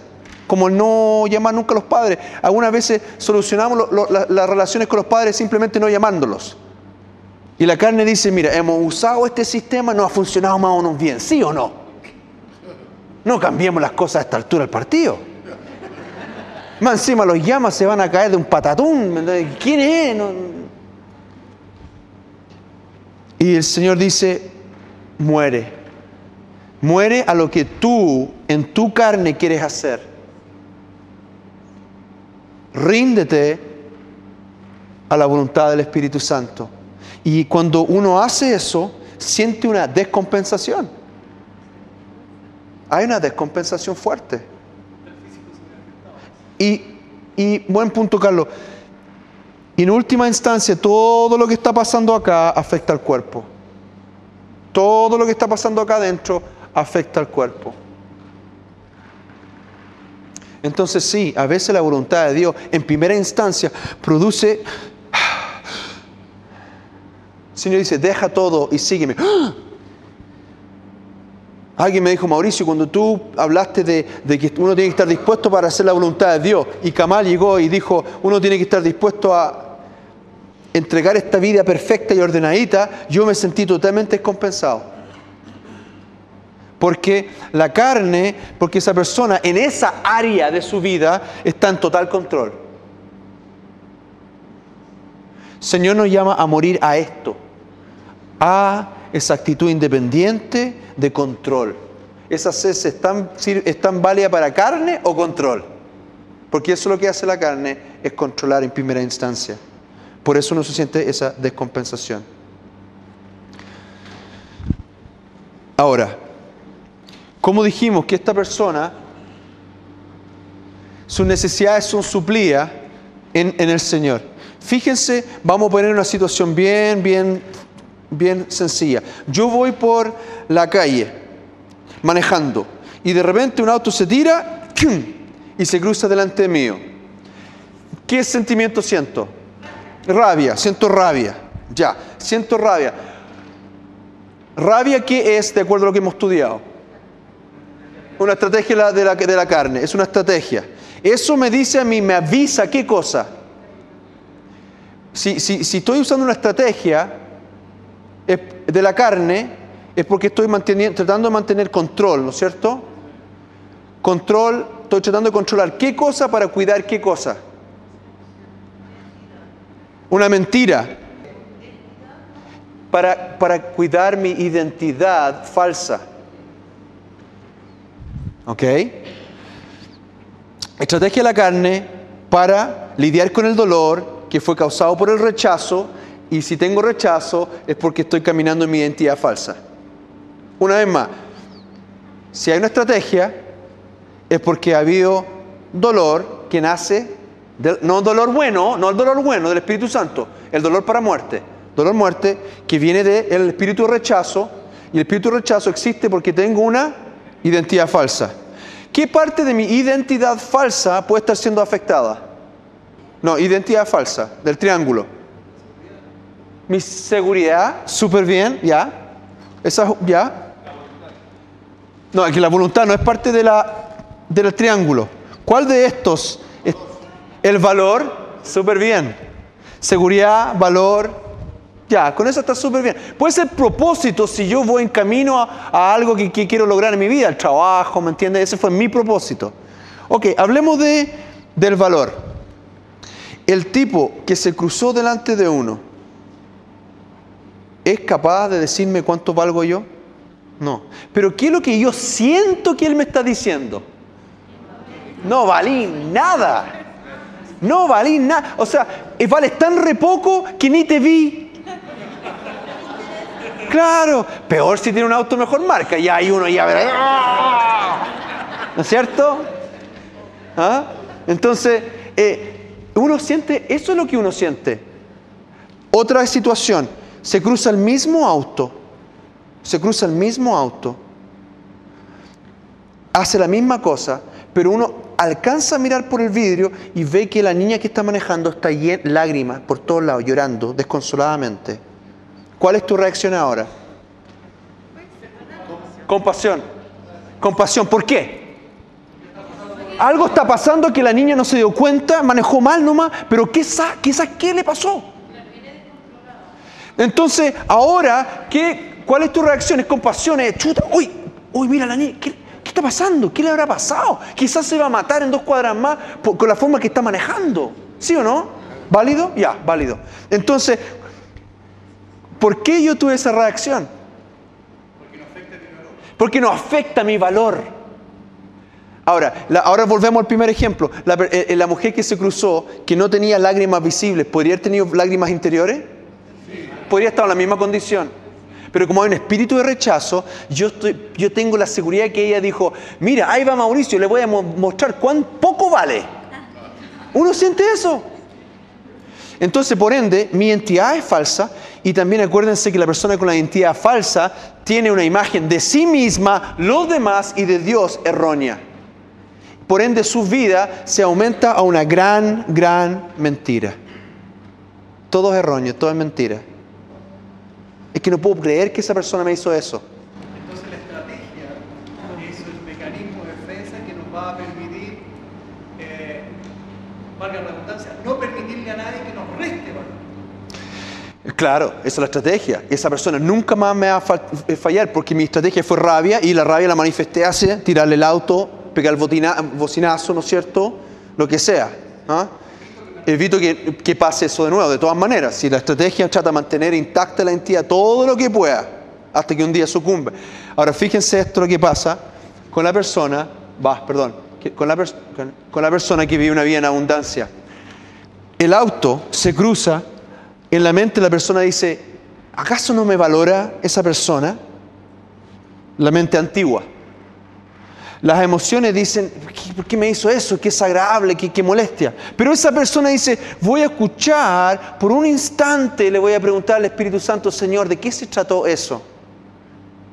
como 0.46 0.68
no 0.68 1.26
llamar 1.26 1.54
nunca 1.54 1.72
a 1.72 1.76
los 1.76 1.84
padres. 1.84 2.18
Algunas 2.42 2.72
veces 2.72 3.00
solucionamos 3.18 3.88
las 4.08 4.48
relaciones 4.48 4.88
con 4.88 4.98
los 4.98 5.06
padres 5.06 5.36
simplemente 5.36 5.80
no 5.80 5.88
llamándolos. 5.88 6.56
Y 7.58 7.66
la 7.66 7.76
carne 7.76 8.04
dice, 8.04 8.32
mira, 8.32 8.52
hemos 8.52 8.78
usado 8.82 9.26
este 9.26 9.44
sistema, 9.44 9.94
no 9.94 10.04
ha 10.04 10.08
funcionado 10.08 10.58
más 10.58 10.72
o 10.72 10.76
menos 10.78 10.98
bien, 10.98 11.20
¿sí 11.20 11.42
o 11.42 11.52
no? 11.52 11.72
No 13.24 13.38
cambiemos 13.38 13.80
las 13.80 13.92
cosas 13.92 14.16
a 14.16 14.20
esta 14.22 14.36
altura 14.36 14.64
del 14.64 14.70
partido. 14.70 15.16
Más 16.80 16.94
encima 16.94 17.24
los 17.24 17.42
llamas 17.42 17.74
se 17.74 17.86
van 17.86 18.00
a 18.00 18.10
caer 18.10 18.32
de 18.32 18.36
un 18.36 18.44
patatún. 18.44 19.24
¿Quién 19.60 19.80
es? 19.80 20.22
Y 23.38 23.54
el 23.56 23.62
Señor 23.62 23.96
dice, 23.98 24.50
muere. 25.18 25.72
Muere 26.80 27.24
a 27.26 27.34
lo 27.34 27.50
que 27.50 27.64
tú 27.64 28.30
en 28.48 28.74
tu 28.74 28.92
carne 28.92 29.36
quieres 29.36 29.62
hacer. 29.62 30.13
Ríndete 32.74 33.58
a 35.08 35.16
la 35.16 35.26
voluntad 35.26 35.70
del 35.70 35.80
Espíritu 35.80 36.18
Santo. 36.18 36.68
Y 37.22 37.44
cuando 37.44 37.82
uno 37.82 38.20
hace 38.20 38.54
eso, 38.54 38.92
siente 39.16 39.68
una 39.68 39.86
descompensación. 39.86 40.88
Hay 42.90 43.04
una 43.04 43.20
descompensación 43.20 43.94
fuerte. 43.96 44.44
Y, 46.58 46.82
y 47.36 47.58
buen 47.72 47.90
punto, 47.90 48.18
Carlos. 48.18 48.48
En 49.76 49.90
última 49.90 50.28
instancia, 50.28 50.76
todo 50.76 51.36
lo 51.36 51.46
que 51.46 51.54
está 51.54 51.72
pasando 51.72 52.14
acá 52.14 52.50
afecta 52.50 52.92
al 52.92 53.00
cuerpo. 53.00 53.44
Todo 54.72 55.16
lo 55.16 55.24
que 55.24 55.32
está 55.32 55.46
pasando 55.46 55.80
acá 55.80 55.96
adentro 55.96 56.42
afecta 56.74 57.20
al 57.20 57.28
cuerpo. 57.28 57.74
Entonces 60.64 61.04
sí, 61.04 61.32
a 61.36 61.46
veces 61.46 61.72
la 61.74 61.82
voluntad 61.82 62.28
de 62.28 62.34
Dios 62.34 62.54
en 62.72 62.82
primera 62.82 63.14
instancia 63.14 63.70
produce... 64.00 64.62
El 67.52 67.54
Señor 67.54 67.80
dice, 67.80 67.98
deja 67.98 68.30
todo 68.30 68.70
y 68.72 68.78
sígueme. 68.78 69.14
Alguien 71.76 72.02
me 72.02 72.12
dijo, 72.12 72.26
Mauricio, 72.26 72.64
cuando 72.64 72.88
tú 72.88 73.20
hablaste 73.36 73.84
de, 73.84 74.06
que 74.38 74.54
uno 74.56 74.74
tiene 74.74 74.88
que 74.88 74.92
estar 74.92 75.06
dispuesto 75.06 75.50
para 75.50 75.68
hacer 75.68 75.84
la 75.84 75.92
voluntad 75.92 76.32
de 76.32 76.48
Dios, 76.48 76.66
y 76.82 76.92
Kamal 76.92 77.26
llegó 77.26 77.60
y 77.60 77.68
dijo, 77.68 78.02
uno 78.22 78.40
tiene 78.40 78.56
que 78.56 78.62
estar 78.62 78.82
dispuesto 78.82 79.34
a 79.34 79.80
entregar 80.72 81.14
esta 81.18 81.38
vida 81.38 81.62
perfecta 81.62 82.14
y 82.14 82.20
ordenadita, 82.20 83.06
yo 83.10 83.26
me 83.26 83.34
sentí 83.34 83.66
totalmente 83.66 84.16
descompensado. 84.16 84.93
Porque 86.84 87.30
la 87.52 87.72
carne, 87.72 88.34
porque 88.58 88.76
esa 88.76 88.92
persona 88.92 89.40
en 89.42 89.56
esa 89.56 90.02
área 90.04 90.50
de 90.50 90.60
su 90.60 90.82
vida 90.82 91.22
está 91.42 91.70
en 91.70 91.80
total 91.80 92.10
control. 92.10 92.52
Señor 95.60 95.96
nos 95.96 96.10
llama 96.10 96.34
a 96.34 96.46
morir 96.46 96.78
a 96.82 96.98
esto, 96.98 97.36
a 98.38 98.90
esa 99.14 99.32
actitud 99.32 99.70
independiente 99.70 100.78
de 100.94 101.10
control. 101.10 101.74
¿Esa 102.28 102.50
es 102.50 103.00
tan, 103.00 103.30
es 103.42 103.80
tan 103.80 104.02
válida 104.02 104.28
para 104.28 104.52
carne 104.52 105.00
o 105.04 105.16
control? 105.16 105.64
Porque 106.50 106.72
eso 106.72 106.90
lo 106.90 106.98
que 106.98 107.08
hace 107.08 107.24
la 107.24 107.40
carne 107.40 107.78
es 108.02 108.12
controlar 108.12 108.62
en 108.62 108.70
primera 108.70 109.00
instancia. 109.00 109.56
Por 110.22 110.36
eso 110.36 110.54
no 110.54 110.62
se 110.62 110.74
siente 110.74 111.08
esa 111.08 111.30
descompensación. 111.30 112.22
Ahora, 115.78 116.18
como 117.44 117.62
dijimos 117.62 118.06
que 118.06 118.14
esta 118.14 118.32
persona, 118.32 118.90
sus 121.06 121.26
necesidades 121.26 121.84
son 121.84 122.02
suplidas 122.02 122.70
en, 123.34 123.54
en, 123.58 123.68
el 123.68 123.80
Señor. 123.80 124.22
Fíjense, 124.60 125.22
vamos 125.42 125.68
a 125.68 125.72
poner 125.72 125.90
una 125.90 126.04
situación 126.04 126.54
bien, 126.54 127.02
bien, 127.02 127.42
bien 128.08 128.46
sencilla. 128.48 129.02
Yo 129.26 129.48
voy 129.48 129.72
por 129.72 130.16
la 130.48 130.70
calle 130.70 131.12
manejando 132.00 132.66
y 133.04 133.12
de 133.12 133.22
repente 133.22 133.60
un 133.60 133.68
auto 133.68 133.90
se 133.90 134.06
tira 134.06 134.70
y 135.58 135.66
se 135.66 135.78
cruza 135.78 136.08
delante 136.08 136.48
mío. 136.48 136.78
¿Qué 138.06 138.24
sentimiento 138.24 138.80
siento? 138.80 139.28
Rabia, 140.06 140.56
siento 140.56 140.88
rabia. 140.88 141.36
Ya, 141.74 141.94
siento 142.16 142.56
rabia. 142.56 142.94
¿Rabia 144.56 145.04
qué 145.04 145.36
es 145.36 145.54
de 145.54 145.60
acuerdo 145.60 145.84
a 145.84 145.86
lo 145.88 145.92
que 145.92 145.98
hemos 145.98 146.14
estudiado? 146.14 146.72
Una 148.18 148.32
estrategia 148.34 148.92
de 148.92 149.04
la, 149.04 149.14
de 149.14 149.36
la 149.36 149.46
carne, 149.46 149.82
es 149.82 149.94
una 149.94 150.04
estrategia. 150.04 150.64
Eso 151.02 151.36
me 151.36 151.50
dice 151.50 151.80
a 151.80 151.84
mí, 151.84 152.00
me 152.00 152.14
avisa 152.14 152.70
qué 152.70 152.86
cosa. 152.86 153.26
Si, 155.12 155.38
si- 155.40 155.78
estoy 155.78 156.00
usando 156.00 156.24
una 156.24 156.32
estrategia 156.32 157.12
es- 158.26 158.40
de 158.66 158.82
la 158.82 158.94
carne, 158.94 159.50
es 159.94 160.04
porque 160.06 160.28
estoy 160.28 160.46
tratando 160.48 161.28
de 161.28 161.32
mantener 161.32 161.70
control, 161.70 162.24
¿no 162.24 162.30
es 162.30 162.36
cierto? 162.36 162.82
Control, 164.02 164.66
estoy 164.82 165.00
tratando 165.00 165.30
de 165.30 165.34
controlar 165.34 165.76
qué 165.78 165.94
cosa 165.94 166.28
para 166.30 166.48
cuidar 166.48 166.84
qué 166.86 167.00
cosa. 167.00 167.36
Una 170.10 170.28
mentira. 170.28 170.98
Para, 172.90 173.38
para 173.38 173.60
cuidar 173.60 174.16
mi 174.16 174.30
identidad 174.30 175.44
falsa. 175.44 176.00
¿Ok? 178.46 178.62
Estrategia 180.78 181.22
de 181.22 181.28
la 181.28 181.34
carne 181.34 181.86
para 182.28 182.92
lidiar 182.96 183.32
con 183.32 183.46
el 183.46 183.56
dolor 183.56 184.26
que 184.28 184.40
fue 184.40 184.56
causado 184.56 184.96
por 184.96 185.08
el 185.08 185.18
rechazo 185.18 185.88
y 186.30 186.42
si 186.42 186.56
tengo 186.56 186.82
rechazo 186.82 187.48
es 187.66 187.76
porque 187.76 188.02
estoy 188.02 188.20
caminando 188.20 188.64
en 188.64 188.70
mi 188.70 188.78
identidad 188.78 189.16
falsa. 189.16 189.56
Una 190.58 190.76
vez 190.78 190.88
más, 190.88 191.08
si 192.32 192.50
hay 192.50 192.58
una 192.58 192.66
estrategia 192.66 193.34
es 194.28 194.40
porque 194.40 194.74
ha 194.74 194.80
habido 194.80 195.24
dolor 195.72 196.46
que 196.50 196.60
nace, 196.60 197.14
no 197.82 198.02
dolor 198.02 198.32
bueno, 198.32 198.76
no 198.76 198.90
el 198.90 198.96
dolor 198.96 199.22
bueno 199.22 199.48
del 199.48 199.58
Espíritu 199.58 199.88
Santo, 199.88 200.26
el 200.50 200.62
dolor 200.62 200.84
para 200.84 201.00
muerte. 201.00 201.40
Dolor 201.76 201.94
muerte 201.94 202.38
que 202.66 202.78
viene 202.78 203.02
del 203.02 203.48
espíritu 203.48 203.86
rechazo 203.86 204.48
y 204.92 204.96
el 204.96 205.02
espíritu 205.02 205.30
rechazo 205.30 205.70
existe 205.70 206.08
porque 206.08 206.32
tengo 206.32 206.62
una 206.62 207.03
identidad 207.44 207.88
falsa. 207.88 208.32
¿Qué 208.92 209.06
parte 209.06 209.44
de 209.44 209.54
mi 209.54 209.64
identidad 209.64 210.38
falsa 210.38 211.06
puede 211.06 211.20
estar 211.20 211.36
siendo 211.36 211.60
afectada? 211.60 212.20
No, 213.22 213.38
identidad 213.38 213.86
falsa, 213.86 214.30
del 214.42 214.58
triángulo. 214.58 215.06
Mi 216.68 216.80
seguridad, 216.80 217.82
súper 217.86 218.24
bien, 218.24 218.58
ya. 218.62 218.90
Esa, 219.62 219.92
ya. 220.06 220.52
No, 222.12 222.24
que 222.26 222.40
la 222.40 222.48
voluntad 222.48 222.86
no 222.86 222.92
es 222.94 223.00
parte 223.00 223.32
de 223.32 223.42
la, 223.42 223.88
del 224.28 224.52
triángulo. 224.54 225.08
¿Cuál 225.44 225.66
de 225.66 225.84
estos? 225.86 226.40
es- 226.64 226.76
El 227.42 227.58
valor, 227.58 228.10
súper 228.42 228.78
bien. 228.78 229.16
Seguridad, 229.80 230.54
valor, 230.58 231.23
con 232.14 232.26
eso 232.26 232.40
está 232.40 232.54
súper 232.54 232.82
bien. 232.82 232.96
Puede 233.18 233.32
ser 233.32 233.48
propósito 233.48 234.26
si 234.26 234.48
yo 234.48 234.64
voy 234.64 234.82
en 234.82 234.88
camino 234.88 235.38
a, 235.38 235.94
algo 235.94 236.16
que, 236.16 236.30
quiero 236.46 236.66
lograr 236.66 236.92
en 236.94 237.00
mi 237.00 237.08
vida, 237.08 237.28
el 237.28 237.36
trabajo, 237.36 238.00
¿me 238.00 238.10
entiendes? 238.10 238.42
Ese 238.44 238.56
fue 238.56 238.70
mi 238.70 238.88
propósito. 238.88 239.52
Ok, 240.08 240.26
hablemos 240.36 240.78
de, 240.78 241.12
del 241.54 241.76
valor. 241.76 242.12
El 243.46 243.66
tipo 243.66 244.12
que 244.26 244.34
se 244.34 244.54
cruzó 244.54 244.92
delante 244.92 245.36
de 245.36 245.48
uno, 245.48 245.78
¿es 247.84 248.00
capaz 248.00 248.48
de 248.48 248.58
decirme 248.58 249.02
cuánto 249.02 249.34
valgo 249.34 249.62
yo? 249.62 249.82
No. 250.58 250.82
Pero 251.12 251.36
¿qué 251.36 251.46
es 251.46 251.52
lo 251.52 251.60
que 251.60 251.78
yo 251.78 251.92
siento 251.92 252.76
que 252.76 252.86
él 252.86 252.96
me 252.96 253.04
está 253.04 253.22
diciendo? 253.22 253.82
No 255.28 255.46
valí 255.46 255.86
nada. 255.86 256.66
No 257.60 257.88
valí 257.88 258.18
nada. 258.18 258.54
O 258.58 258.66
sea, 258.66 258.86
vales 259.28 259.58
tan 259.58 259.82
re 259.82 259.94
poco 259.94 260.44
que 260.58 260.68
ni 260.68 260.84
te 260.84 260.98
vi. 260.98 261.44
Claro. 263.68 264.26
Peor 264.48 264.78
si 264.78 264.92
tiene 264.92 265.06
un 265.06 265.12
auto 265.12 265.36
mejor 265.36 265.64
marca. 265.66 265.98
Ya 265.98 266.16
hay 266.16 266.30
uno 266.30 266.48
ya 266.48 266.66
verá. 266.66 266.84
¿No 268.76 268.82
es 268.82 268.88
cierto? 268.88 269.38
¿Ah? 270.56 270.84
Entonces, 271.26 271.82
eh, 272.16 272.54
uno 272.94 273.18
siente, 273.18 273.66
eso 273.68 273.92
es 273.92 273.98
lo 273.98 274.06
que 274.06 274.16
uno 274.16 274.30
siente. 274.32 274.80
Otra 275.90 276.26
situación, 276.26 276.88
se 277.22 277.40
cruza 277.40 277.70
el 277.70 277.76
mismo 277.76 278.26
auto, 278.26 278.72
se 279.62 279.80
cruza 279.80 280.06
el 280.06 280.12
mismo 280.12 280.56
auto, 280.56 280.96
hace 283.12 283.38
la 283.38 283.46
misma 283.46 283.80
cosa, 283.80 284.20
pero 284.52 284.70
uno 284.70 284.94
alcanza 285.16 285.76
a 285.76 285.78
mirar 285.78 286.08
por 286.08 286.20
el 286.20 286.30
vidrio 286.30 286.70
y 286.94 287.04
ve 287.04 287.28
que 287.28 287.42
la 287.42 287.54
niña 287.54 287.78
que 287.78 287.86
está 287.86 288.02
manejando 288.02 288.50
está 288.50 288.70
llena 288.70 289.02
lágrimas 289.04 289.60
por 289.60 289.78
todos 289.78 290.02
lados, 290.02 290.24
llorando 290.24 290.72
desconsoladamente. 290.72 291.78
¿Cuál 292.64 292.76
es 292.76 292.86
tu 292.86 292.96
reacción 292.96 293.34
ahora? 293.34 293.66
Compasión. 296.06 296.62
Compasión. 297.38 297.86
¿Por 297.86 298.06
qué? 298.06 298.56
Algo 299.98 300.24
está 300.24 300.46
pasando 300.46 300.90
que 300.90 301.02
la 301.02 301.12
niña 301.12 301.36
no 301.36 301.44
se 301.44 301.56
dio 301.56 301.70
cuenta, 301.74 302.22
manejó 302.22 302.62
mal 302.62 302.82
nomás, 302.82 303.12
pero 303.28 303.52
quizás, 303.52 303.96
quizás 304.00 304.30
¿qué 304.38 304.54
le 304.54 304.64
pasó? 304.64 305.04
Entonces, 306.96 307.52
ahora, 307.68 308.46
¿qué, 308.48 309.02
¿cuál 309.04 309.24
es 309.24 309.32
tu 309.34 309.42
reacción? 309.42 309.80
Es 309.80 309.86
compasión, 309.86 310.40
es 310.40 310.56
chuta, 310.56 310.84
uy, 310.90 311.12
uy, 311.52 311.68
mira 311.68 311.84
la 311.84 311.96
niña, 311.96 312.16
¿qué, 312.18 312.34
está 312.64 312.80
pasando? 312.80 313.30
¿Qué 313.30 313.42
le 313.42 313.50
habrá 313.50 313.66
pasado? 313.66 314.20
Quizás 314.34 314.64
se 314.64 314.78
va 314.78 314.86
a 314.86 314.88
matar 314.88 315.22
en 315.22 315.30
dos 315.30 315.42
cuadras 315.42 315.76
más 315.76 315.98
con 316.22 316.48
la 316.48 316.56
forma 316.56 316.80
que 316.80 316.86
está 316.86 317.02
manejando. 317.02 317.72
¿Sí 317.98 318.16
o 318.16 318.22
no? 318.22 318.64
¿Válido? 318.88 319.32
Ya, 319.36 319.54
válido. 319.66 319.98
Entonces, 320.30 320.78
¿por 322.44 322.62
qué 322.62 322.82
yo 322.82 322.94
tuve 322.94 323.14
esa 323.14 323.32
reacción? 323.32 323.88
Porque 326.18 326.42
no 326.42 326.50
afecta 326.50 327.02
mi 327.02 327.16
valor. 327.16 327.56
Ahora, 329.06 329.46
la- 329.48 329.60
ahora 329.60 329.86
volvemos 329.86 330.20
al 330.20 330.26
primer 330.26 330.50
ejemplo. 330.50 330.90
La, 331.06 331.14
eh, 331.14 331.46
eh, 331.48 331.56
la 331.56 331.66
mujer 331.66 331.94
que 331.94 332.02
se 332.02 332.18
cruzó, 332.18 332.66
que 332.84 332.96
no 332.96 333.08
tenía 333.08 333.38
lágrimas 333.38 333.82
visibles, 333.82 334.26
¿podría 334.26 334.52
haber 334.52 334.62
tenido 334.62 334.86
lágrimas 334.92 335.30
interiores? 335.30 335.84
Podría 336.90 337.08
estar 337.08 337.24
en 337.24 337.30
la 337.30 337.34
misma 337.34 337.56
condición. 337.56 338.10
Pero 338.70 338.86
como 338.86 339.02
hay 339.02 339.08
un 339.08 339.14
espíritu 339.14 339.56
de 339.56 339.62
rechazo, 339.62 340.22
yo, 340.50 340.66
estoy, 340.66 341.12
yo 341.16 341.32
tengo 341.32 341.56
la 341.56 341.66
seguridad 341.66 342.10
que 342.10 342.26
ella 342.26 342.42
dijo, 342.42 342.74
mira, 343.00 343.30
ahí 343.32 343.42
va 343.42 343.56
Mauricio, 343.56 343.98
le 343.98 344.04
voy 344.04 344.20
a 344.20 344.26
mo- 344.26 344.42
mostrar 344.42 344.96
cuán 344.98 345.24
poco 345.40 345.70
vale. 345.70 346.02
Uno 347.14 347.32
siente 347.32 347.64
eso. 347.72 348.02
Entonces, 349.40 349.76
por 349.76 349.92
ende, 349.92 350.28
mi 350.32 350.48
identidad 350.48 350.96
es 350.96 351.04
falsa 351.04 351.50
y 351.82 351.92
también 351.92 352.22
acuérdense 352.22 352.70
que 352.70 352.78
la 352.78 352.86
persona 352.86 353.18
con 353.18 353.26
la 353.26 353.34
identidad 353.34 353.74
falsa 353.74 354.32
tiene 354.64 354.90
una 354.90 355.04
imagen 355.04 355.48
de 355.48 355.60
sí 355.60 355.86
misma, 355.86 356.54
los 356.58 356.88
demás 356.88 357.34
y 357.36 357.44
de 357.44 357.58
Dios 357.58 358.00
errónea. 358.04 358.58
Por 359.66 359.80
ende, 359.80 360.04
su 360.04 360.24
vida 360.24 360.82
se 360.84 361.02
aumenta 361.02 361.52
a 361.52 361.62
una 361.62 361.84
gran, 361.84 362.44
gran 362.48 363.08
mentira. 363.16 363.74
Todo 365.10 365.32
es 365.32 365.38
erróneo, 365.38 365.74
todo 365.74 365.90
es 365.90 365.96
mentira. 365.96 366.40
Es 367.94 368.00
que 368.00 368.10
no 368.10 368.18
puedo 368.18 368.40
creer 368.40 368.72
que 368.72 368.80
esa 368.80 368.92
persona 368.92 369.24
me 369.24 369.32
hizo 369.32 369.52
eso. 369.52 369.82
Entonces 370.42 370.68
la 370.68 370.76
estrategia 370.76 371.48
es 372.28 372.40
el 372.40 372.60
mecanismo 372.66 373.22
de 373.24 373.54
defensa 373.54 373.76
que 373.86 373.94
nos 373.94 374.14
va 374.14 374.30
a 374.30 374.36
permitir, 374.36 374.98
eh, 375.78 376.24
redundancia, 377.20 377.92
no 378.04 378.18
permitirle 378.18 378.70
a 378.70 378.76
nadie 378.76 379.00
que 379.06 379.14
nos 379.14 379.38
reste 379.38 379.70
valor. 379.70 379.94
Claro, 381.36 381.74
esa 381.80 381.88
es 381.88 381.98
la 381.98 382.04
estrategia. 382.04 382.62
Esa 382.70 382.88
persona 382.88 383.18
nunca 383.18 383.56
más 383.56 383.74
me 383.74 383.88
va 383.88 383.96
a 383.96 384.20
eh, 384.46 384.54
fallar 384.56 384.92
porque 384.92 385.14
mi 385.14 385.24
estrategia 385.24 385.64
fue 385.64 385.76
rabia 385.76 386.20
y 386.22 386.32
la 386.32 386.44
rabia 386.44 386.68
la 386.68 386.76
manifesté 386.76 387.24
hace 387.24 387.56
tirarle 387.56 387.96
el 387.96 388.04
auto, 388.04 388.48
pegar 388.72 388.94
el 388.94 389.00
botina- 389.00 389.42
bocinazo, 389.54 390.14
¿no 390.14 390.20
es 390.20 390.26
cierto? 390.26 390.76
Lo 391.16 391.26
que 391.26 391.38
sea. 391.40 391.70
¿ah? 392.08 392.28
Evito 393.06 393.38
que, 393.38 393.96
pase 393.98 394.26
eso 394.26 394.44
de 394.44 394.50
nuevo, 394.50 394.70
de 394.70 394.78
todas 394.78 394.96
maneras. 394.96 395.34
Si 395.34 395.50
la 395.50 395.56
estrategia 395.56 396.08
trata 396.08 396.28
de 396.30 396.34
mantener 396.34 396.72
intacta 396.72 397.24
la 397.24 397.32
entidad 397.32 397.66
todo 397.66 398.06
lo 398.06 398.16
que 398.16 398.30
pueda, 398.30 398.66
hasta 399.12 399.34
que 399.34 399.42
un 399.42 399.52
día 399.52 399.66
sucumbe. 399.66 400.12
Ahora, 400.56 400.72
fíjense 400.72 401.18
esto 401.18 401.40
lo 401.40 401.48
que 401.48 401.58
pasa 401.58 401.98
con 402.50 402.62
la 402.64 402.72
persona, 402.72 403.26
va, 403.64 403.84
perdón, 403.84 404.14
con 404.54 404.68
la, 404.68 404.76
con 405.50 405.62
la 405.62 405.70
persona 405.70 406.06
que 406.06 406.16
vive 406.16 406.30
una 406.30 406.44
vida 406.44 406.58
en 406.58 406.64
abundancia. 406.64 407.28
El 408.38 408.52
auto 408.54 409.02
se 409.10 409.34
cruza, 409.34 409.82
en 410.50 410.62
la 410.64 410.72
mente 410.72 411.00
la 411.00 411.10
persona 411.10 411.40
dice, 411.40 411.80
¿acaso 412.34 412.72
no 412.74 412.84
me 412.84 412.96
valora 412.96 413.54
esa 413.62 413.82
persona? 413.82 414.38
La 415.78 415.90
mente 415.90 416.16
antigua. 416.16 416.62
Las 418.02 418.22
emociones 418.22 418.74
dicen, 418.74 419.10
"¿Qué- 419.32 419.54
¿por 419.54 419.64
qué 419.64 419.76
me 419.78 419.88
hizo 419.88 420.10
eso? 420.10 420.38
Qué 420.38 420.48
desagradable, 420.50 421.14
qué, 421.16 421.32
qué 421.32 421.42
molestia. 421.42 421.94
Pero 422.16 422.32
esa 422.32 422.52
persona 422.52 422.90
dice, 422.90 423.18
voy 423.40 423.62
a 423.62 423.66
escuchar, 423.66 424.78
por 424.78 424.92
un 424.92 425.06
instante 425.06 425.90
le 425.90 425.98
voy 425.98 426.12
a 426.12 426.20
preguntar 426.20 426.56
al 426.56 426.66
Espíritu 426.66 427.00
Santo, 427.00 427.30
Señor, 427.30 427.66
¿de 427.68 427.78
qué 427.78 427.90
se 427.90 428.06
trató 428.06 428.46
eso? 428.46 428.82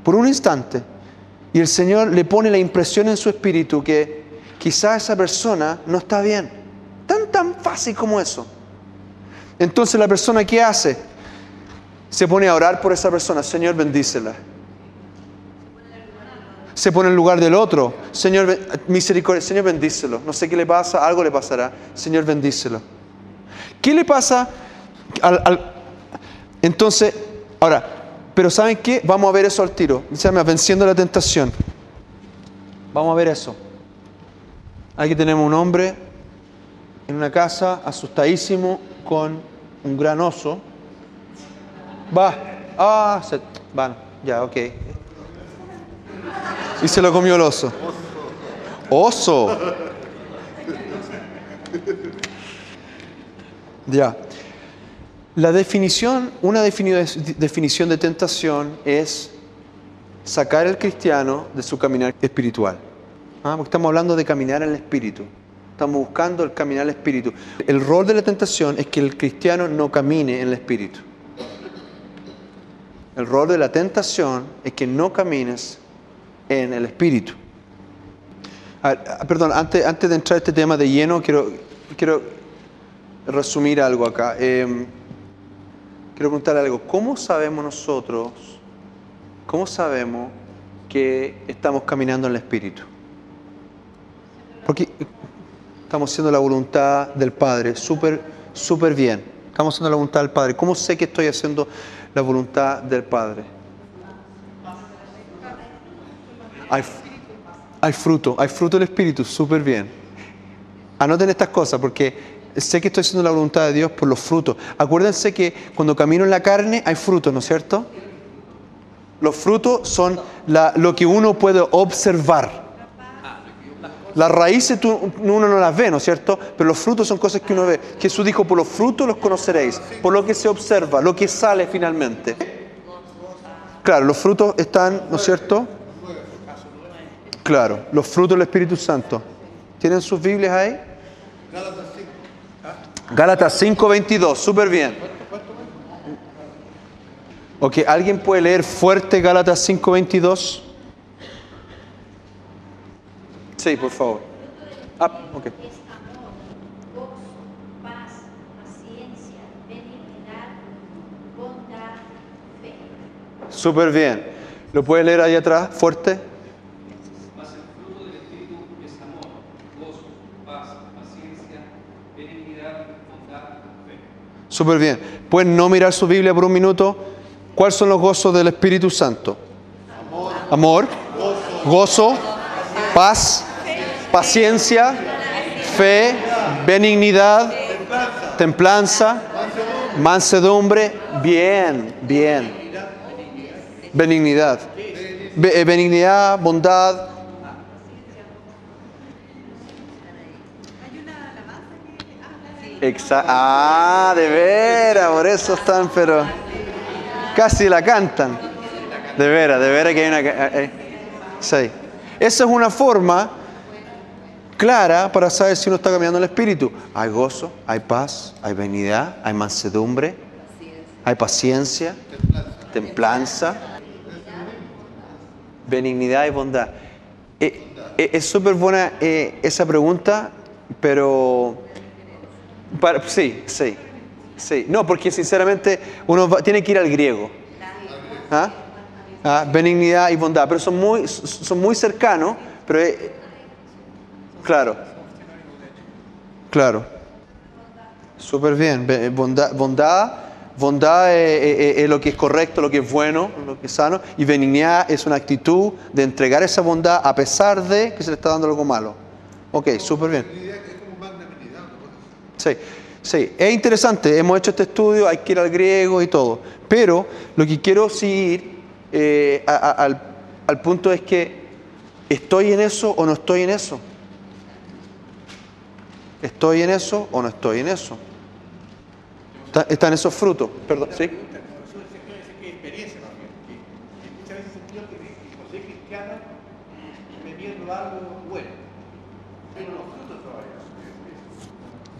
Por 0.04 0.16
un 0.16 0.28
instante. 0.28 0.84
Y 1.54 1.60
el 1.60 1.68
Señor 1.68 2.10
le 2.12 2.26
pone 2.26 2.50
la 2.52 2.58
impresión 2.58 3.08
en 3.08 3.16
su 3.18 3.30
espíritu 3.30 3.82
que 3.84 4.24
quizás 4.60 5.04
esa 5.04 5.16
persona 5.16 5.80
no 5.86 5.98
está 5.98 6.22
bien. 6.22 6.50
Tan, 7.08 7.32
tan 7.32 7.56
fácil 7.56 7.96
como 7.96 8.20
eso. 8.20 8.46
Entonces 9.62 10.00
la 10.00 10.08
persona 10.08 10.44
¿qué 10.44 10.62
hace? 10.62 10.98
Se 12.10 12.28
pone 12.28 12.48
a 12.48 12.56
orar 12.56 12.82
por 12.82 12.92
esa 12.92 13.12
persona, 13.12 13.44
Señor, 13.44 13.76
bendícela. 13.76 14.34
Se 16.74 16.92
pone 16.92 17.10
en 17.10 17.16
lugar 17.16 17.40
del 17.40 17.54
otro, 17.54 17.94
Señor, 18.12 18.58
misericordia, 18.88 19.40
Señor, 19.42 19.66
bendícelo. 19.66 20.20
No 20.26 20.34
sé 20.34 20.50
qué 20.50 20.56
le 20.58 20.66
pasa, 20.66 21.06
algo 21.06 21.24
le 21.24 21.30
pasará. 21.30 21.72
Señor, 21.94 22.26
bendícelo. 22.26 22.82
¿Qué 23.82 23.94
le 23.94 24.04
pasa 24.04 24.50
Al- 25.22 25.74
entonces, 26.64 27.14
ahora, 27.60 27.86
pero 28.34 28.50
¿saben 28.50 28.78
qué? 28.78 29.02
Vamos 29.04 29.30
a 29.30 29.32
ver 29.32 29.46
eso 29.46 29.62
al 29.62 29.72
tiro. 29.72 30.04
Llama 30.12 30.42
venciendo 30.44 30.86
la 30.88 30.96
tentación. 30.96 31.52
Vamos 32.94 33.12
a 33.12 33.16
ver 33.16 33.28
eso. 33.28 33.56
Aquí 34.98 35.16
tenemos 35.16 35.46
un 35.46 35.54
hombre 35.54 35.94
en 37.08 37.16
una 37.16 37.32
casa, 37.32 37.82
asustadísimo, 37.86 38.80
con 39.06 39.51
un 39.84 39.98
gran 39.98 40.20
oso. 40.22 40.60
Va, 42.16 42.36
ah, 42.78 43.22
se, 43.28 43.40
van, 43.74 43.96
ya, 44.24 44.44
ok. 44.44 44.58
Y 46.84 46.88
se 46.88 47.02
lo 47.02 47.12
comió 47.14 47.36
el 47.36 47.42
oso. 47.42 47.72
Oso. 48.90 49.58
Ya. 53.88 54.16
La 55.36 55.52
definición, 55.52 56.32
una 56.42 56.66
defini- 56.66 57.36
definición 57.38 57.88
de 57.90 57.98
tentación 57.98 58.78
es 58.86 59.32
sacar 60.24 60.68
al 60.68 60.78
cristiano 60.78 61.46
de 61.54 61.64
su 61.64 61.78
caminar 61.78 62.14
espiritual. 62.22 62.78
Ah, 63.44 63.58
estamos 63.64 63.88
hablando 63.88 64.16
de 64.16 64.26
caminar 64.26 64.62
en 64.62 64.70
el 64.70 64.76
espíritu. 64.76 65.24
Estamos 65.82 66.06
buscando 66.06 66.44
el 66.44 66.54
caminar 66.54 66.84
el 66.84 66.92
espíritu. 66.92 67.34
El 67.66 67.84
rol 67.84 68.06
de 68.06 68.14
la 68.14 68.22
tentación 68.22 68.78
es 68.78 68.86
que 68.86 69.00
el 69.00 69.18
cristiano 69.18 69.68
no 69.68 69.92
camine 69.92 70.40
en 70.40 70.50
el 70.50 70.54
espíritu. 70.54 71.00
El 73.16 73.26
rol 73.26 73.48
de 73.48 73.58
la 73.58 73.72
tentación 73.72 74.44
es 74.64 74.74
que 74.74 74.86
no 74.86 75.12
camines 75.12 75.80
en 76.50 76.74
el 76.74 76.86
espíritu. 76.86 77.34
Ver, 78.84 79.00
ah, 79.08 79.26
perdón, 79.28 79.52
antes, 79.52 79.84
antes 79.84 80.08
de 80.08 80.18
entrar 80.18 80.36
a 80.36 80.38
este 80.38 80.54
tema 80.54 80.78
de 80.78 80.88
lleno, 80.88 81.20
quiero, 81.20 81.52
quiero 81.98 82.22
resumir 83.26 83.82
algo 83.82 84.06
acá. 84.06 84.36
Eh, 84.38 84.86
quiero 86.14 86.30
preguntar 86.30 86.58
algo. 86.58 86.80
¿Cómo 86.82 87.18
sabemos 87.18 87.66
nosotros, 87.66 88.30
cómo 89.48 89.66
sabemos 89.66 90.30
que 90.88 91.38
estamos 91.48 91.82
caminando 91.82 92.28
en 92.28 92.36
el 92.36 92.38
espíritu? 92.38 92.84
Porque 94.64 94.88
estamos 95.92 96.10
haciendo 96.10 96.32
la 96.32 96.40
voluntad 96.40 97.10
del 97.16 97.34
Padre 97.34 97.76
súper, 97.76 98.22
súper 98.54 98.96
bien. 98.96 99.22
Estamos 99.52 99.76
haciendo 99.76 99.90
la 99.90 99.98
voluntad 99.98 100.22
del 100.22 100.30
Padre. 100.30 100.56
¿Cómo 100.56 100.74
sé 100.74 100.96
que 100.96 101.04
estoy 101.04 101.28
haciendo 101.28 101.68
la 102.16 102.22
voluntad 102.22 102.82
del 102.82 103.04
Padre? 103.04 103.44
Hay, 106.70 106.82
hay 107.82 107.92
fruto, 107.92 108.38
hay 108.40 108.48
fruto 108.48 108.78
del 108.80 108.84
Espíritu, 108.88 109.26
súper 109.26 109.62
bien. 109.64 109.90
Anoten 110.98 111.30
estas 111.30 111.50
cosas 111.50 111.78
porque 111.82 112.16
sé 112.56 112.80
que 112.80 112.88
estoy 112.88 113.02
haciendo 113.02 113.24
la 113.24 113.32
voluntad 113.32 113.66
de 113.66 113.74
Dios 113.74 113.92
por 113.92 114.08
los 114.08 114.18
frutos. 114.22 114.56
Acuérdense 114.78 115.34
que 115.34 115.54
cuando 115.76 115.94
camino 115.94 116.24
en 116.24 116.30
la 116.30 116.40
carne 116.42 116.82
hay 116.86 116.96
frutos, 116.96 117.34
¿no 117.34 117.40
es 117.40 117.46
cierto? 117.46 117.86
Los 119.20 119.36
frutos 119.36 119.90
son 119.90 120.18
la- 120.48 120.72
lo 120.78 120.96
que 120.96 121.06
uno 121.06 121.34
puede 121.38 121.60
observar. 121.72 122.71
Las 124.16 124.30
raíces 124.32 124.80
tú- 124.80 125.12
uno 125.22 125.48
no 125.48 125.60
las 125.60 125.76
ve, 125.76 125.90
¿no 125.90 125.98
es 125.98 126.04
cierto? 126.04 126.38
Pero 126.58 126.68
los 126.68 126.78
frutos 126.78 127.08
son 127.08 127.18
cosas 127.18 127.42
que 127.42 127.54
uno 127.54 127.66
ve. 127.66 127.80
Jesús 128.00 128.26
dijo, 128.26 128.44
por 128.46 128.58
los 128.58 128.68
frutos 128.68 129.08
los 129.08 129.18
conoceréis, 129.18 129.80
por 130.02 130.12
lo 130.14 130.26
que 130.26 130.34
se 130.34 130.48
observa, 130.50 131.02
lo 131.02 131.16
que 131.16 131.28
sale 131.28 131.68
finalmente. 131.68 132.36
Claro, 133.84 134.06
los 134.06 134.18
frutos 134.18 134.54
están, 134.58 135.04
¿no 135.10 135.16
es 135.16 135.24
cierto? 135.24 135.68
Claro, 137.44 137.86
los 137.92 138.06
frutos 138.08 138.36
del 138.38 138.44
Espíritu 138.44 138.76
Santo. 138.76 139.22
¿Tienen 139.80 140.02
sus 140.02 140.22
Biblias 140.22 140.52
ahí? 140.54 140.80
Gálatas 143.16 143.54
5:22, 143.60 144.36
súper 144.38 144.70
bien. 144.70 144.96
Ok, 147.60 147.80
¿alguien 147.88 148.20
puede 148.20 148.42
leer 148.42 148.64
fuerte 148.64 149.22
Gálatas 149.22 149.60
5:22? 149.68 150.64
Sí, 153.62 153.78
por 153.78 153.92
favor. 153.92 154.22
Ah, 155.00 155.06
ok. 155.36 155.46
es 155.46 155.52
amor, 155.86 156.34
gozo, 156.96 157.14
paz, 157.84 158.24
paciencia, 158.58 159.42
benignidad, 159.68 160.58
bondad, 161.38 162.02
fe. 162.64 162.74
Súper 163.56 163.92
bien. 163.92 164.26
¿Lo 164.74 164.82
puede 164.82 165.04
leer 165.04 165.22
ahí 165.22 165.36
atrás, 165.36 165.70
fuerte? 165.76 166.20
Mas 167.38 167.50
el 167.50 167.62
fruto 167.86 168.04
del 168.04 168.16
Espíritu 168.16 168.56
es 168.84 168.94
amor, 169.00 169.30
gozo, 169.80 170.08
paz, 170.44 170.78
paciencia, 171.00 171.62
benignidad, 172.18 172.88
bondad, 173.12 173.44
fe. 173.86 174.00
Súper 174.48 174.80
bien. 174.80 175.00
¿Pueden 175.30 175.56
no 175.56 175.70
mirar 175.70 175.94
su 175.94 176.08
Biblia 176.08 176.34
por 176.34 176.46
un 176.46 176.54
minuto? 176.54 176.98
¿Cuáles 177.54 177.76
son 177.76 177.90
los 177.90 178.02
gozos 178.02 178.34
del 178.34 178.48
Espíritu 178.48 178.90
Santo? 178.90 179.38
Amor, 180.50 180.88
gozo, 181.64 182.16
paz, 182.96 183.46
paciencia, 184.12 184.94
fe, 185.78 186.14
benignidad, 186.66 187.52
templanza, 188.38 189.22
mansedumbre. 190.00 190.92
Bien, 191.22 191.94
bien. 192.02 192.52
Benignidad. 193.94 194.60
Be- 195.36 195.60
eh, 195.62 195.66
benignidad, 195.66 196.40
bondad. 196.40 197.10
Exa- 202.82 203.24
ah, 203.28 204.14
de 204.16 204.28
veras, 204.28 205.10
por 205.12 205.28
eso 205.28 205.54
están, 205.54 205.90
pero 205.94 206.26
casi 207.36 207.70
la 207.70 207.82
cantan. 207.84 208.38
De 209.18 209.28
veras, 209.28 209.60
de 209.60 209.70
veras 209.70 209.94
que 209.94 210.02
hay 210.04 210.08
una... 210.08 210.20
eh, 210.20 210.50
eh. 210.64 210.70
Sí. 211.40 211.70
Esa 212.20 212.44
es 212.44 212.50
una 212.50 212.70
forma 212.72 213.30
clara 214.62 215.12
para 215.12 215.28
saber 215.32 215.58
si 215.58 215.70
uno 215.70 215.78
está 215.78 215.90
caminando 215.90 216.20
en 216.20 216.24
el 216.24 216.30
Espíritu. 216.30 216.72
Hay 216.94 217.10
gozo, 217.10 217.52
hay 217.66 217.80
paz, 217.80 218.36
hay 218.44 218.54
benignidad, 218.54 219.18
hay 219.24 219.34
mansedumbre, 219.34 220.14
hay 221.04 221.16
paciencia, 221.16 221.96
templanza, 222.72 223.56
benignidad 225.68 226.28
y 226.28 226.30
bondad. 226.30 226.70
Eh, 227.40 227.70
eh, 227.98 228.12
es 228.14 228.24
súper 228.30 228.54
buena 228.54 228.92
eh, 229.02 229.40
esa 229.42 229.66
pregunta, 229.66 230.30
pero... 230.80 231.58
Sí, 233.08 233.42
sí, 233.48 233.76
sí. 234.38 234.68
No, 234.70 234.86
porque 234.86 235.10
sinceramente 235.10 235.80
uno 236.06 236.30
tiene 236.44 236.64
que 236.64 236.74
ir 236.74 236.78
al 236.78 236.88
griego. 236.88 237.32
¿Ah? 238.30 238.52
Ah, 239.24 239.46
benignidad 239.52 240.12
y 240.12 240.18
bondad, 240.18 240.48
pero 240.48 240.60
son 240.60 240.80
muy, 240.80 241.08
son 241.08 241.60
muy 241.60 241.74
cercanos, 241.74 242.36
pero 242.68 242.80
claro, 244.44 244.76
claro, 246.50 246.86
súper 248.18 248.56
bien. 248.56 248.88
Bondad, 249.16 249.54
bondad, 249.54 250.14
bondad 250.58 251.16
es, 251.16 251.60
es- 251.60 251.78
es 251.84 251.90
lo 251.90 252.00
que 252.00 252.10
es 252.10 252.16
correcto, 252.16 252.62
lo 252.62 252.70
que 252.70 252.80
es 252.80 252.92
bueno, 252.92 253.32
lo 253.46 253.60
que 253.60 253.68
es 253.68 253.72
sano, 253.72 254.02
y 254.18 254.26
benignidad 254.26 254.90
es 254.92 255.06
una 255.06 255.16
actitud 255.16 255.74
de 255.94 256.04
entregar 256.04 256.44
esa 256.44 256.62
bondad 256.62 257.02
a 257.04 257.16
pesar 257.16 257.62
de 257.64 257.94
que 257.94 258.04
se 258.04 258.12
le 258.12 258.16
está 258.16 258.30
dando 258.30 258.48
algo 258.48 258.64
malo. 258.66 258.96
Ok, 259.52 259.70
súper 259.80 260.10
bien. 260.10 260.26
Sí, 262.38 262.58
sí, 263.02 263.34
es 263.38 263.54
interesante, 263.54 264.18
hemos 264.18 264.38
hecho 264.38 264.52
este 264.52 264.64
estudio, 264.64 265.08
hay 265.08 265.18
que 265.18 265.34
ir 265.34 265.40
al 265.40 265.50
griego 265.50 266.02
y 266.02 266.08
todo, 266.08 266.40
pero 266.68 267.06
lo 267.36 267.46
que 267.46 267.60
quiero 267.62 267.88
seguir 267.90 268.60
eh, 268.92 269.44
al, 269.46 270.02
al 270.48 270.62
punto 270.62 270.92
es 270.92 271.02
que 271.02 271.42
¿estoy 272.10 272.52
en 272.54 272.62
eso 272.62 272.92
o 272.92 273.06
no 273.06 273.14
estoy 273.14 273.42
en 273.44 273.52
eso? 273.52 273.80
¿Estoy 276.22 276.62
en 276.62 276.70
eso 276.70 277.10
o 277.12 277.22
no 277.22 277.28
estoy 277.30 277.60
en 277.60 277.68
eso? 277.68 277.98
¿Está- 279.48 279.66
¿Están 279.70 279.94
esos 279.94 280.14
frutos? 280.14 280.50
Perdón, 280.68 280.90
¿sí? 280.98 281.10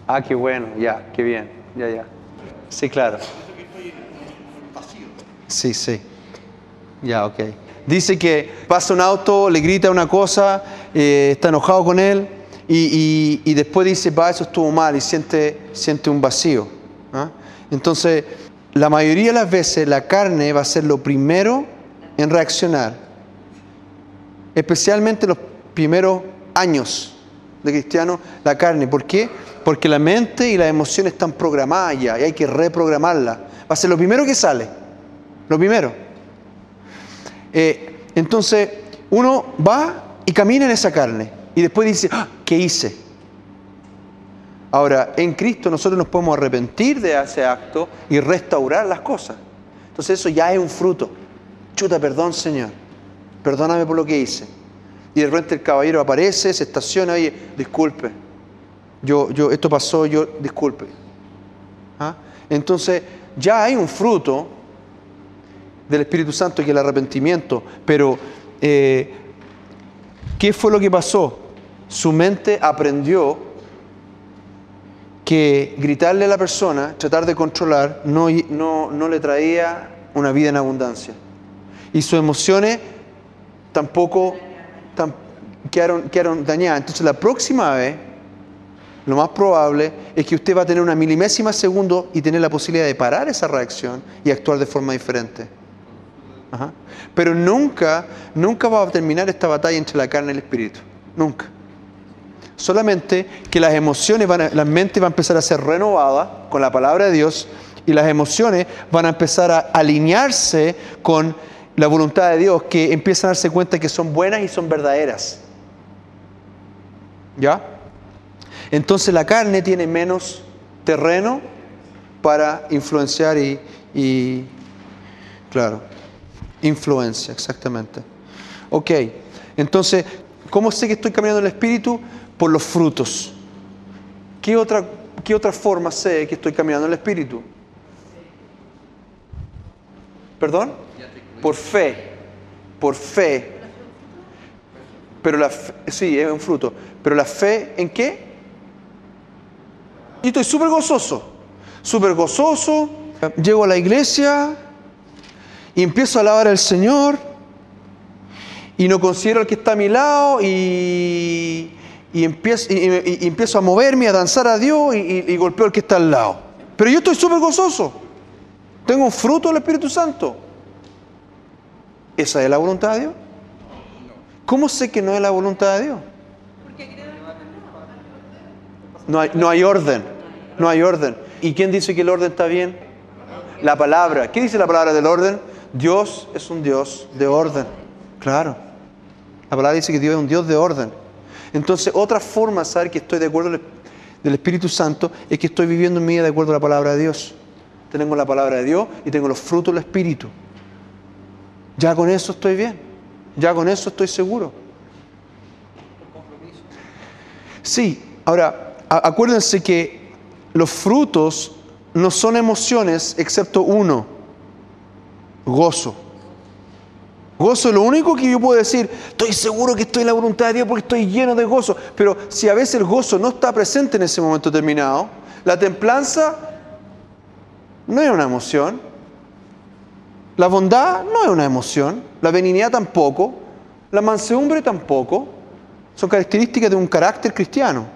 Ah, 0.06 0.20
qué 0.22 0.34
bueno, 0.34 0.68
ya, 0.78 1.10
qué 1.14 1.22
bien, 1.22 1.50
ya, 1.76 1.88
ya. 1.88 2.04
Sí, 2.68 2.88
claro. 2.88 3.18
Sí, 5.48 5.74
sí. 5.74 6.00
Ya, 7.02 7.26
ok. 7.26 7.38
Dice 7.86 8.18
que 8.18 8.50
pasa 8.68 8.94
un 8.94 9.00
auto, 9.00 9.50
le 9.50 9.60
grita 9.60 9.90
una 9.90 10.06
cosa, 10.08 10.62
eh, 10.94 11.30
está 11.32 11.48
enojado 11.48 11.84
con 11.84 11.98
él 11.98 12.28
y, 12.68 13.54
después 13.54 13.86
dice, 13.86 14.10
va, 14.10 14.30
eso 14.30 14.44
estuvo 14.44 14.70
mal 14.70 14.96
y 14.96 15.00
siente, 15.00 15.68
siente 15.72 16.10
un 16.10 16.20
vacío. 16.20 16.68
¿ah? 17.12 17.30
Entonces, 17.70 18.24
la 18.74 18.88
mayoría 18.88 19.28
de 19.28 19.32
las 19.32 19.50
veces 19.50 19.86
la 19.88 20.06
carne 20.06 20.52
va 20.52 20.60
a 20.60 20.64
ser 20.64 20.84
lo 20.84 21.02
primero 21.02 21.66
en 22.16 22.30
reaccionar, 22.30 22.94
especialmente 24.54 25.26
los 25.26 25.38
primeros 25.74 26.22
años 26.54 27.16
de 27.62 27.72
cristiano, 27.72 28.20
la 28.44 28.56
carne. 28.56 28.86
¿Por 28.86 29.04
qué? 29.04 29.28
Porque 29.64 29.88
la 29.88 29.98
mente 29.98 30.48
y 30.50 30.56
las 30.56 30.68
emociones 30.68 31.14
están 31.14 31.32
programadas 31.32 32.00
ya 32.00 32.18
y 32.18 32.24
hay 32.24 32.32
que 32.32 32.46
reprogramarlas. 32.46 33.38
Va 33.38 33.74
a 33.74 33.76
ser 33.76 33.90
lo 33.90 33.96
primero 33.96 34.24
que 34.24 34.34
sale. 34.34 34.68
Lo 35.48 35.58
primero. 35.58 35.92
Eh, 37.52 38.06
entonces, 38.14 38.68
uno 39.10 39.54
va 39.66 40.18
y 40.24 40.32
camina 40.32 40.64
en 40.64 40.70
esa 40.70 40.90
carne 40.90 41.41
y 41.54 41.62
después 41.62 41.86
dice, 41.88 42.08
"Ah, 42.10 42.28
¿qué 42.44 42.56
hice? 42.56 42.96
Ahora, 44.72 45.12
en 45.16 45.34
Cristo 45.34 45.70
nosotros 45.70 45.98
nos 45.98 46.08
podemos 46.08 46.36
arrepentir 46.36 46.98
de 46.98 47.20
ese 47.20 47.44
acto 47.44 47.88
y 48.08 48.18
restaurar 48.20 48.86
las 48.86 49.00
cosas. 49.00 49.36
Entonces 49.88 50.18
eso 50.18 50.30
ya 50.30 50.50
es 50.50 50.58
un 50.58 50.70
fruto. 50.70 51.10
Chuta, 51.76 52.00
perdón 52.00 52.32
Señor. 52.32 52.70
Perdóname 53.44 53.84
por 53.84 53.96
lo 53.96 54.06
que 54.06 54.18
hice. 54.18 54.46
Y 55.14 55.20
de 55.20 55.26
repente 55.26 55.56
el 55.56 55.62
caballero 55.62 56.00
aparece, 56.00 56.54
se 56.54 56.64
estaciona, 56.64 57.12
oye, 57.12 57.32
disculpe. 57.54 58.10
Yo, 59.02 59.30
yo, 59.30 59.50
esto 59.50 59.68
pasó, 59.68 60.06
yo, 60.06 60.26
disculpe. 60.40 60.86
¿Ah? 61.98 62.16
Entonces, 62.48 63.02
ya 63.36 63.64
hay 63.64 63.76
un 63.76 63.88
fruto 63.88 64.48
del 65.86 66.00
Espíritu 66.00 66.32
Santo 66.32 66.56
que 66.56 66.62
es 66.62 66.68
el 66.68 66.78
arrepentimiento. 66.78 67.62
Pero, 67.84 68.18
eh, 68.60 69.14
¿qué 70.42 70.52
fue 70.52 70.72
lo 70.72 70.80
que 70.80 70.90
pasó? 70.90 71.38
Su 71.86 72.10
mente 72.10 72.58
aprendió 72.60 73.38
que 75.24 75.76
gritarle 75.78 76.24
a 76.24 76.28
la 76.28 76.36
persona, 76.36 76.96
tratar 76.98 77.24
de 77.26 77.36
controlar, 77.36 78.02
no, 78.04 78.26
no, 78.50 78.90
no 78.90 79.08
le 79.08 79.20
traía 79.20 79.88
una 80.14 80.32
vida 80.32 80.48
en 80.48 80.56
abundancia. 80.56 81.14
Y 81.92 82.02
sus 82.02 82.18
emociones 82.18 82.80
tampoco 83.70 84.34
tam- 84.96 85.14
quedaron, 85.70 86.08
quedaron 86.10 86.44
dañadas. 86.44 86.80
Entonces 86.80 87.04
la 87.04 87.12
próxima 87.12 87.76
vez, 87.76 87.94
lo 89.06 89.14
más 89.14 89.28
probable 89.28 89.92
es 90.16 90.26
que 90.26 90.34
usted 90.34 90.56
va 90.56 90.62
a 90.62 90.66
tener 90.66 90.82
una 90.82 90.96
milimésima 90.96 91.52
segundo 91.52 92.10
y 92.12 92.20
tener 92.20 92.40
la 92.40 92.50
posibilidad 92.50 92.86
de 92.86 92.96
parar 92.96 93.28
esa 93.28 93.46
reacción 93.46 94.02
y 94.24 94.32
actuar 94.32 94.58
de 94.58 94.66
forma 94.66 94.92
diferente. 94.92 95.61
Pero 97.14 97.34
nunca, 97.34 98.06
nunca 98.34 98.68
va 98.68 98.82
a 98.82 98.90
terminar 98.90 99.28
esta 99.28 99.46
batalla 99.46 99.78
entre 99.78 99.96
la 99.96 100.08
carne 100.08 100.32
y 100.32 100.32
el 100.32 100.38
espíritu. 100.38 100.80
Nunca. 101.16 101.46
Solamente 102.56 103.26
que 103.50 103.58
las 103.58 103.74
emociones, 103.74 104.28
van 104.28 104.40
a, 104.42 104.48
la 104.50 104.64
mente 104.64 105.00
va 105.00 105.06
a 105.06 105.10
empezar 105.10 105.36
a 105.36 105.42
ser 105.42 105.60
renovada 105.60 106.46
con 106.50 106.60
la 106.60 106.70
palabra 106.70 107.06
de 107.06 107.12
Dios 107.12 107.48
y 107.86 107.92
las 107.92 108.06
emociones 108.06 108.66
van 108.90 109.06
a 109.06 109.10
empezar 109.10 109.50
a 109.50 109.58
alinearse 109.58 110.76
con 111.02 111.34
la 111.74 111.86
voluntad 111.86 112.30
de 112.30 112.38
Dios, 112.38 112.64
que 112.64 112.92
empiezan 112.92 113.28
a 113.28 113.30
darse 113.30 113.50
cuenta 113.50 113.80
que 113.80 113.88
son 113.88 114.12
buenas 114.12 114.42
y 114.42 114.48
son 114.48 114.68
verdaderas. 114.68 115.40
¿Ya? 117.38 117.62
Entonces 118.70 119.12
la 119.12 119.24
carne 119.24 119.62
tiene 119.62 119.86
menos 119.86 120.42
terreno 120.84 121.40
para 122.20 122.66
influenciar 122.70 123.38
y, 123.38 123.58
y 123.94 124.44
claro, 125.50 125.80
influencia, 126.62 127.32
exactamente. 127.32 128.02
Ok, 128.70 128.90
entonces, 129.56 130.04
¿cómo 130.48 130.70
sé 130.70 130.86
que 130.86 130.94
estoy 130.94 131.10
caminando 131.10 131.40
en 131.40 131.46
el 131.46 131.52
Espíritu? 131.52 132.00
Por 132.38 132.50
los 132.50 132.62
frutos. 132.62 133.32
¿Qué 134.40 134.56
otra, 134.56 134.84
qué 135.22 135.34
otra 135.34 135.52
forma 135.52 135.90
sé 135.90 136.26
que 136.26 136.34
estoy 136.34 136.52
caminando 136.52 136.86
en 136.86 136.92
el 136.92 136.98
Espíritu? 136.98 137.42
¿Perdón? 140.40 140.72
Por 141.40 141.54
fe. 141.54 142.10
Por 142.80 142.94
fe. 142.94 143.52
Pero 145.22 145.38
la 145.38 145.50
fe, 145.50 145.72
sí, 145.88 146.18
es 146.18 146.30
un 146.30 146.40
fruto. 146.40 146.72
Pero 147.02 147.14
la 147.14 147.24
fe, 147.24 147.74
¿en 147.76 147.90
qué? 147.90 148.32
Y 150.22 150.28
estoy 150.28 150.44
súper 150.44 150.68
gozoso. 150.68 151.32
Súper 151.82 152.14
gozoso. 152.14 152.90
Llego 153.40 153.62
a 153.62 153.68
la 153.68 153.76
iglesia 153.76 154.56
y 155.74 155.82
empiezo 155.82 156.18
a 156.18 156.22
alabar 156.22 156.48
al 156.48 156.58
Señor 156.58 157.18
y 158.76 158.88
no 158.88 159.00
considero 159.00 159.40
al 159.40 159.46
que 159.46 159.54
está 159.54 159.72
a 159.72 159.76
mi 159.76 159.88
lado 159.88 160.40
y, 160.42 161.72
y 162.12 162.24
empiezo, 162.24 163.58
a 163.58 163.60
moverme, 163.60 164.08
a 164.08 164.12
danzar 164.12 164.46
a 164.46 164.58
Dios 164.58 164.94
y 164.94 165.36
golpeo 165.36 165.66
al 165.66 165.72
que 165.72 165.80
está 165.80 165.96
al 165.96 166.10
lado. 166.10 166.52
Pero 166.76 166.90
yo 166.90 166.98
estoy 166.98 167.14
súper 167.14 167.38
gozoso. 167.38 167.92
Tengo 168.86 169.04
un 169.04 169.12
fruto 169.12 169.48
del 169.48 169.58
Espíritu 169.58 169.88
Santo. 169.88 170.36
¿Esa 172.16 172.42
es 172.42 172.50
la 172.50 172.58
voluntad 172.58 172.94
de 172.94 173.00
Dios? 173.00 173.12
¿Cómo 174.44 174.68
sé 174.68 174.90
que 174.90 175.00
no 175.00 175.12
es 175.12 175.20
la 175.20 175.30
voluntad 175.30 175.78
de 175.78 175.84
Dios? 175.84 175.98
No 179.06 179.20
hay, 179.20 179.30
no 179.34 179.48
hay 179.48 179.62
orden. 179.62 180.02
No 180.58 180.68
hay 180.68 180.82
orden. 180.82 181.16
¿Y 181.40 181.54
quién 181.54 181.70
dice 181.70 181.94
que 181.94 182.02
el 182.02 182.08
orden 182.08 182.32
está 182.32 182.46
bien? 182.46 182.76
La 183.62 183.76
palabra. 183.76 184.30
¿Qué 184.30 184.42
dice 184.42 184.58
la 184.58 184.66
palabra 184.66 184.92
del 184.92 185.06
orden? 185.06 185.40
Dios 185.72 186.28
es 186.34 186.50
un 186.50 186.62
Dios 186.62 187.08
de 187.18 187.26
orden. 187.26 187.66
Claro. 188.20 188.56
La 189.50 189.56
palabra 189.56 189.72
dice 189.72 189.92
que 189.92 190.00
Dios 190.00 190.14
es 190.14 190.18
un 190.20 190.28
Dios 190.28 190.46
de 190.46 190.56
orden. 190.56 190.92
Entonces, 191.52 191.92
otra 191.94 192.20
forma 192.20 192.62
de 192.62 192.64
saber 192.66 192.90
que 192.90 192.98
estoy 192.98 193.18
de 193.18 193.26
acuerdo 193.26 193.50
del- 193.50 193.60
Espíritu 194.34 194.68
Santo 194.68 195.10
es 195.28 195.38
que 195.38 195.48
estoy 195.48 195.66
viviendo 195.66 196.00
mi 196.00 196.14
vida 196.14 196.22
de 196.22 196.28
acuerdo 196.28 196.52
a 196.52 196.54
la 196.54 196.60
palabra 196.60 196.94
de 196.94 197.02
Dios. 197.02 197.34
Tengo 197.90 198.14
la 198.16 198.24
palabra 198.24 198.56
de 198.56 198.64
Dios 198.64 198.86
y 199.04 199.10
tengo 199.10 199.28
los 199.28 199.38
frutos 199.38 199.74
del 199.74 199.82
Espíritu. 199.82 200.28
Ya 201.76 201.94
con 201.94 202.08
eso 202.08 202.32
estoy 202.32 202.54
bien. 202.56 202.78
Ya 203.36 203.52
con 203.52 203.68
eso 203.68 203.88
estoy 203.90 204.06
seguro. 204.08 204.52
Sí, 207.62 208.02
ahora, 208.24 208.76
acuérdense 208.88 209.62
que 209.62 210.12
los 210.52 210.70
frutos 210.70 211.56
no 211.94 212.10
son 212.10 212.36
emociones 212.36 213.14
excepto 213.18 213.62
uno, 213.62 214.06
gozo. 215.44 215.94
Gozo 217.38 217.68
es 217.70 217.74
lo 217.74 217.82
único 217.82 218.14
que 218.14 218.30
yo 218.30 218.38
puedo 218.38 218.58
decir, 218.58 218.88
estoy 219.08 219.32
seguro 219.32 219.74
que 219.74 219.82
estoy 219.82 220.02
en 220.02 220.06
la 220.06 220.12
voluntad 220.12 220.46
de 220.46 220.54
Dios 220.54 220.68
porque 220.68 220.82
estoy 220.82 221.06
lleno 221.06 221.34
de 221.34 221.44
gozo. 221.44 221.76
Pero 221.96 222.16
si 222.28 222.48
a 222.48 222.54
veces 222.54 222.76
el 222.76 222.84
gozo 222.84 223.18
no 223.18 223.28
está 223.28 223.52
presente 223.52 223.96
en 223.96 224.04
ese 224.04 224.20
momento 224.20 224.50
determinado, 224.50 225.08
la 225.44 225.58
templanza 225.58 226.36
no 227.86 228.00
es 228.00 228.10
una 228.10 228.24
emoción, 228.24 228.80
la 230.36 230.46
bondad 230.46 231.02
no 231.04 231.24
es 231.24 231.28
una 231.28 231.44
emoción, 231.44 232.04
la 232.20 232.30
benignidad 232.30 232.70
tampoco, 232.70 233.34
la 233.90 234.00
mansedumbre 234.00 234.62
tampoco. 234.62 235.28
Son 235.94 236.08
características 236.08 236.70
de 236.70 236.76
un 236.76 236.86
carácter 236.86 237.34
cristiano. 237.34 237.86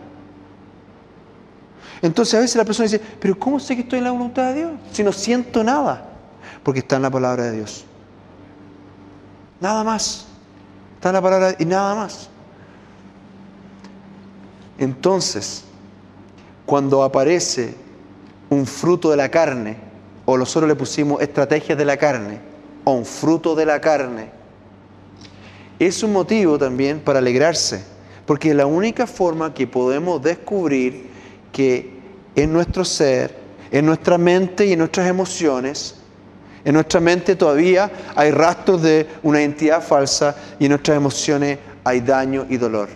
Entonces 2.02 2.34
a 2.34 2.40
veces 2.40 2.56
la 2.56 2.64
persona 2.64 2.84
dice, 2.88 3.00
pero 3.20 3.38
¿cómo 3.38 3.58
sé 3.58 3.74
que 3.74 3.82
estoy 3.82 3.98
en 3.98 4.04
la 4.04 4.10
voluntad 4.10 4.48
de 4.48 4.54
Dios? 4.54 4.72
Si 4.92 5.02
no 5.02 5.12
siento 5.12 5.64
nada, 5.64 6.15
porque 6.62 6.80
está 6.80 6.96
en 6.96 7.02
la 7.02 7.10
palabra 7.10 7.44
de 7.44 7.52
Dios. 7.52 7.84
Nada 9.60 9.84
más. 9.84 10.26
Está 10.96 11.10
en 11.10 11.14
la 11.14 11.22
palabra 11.22 11.54
y 11.58 11.64
nada 11.64 11.94
más. 11.94 12.28
Entonces, 14.78 15.64
cuando 16.64 17.02
aparece 17.02 17.74
un 18.50 18.66
fruto 18.66 19.10
de 19.10 19.16
la 19.16 19.30
carne, 19.30 19.76
o 20.24 20.36
nosotros 20.36 20.68
le 20.68 20.74
pusimos 20.74 21.20
estrategias 21.22 21.78
de 21.78 21.84
la 21.84 21.96
carne, 21.96 22.40
o 22.84 22.92
un 22.92 23.04
fruto 23.04 23.54
de 23.54 23.66
la 23.66 23.80
carne, 23.80 24.30
es 25.78 26.02
un 26.02 26.12
motivo 26.12 26.58
también 26.58 27.00
para 27.00 27.18
alegrarse, 27.18 27.84
porque 28.24 28.50
es 28.50 28.56
la 28.56 28.66
única 28.66 29.06
forma 29.06 29.52
que 29.52 29.66
podemos 29.66 30.22
descubrir 30.22 31.10
que 31.52 32.00
en 32.34 32.52
nuestro 32.52 32.84
ser, 32.84 33.36
en 33.70 33.86
nuestra 33.86 34.18
mente 34.18 34.66
y 34.66 34.72
en 34.72 34.80
nuestras 34.80 35.08
emociones, 35.08 35.96
en 36.66 36.74
nuestra 36.74 36.98
mente 36.98 37.36
todavía 37.36 37.88
hay 38.16 38.32
rastros 38.32 38.82
de 38.82 39.06
una 39.22 39.40
identidad 39.40 39.80
falsa 39.80 40.34
y 40.58 40.64
en 40.64 40.70
nuestras 40.70 40.96
emociones 40.96 41.60
hay 41.84 42.00
daño 42.00 42.44
y 42.48 42.56
dolor. 42.56 42.88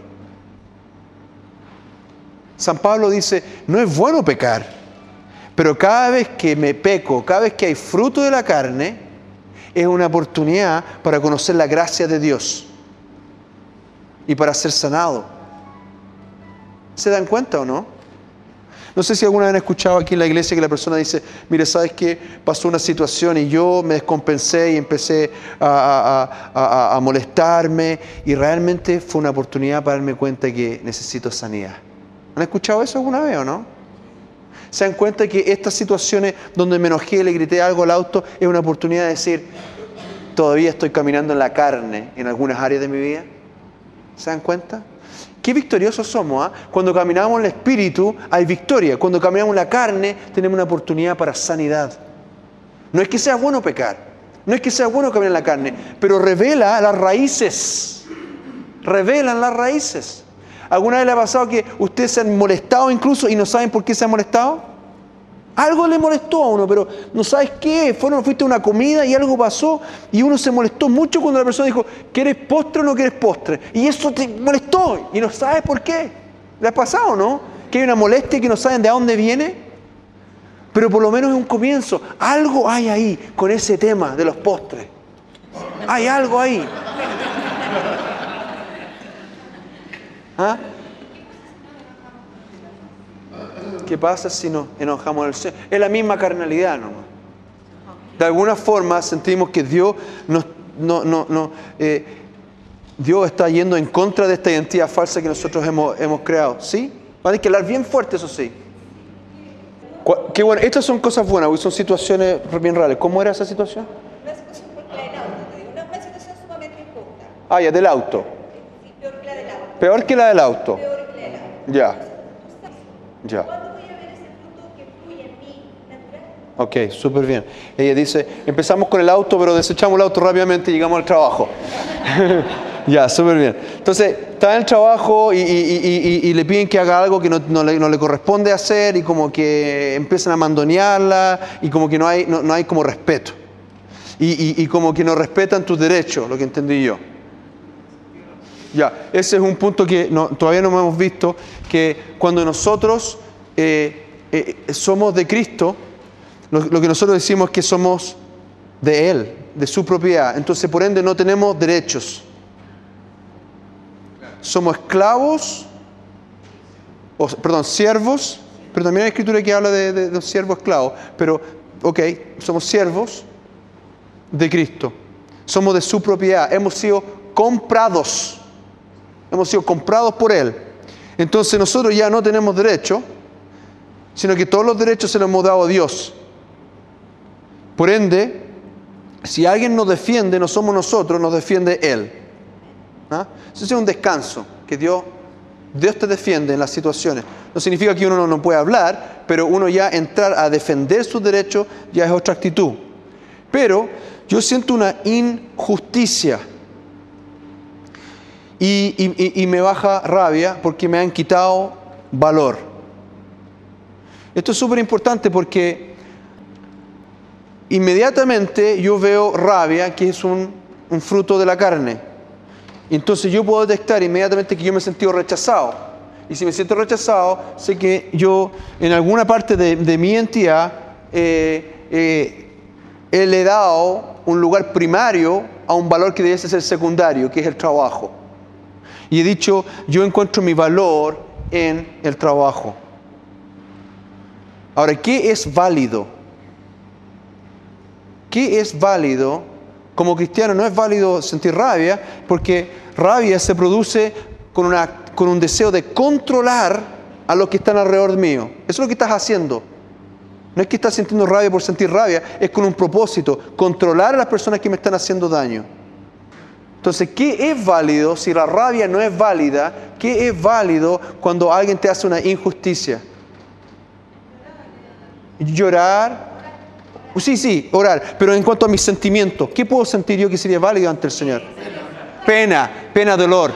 San 2.57 2.79
Pablo 2.79 3.09
dice, 3.09 3.45
no 3.69 3.79
es 3.79 3.97
bueno 3.97 4.25
pecar, 4.25 4.67
pero 5.55 5.79
cada 5.79 6.11
vez 6.11 6.31
que 6.31 6.57
me 6.57 6.75
peco, 6.75 7.25
cada 7.25 7.43
vez 7.43 7.55
que 7.55 7.67
hay 7.67 7.77
fruto 7.77 8.23
de 8.23 8.33
la 8.33 8.43
carne, 8.43 8.99
es 9.73 9.87
una 9.87 10.07
oportunidad 10.07 10.83
para 11.05 11.21
conocer 11.21 11.55
la 11.55 11.69
gracia 11.69 12.09
de 12.09 12.19
Dios 12.19 12.67
y 14.27 14.35
para 14.35 14.53
ser 14.53 14.73
sanado. 14.73 15.27
¿Se 16.97 17.09
dan 17.09 17.25
cuenta 17.25 17.61
o 17.61 17.65
no? 17.65 17.87
No 18.95 19.03
sé 19.03 19.15
si 19.15 19.25
alguna 19.25 19.47
vez 19.47 19.51
han 19.51 19.57
escuchado 19.57 19.99
aquí 19.99 20.15
en 20.15 20.21
la 20.21 20.27
iglesia 20.27 20.55
que 20.55 20.61
la 20.61 20.69
persona 20.69 20.97
dice, 20.97 21.23
mire, 21.49 21.65
¿sabes 21.65 21.93
qué? 21.93 22.19
Pasó 22.45 22.67
una 22.69 22.79
situación 22.79 23.37
y 23.37 23.49
yo 23.49 23.83
me 23.85 23.95
descompensé 23.95 24.73
y 24.73 24.77
empecé 24.77 25.31
a, 25.61 26.99
molestarme 27.01 27.99
y 28.25 28.35
realmente 28.35 29.01
fue 29.01 29.21
una 29.21 29.31
oportunidad 29.31 29.83
para 29.83 29.97
darme 29.97 30.15
cuenta 30.15 30.53
que 30.53 30.81
necesito 30.83 31.31
sanidad. 31.31 31.77
¿Han 32.35 32.43
escuchado 32.43 32.83
eso 32.83 32.99
alguna 32.99 33.21
vez 33.21 33.37
o 33.37 33.45
no? 33.45 33.65
¿Se 34.71 34.85
dan 34.85 34.95
cuenta 34.95 35.27
que 35.27 35.45
estas 35.47 35.75
situaciones 35.75 36.35
donde 36.55 36.79
me 36.79 36.89
enojé, 36.89 37.25
le 37.25 37.33
grité 37.33 37.63
algo 37.63 37.85
al 37.85 37.91
auto, 37.91 38.25
es 38.39 38.47
una 38.47 38.61
oportunidad 38.61 39.05
de 39.05 39.11
decir, 39.11 39.47
todavía 40.35 40.71
estoy 40.71 40.91
caminando 40.91 41.33
en 41.33 41.39
la 41.39 41.53
carne 41.53 42.11
en 42.17 42.27
algunas 42.27 42.59
áreas 42.59 42.81
de 42.81 42.89
mi 42.89 42.99
vida? 42.99 43.25
¿Se 44.17 44.31
dan 44.31 44.41
cuenta? 44.41 44.83
Qué 45.43 45.55
victoriosos 45.55 46.07
somos. 46.07 46.47
¿ah? 46.47 46.53
Cuando 46.71 46.93
caminamos 46.93 47.39
en 47.39 47.47
el 47.47 47.53
Espíritu 47.53 48.15
hay 48.31 48.45
victoria. 48.45 48.99
Cuando 48.99 49.21
caminamos 49.21 49.53
en 49.53 49.57
la 49.57 49.69
carne 49.69 50.17
tenemos 50.35 50.55
una 50.55 50.65
oportunidad 50.65 51.17
para 51.17 51.35
sanidad. 51.35 51.99
No 52.93 53.01
es 53.01 53.09
que 53.09 53.19
sea 53.19 53.37
bueno 53.37 53.63
pecar. 53.63 54.11
No 54.47 54.55
es 54.55 54.61
que 54.61 54.71
sea 54.71 54.87
bueno 54.87 55.11
caminar 55.11 55.33
la 55.33 55.43
carne. 55.43 55.75
Pero 55.99 56.19
revela 56.19 56.81
las 56.81 56.97
raíces. 56.97 58.05
Revelan 58.83 59.41
las 59.41 59.55
raíces. 59.55 60.25
¿Alguna 60.69 60.99
vez 60.99 61.07
le 61.07 61.13
ha 61.13 61.17
pasado 61.17 61.49
que 61.49 61.65
ustedes 61.79 62.13
se 62.13 62.21
han 62.21 62.39
molestado 62.39 62.91
incluso 62.91 63.29
y 63.29 63.35
no 63.35 63.45
saben 63.45 63.71
por 63.71 63.85
qué 63.85 63.95
se 63.95 64.05
han 64.05 64.11
molestado? 64.11 64.70
Algo 65.57 65.87
le 65.87 65.99
molestó 65.99 66.45
a 66.45 66.49
uno, 66.49 66.67
pero 66.67 66.87
no 67.13 67.25
sabes 67.25 67.53
qué. 67.61 67.93
Fueron, 67.93 68.25
fuiste 68.25 68.45
a 68.45 68.47
una 68.47 68.63
comida 68.63 69.05
y 69.05 69.15
algo 69.15 69.37
pasó 69.37 69.81
y 70.13 70.23
uno 70.23 70.39
se 70.39 70.51
molestó 70.51 70.89
mucho 70.89 71.21
cuando 71.21 71.41
la 71.41 71.45
persona 71.45 71.67
dijo, 71.67 71.85
¿quieres 72.13 72.37
postre 72.37 72.83
o 72.83 72.85
no 72.85 72.95
quieres 72.95 73.15
postre? 73.15 73.61
Y 73.75 73.87
eso 73.87 74.11
te 74.13 74.29
molestó 74.29 75.11
y 75.13 75.21
no 75.21 75.31
sabes 75.31 75.63
por 75.63 75.83
qué. 75.83 76.13
¿Le 76.61 76.69
ha 76.69 76.75
pasado, 76.75 77.17
no? 77.17 77.41
Que 77.71 77.79
hay 77.79 77.85
una 77.85 77.95
molestia 77.95 78.41
que 78.41 78.49
no 78.49 78.57
saben 78.57 78.83
de 78.83 78.89
dónde 78.89 79.17
viene. 79.17 79.71
Pero 80.73 80.89
por 80.89 81.03
lo 81.03 81.11
menos 81.11 81.31
es 81.31 81.37
un 81.37 81.45
comienzo. 81.45 82.01
Algo 82.19 82.69
hay 82.69 82.89
ahí 82.89 83.33
con 83.35 83.51
ese 83.51 83.77
tema 83.77 84.15
de 84.15 84.25
los 84.25 84.37
postres. 84.37 84.87
Hay 85.87 86.07
algo 86.07 86.39
ahí. 86.39 86.65
¿Ah? 90.39 90.57
¿Qué 93.91 93.99
pasa 93.99 94.31
si 94.31 94.49
nos 94.49 94.69
enojamos 94.79 95.27
al 95.27 95.35
Señor? 95.35 95.59
Es 95.69 95.81
la 95.81 95.89
misma 95.89 96.17
carnalidad 96.17 96.79
nomás. 96.79 97.03
De 98.17 98.25
alguna 98.25 98.55
forma 98.55 99.03
sentimos 99.03 99.51
que 99.51 99.65
Dios 99.65 99.97
nos, 100.29 100.47
no, 100.79 101.03
no, 101.03 101.27
no, 101.29 101.51
eh, 101.77 102.05
Dios 102.97 103.27
está 103.27 103.49
yendo 103.49 103.77
en 103.77 103.87
contra 103.87 104.29
de 104.29 104.35
esta 104.35 104.49
identidad 104.49 104.87
falsa 104.87 105.21
que 105.21 105.27
nosotros 105.27 105.67
hemos, 105.67 106.01
hemos 106.01 106.21
creado. 106.21 106.61
¿Sí? 106.61 106.93
Van 107.21 107.35
a 107.35 107.39
que 107.39 107.49
hablar 107.49 107.67
bien 107.67 107.85
fuerte, 107.85 108.15
eso 108.15 108.29
sí. 108.29 108.53
Qué 110.35 110.45
bueno, 110.45 110.63
estas 110.63 110.85
son 110.85 111.01
cosas 111.01 111.29
buenas, 111.29 111.49
porque 111.49 111.63
son 111.63 111.73
situaciones 111.73 112.39
bien 112.61 112.77
reales. 112.77 112.97
¿Cómo 112.97 113.21
era 113.21 113.33
esa 113.33 113.45
situación? 113.45 113.89
Una 114.23 114.37
situación 114.37 114.69
por 114.73 114.85
la 114.85 115.03
del 115.03 115.17
auto, 115.17 115.33
te 115.51 115.57
digo, 115.57 115.71
una, 115.73 115.83
una 115.83 116.01
situación 116.01 116.37
sumamente 116.41 116.81
injusta. 116.81 117.27
Ah, 117.49 117.61
ya, 117.61 117.73
del 117.73 117.87
auto. 117.87 118.25
Sí, 118.85 118.93
peor 119.01 119.21
que 119.21 119.27
la 119.27 119.35
del 119.35 119.51
auto. 119.51 119.81
Peor 119.81 120.07
que 120.07 120.15
la 120.15 120.29
del 120.29 120.39
auto. 120.39 120.77
Peor 120.77 121.07
que 121.13 121.21
la 121.21 121.27
del 121.27 121.35
auto. 121.35 121.73
Ya, 121.73 122.01
ya. 123.25 123.70
Ok, 126.61 126.91
súper 126.91 127.25
bien. 127.25 127.43
Ella 127.79 127.95
dice, 127.95 128.27
empezamos 128.45 128.87
con 128.91 129.01
el 129.01 129.09
auto, 129.09 129.39
pero 129.39 129.55
desechamos 129.55 129.97
el 129.97 130.03
auto 130.03 130.21
rápidamente 130.21 130.71
y 130.71 130.75
llegamos 130.75 130.99
al 130.99 131.07
trabajo. 131.07 131.49
ya, 132.87 133.09
súper 133.09 133.39
bien. 133.39 133.57
Entonces, 133.79 134.15
está 134.33 134.53
en 134.53 134.59
el 134.59 134.67
trabajo 134.67 135.33
y, 135.33 136.35
le 136.35 136.45
piden 136.45 136.69
que 136.69 136.79
haga 136.79 137.03
algo 137.03 137.19
que 137.19 137.31
no, 137.31 137.65
le, 137.65 137.79
no 137.79 137.89
le 137.89 137.99
corresponde 137.99 138.53
hacer 138.53 138.95
y 138.95 139.03
como 139.03 139.33
que 139.33 139.95
empiezan 139.95 140.35
a 140.35 140.37
mandonearla 140.37 141.41
y 141.63 141.71
como 141.71 141.89
que 141.89 141.99
no 141.99 142.07
hay, 142.07 142.27
no, 142.27 142.43
no 142.43 142.53
hay 142.53 142.65
como 142.65 142.83
respeto. 142.83 143.33
Y, 144.19 144.67
como 144.67 144.93
que 144.93 145.03
no 145.03 145.15
respetan 145.15 145.65
tus 145.65 145.79
derechos, 145.79 146.29
lo 146.29 146.37
que 146.37 146.45
entendí 146.45 146.85
yo. 146.85 146.99
Ya, 148.75 149.09
ese 149.15 149.37
es 149.37 149.43
un 149.43 149.57
punto 149.57 149.87
que 149.87 150.11
todavía 150.39 150.61
no 150.61 150.69
hemos 150.69 150.99
visto, 150.99 151.35
que 151.71 151.97
cuando 152.19 152.45
nosotros 152.45 153.19
eh, 153.57 154.05
eh, 154.31 154.57
somos 154.75 155.15
de 155.15 155.27
Cristo, 155.27 155.75
lo, 156.51 156.81
que 156.81 156.89
nosotros 156.89 157.15
decimos 157.15 157.49
es 157.49 157.53
que 157.53 157.63
somos 157.63 158.17
de 158.81 159.11
Él, 159.11 159.37
de 159.55 159.67
su 159.67 159.85
propiedad. 159.85 160.37
Entonces, 160.37 160.69
por 160.69 160.83
ende, 160.83 161.03
no 161.03 161.15
tenemos 161.15 161.59
derechos. 161.59 162.25
Somos 164.41 164.77
esclavos, 164.77 165.67
o, 167.19 167.29
perdón, 167.29 167.65
siervos, 167.65 168.41
pero 168.73 168.85
también 168.85 169.05
hay 169.05 169.09
escritura 169.11 169.43
que 169.43 169.53
habla 169.53 169.71
de, 169.71 169.93
de, 169.93 170.11
de 170.11 170.23
siervo 170.23 170.55
esclavo. 170.55 170.95
Pero, 171.17 171.41
ok, 171.83 172.01
somos 172.39 172.65
siervos 172.65 173.25
de 174.33 174.51
Cristo. 174.51 174.93
Somos 175.45 175.75
de 175.75 175.81
su 175.81 176.01
propiedad. 176.01 176.53
Hemos 176.53 176.75
sido 176.75 177.03
comprados. 177.35 178.41
Hemos 179.31 179.49
sido 179.49 179.63
comprados 179.63 180.15
por 180.15 180.33
Él. 180.33 180.55
Entonces 181.17 181.59
nosotros 181.59 181.95
ya 181.95 182.09
no 182.09 182.23
tenemos 182.23 182.57
derecho, 182.57 183.03
sino 184.15 184.35
que 184.35 184.47
todos 184.47 184.65
los 184.65 184.79
derechos 184.79 185.11
se 185.11 185.19
los 185.19 185.29
hemos 185.29 185.45
dado 185.45 185.65
a 185.65 185.69
Dios. 185.69 186.15
Por 187.81 187.89
ende, 187.89 188.43
si 189.25 189.47
alguien 189.47 189.75
nos 189.75 189.89
defiende, 189.89 190.39
no 190.39 190.47
somos 190.47 190.75
nosotros, 190.75 191.19
nos 191.19 191.33
defiende 191.33 191.81
Él. 191.83 192.13
¿Ah? 193.11 193.27
Eso 193.55 193.65
es 193.65 193.71
un 193.71 193.87
descanso, 193.87 194.45
que 194.67 194.77
Dios, 194.77 195.03
Dios 195.73 195.97
te 195.97 196.07
defiende 196.07 196.53
en 196.53 196.61
las 196.61 196.69
situaciones. 196.69 197.25
No 197.55 197.59
significa 197.59 197.95
que 197.95 198.07
uno 198.07 198.27
no, 198.27 198.43
puede 198.43 198.59
hablar, 198.59 199.25
pero 199.27 199.47
uno 199.47 199.67
ya 199.67 199.89
entrar 199.89 200.35
a 200.35 200.51
defender 200.51 201.07
sus 201.07 201.23
derechos 201.23 201.67
ya 201.91 202.05
es 202.05 202.11
otra 202.11 202.35
actitud. 202.35 202.75
Pero 203.51 203.89
yo 204.29 204.43
siento 204.43 204.75
una 204.75 204.97
injusticia 205.05 206.39
y- 208.59 209.41
y 209.43 209.47
me 209.47 209.63
baja 209.63 210.01
rabia 210.01 210.59
porque 210.63 210.87
me 210.87 210.99
han 210.99 211.11
quitado 211.11 211.73
valor. 212.13 212.59
Esto 214.35 214.53
es 214.53 214.59
súper 214.59 214.79
importante 214.79 215.31
porque 215.31 215.90
inmediatamente 217.71 218.81
yo 218.83 218.99
veo 218.99 219.33
rabia, 219.37 219.95
que 219.95 220.11
es 220.11 220.23
un, 220.23 220.61
fruto 221.01 221.39
de 221.39 221.47
la 221.47 221.57
carne. 221.57 221.99
Entonces 222.91 223.33
yo 223.33 223.45
puedo 223.45 223.65
detectar 223.65 224.03
inmediatamente 224.03 224.57
que 224.57 224.65
yo 224.65 224.73
me 224.73 224.79
he 224.79 224.83
sentido 224.83 225.13
rechazado. 225.13 225.73
Y 226.29 226.35
si 226.35 226.45
me 226.45 226.53
siento 226.53 226.75
rechazado, 226.75 227.39
sé 227.57 227.79
que 227.79 228.11
yo 228.13 228.51
en 228.81 228.93
alguna 228.93 229.25
parte 229.25 229.57
de, 229.57 229.99
mi 229.99 230.17
entidad 230.17 230.73
eh, 231.13 231.87
eh, 231.91 232.51
he 233.13 233.45
dado 233.45 234.17
un 234.27 234.41
lugar 234.41 234.73
primario 234.73 235.45
a 235.67 235.75
un 235.75 235.89
valor 235.89 236.13
que 236.13 236.23
debiese 236.23 236.49
ser 236.49 236.63
secundario, 236.63 237.31
que 237.31 237.41
es 237.41 237.47
el 237.47 237.57
trabajo. 237.57 238.11
Y 239.09 239.21
he 239.21 239.25
dicho, 239.25 239.65
yo 239.87 240.05
encuentro 240.05 240.43
mi 240.43 240.55
valor 240.55 241.19
en 241.51 241.99
el 242.03 242.17
trabajo. 242.17 242.75
Ahora, 244.75 244.95
¿qué 244.97 245.31
es 245.31 245.53
válido? 245.53 246.20
¿Qué 248.31 248.61
es 248.61 248.79
válido? 248.79 249.43
Como 249.95 250.17
cristiano 250.17 250.55
no 250.55 250.65
es 250.65 250.75
válido 250.75 251.21
sentir 251.21 251.55
rabia, 251.55 252.01
porque 252.27 252.71
rabia 252.97 253.39
se 253.39 253.55
produce 253.55 254.15
con, 254.53 254.67
una, 254.67 255.05
con 255.15 255.29
un 255.29 255.41
deseo 255.41 255.71
de 255.71 255.85
controlar 255.85 256.81
a 257.27 257.35
los 257.35 257.49
que 257.49 257.59
están 257.59 257.77
alrededor 257.77 258.17
mío. 258.17 258.51
Eso 258.67 258.71
es 258.71 258.79
lo 258.79 258.87
que 258.87 258.95
estás 258.95 259.11
haciendo. 259.11 259.63
No 260.55 260.63
es 260.63 260.69
que 260.69 260.77
estás 260.77 260.95
sintiendo 260.95 261.27
rabia 261.27 261.51
por 261.51 261.63
sentir 261.63 261.91
rabia, 261.91 262.23
es 262.41 262.51
con 262.51 262.65
un 262.65 262.75
propósito, 262.75 263.39
controlar 263.57 264.15
a 264.15 264.19
las 264.19 264.27
personas 264.27 264.61
que 264.61 264.69
me 264.69 264.77
están 264.77 264.95
haciendo 264.95 265.29
daño. 265.29 265.65
Entonces, 266.77 267.11
¿qué 267.11 267.51
es 267.51 267.65
válido 267.65 268.17
si 268.17 268.33
la 268.33 268.47
rabia 268.47 268.89
no 268.89 269.01
es 269.01 269.17
válida? 269.17 269.73
¿Qué 269.99 270.29
es 270.29 270.43
válido 270.43 270.99
cuando 271.21 271.53
alguien 271.53 271.77
te 271.77 271.91
hace 271.91 272.07
una 272.07 272.21
injusticia? 272.21 273.01
Llorar. 275.39 276.30
Sí, 277.17 277.37
sí, 277.37 277.69
orar. 277.73 278.17
Pero 278.19 278.35
en 278.35 278.43
cuanto 278.43 278.67
a 278.67 278.69
mis 278.69 278.81
sentimientos, 278.83 279.49
¿qué 279.55 279.67
puedo 279.67 279.85
sentir 279.85 280.19
yo 280.19 280.29
que 280.29 280.39
sería 280.39 280.59
válido 280.59 280.89
ante 280.91 281.07
el 281.09 281.11
Señor? 281.11 281.43
Pena, 282.25 282.71
pena, 282.93 283.17
dolor. 283.17 283.53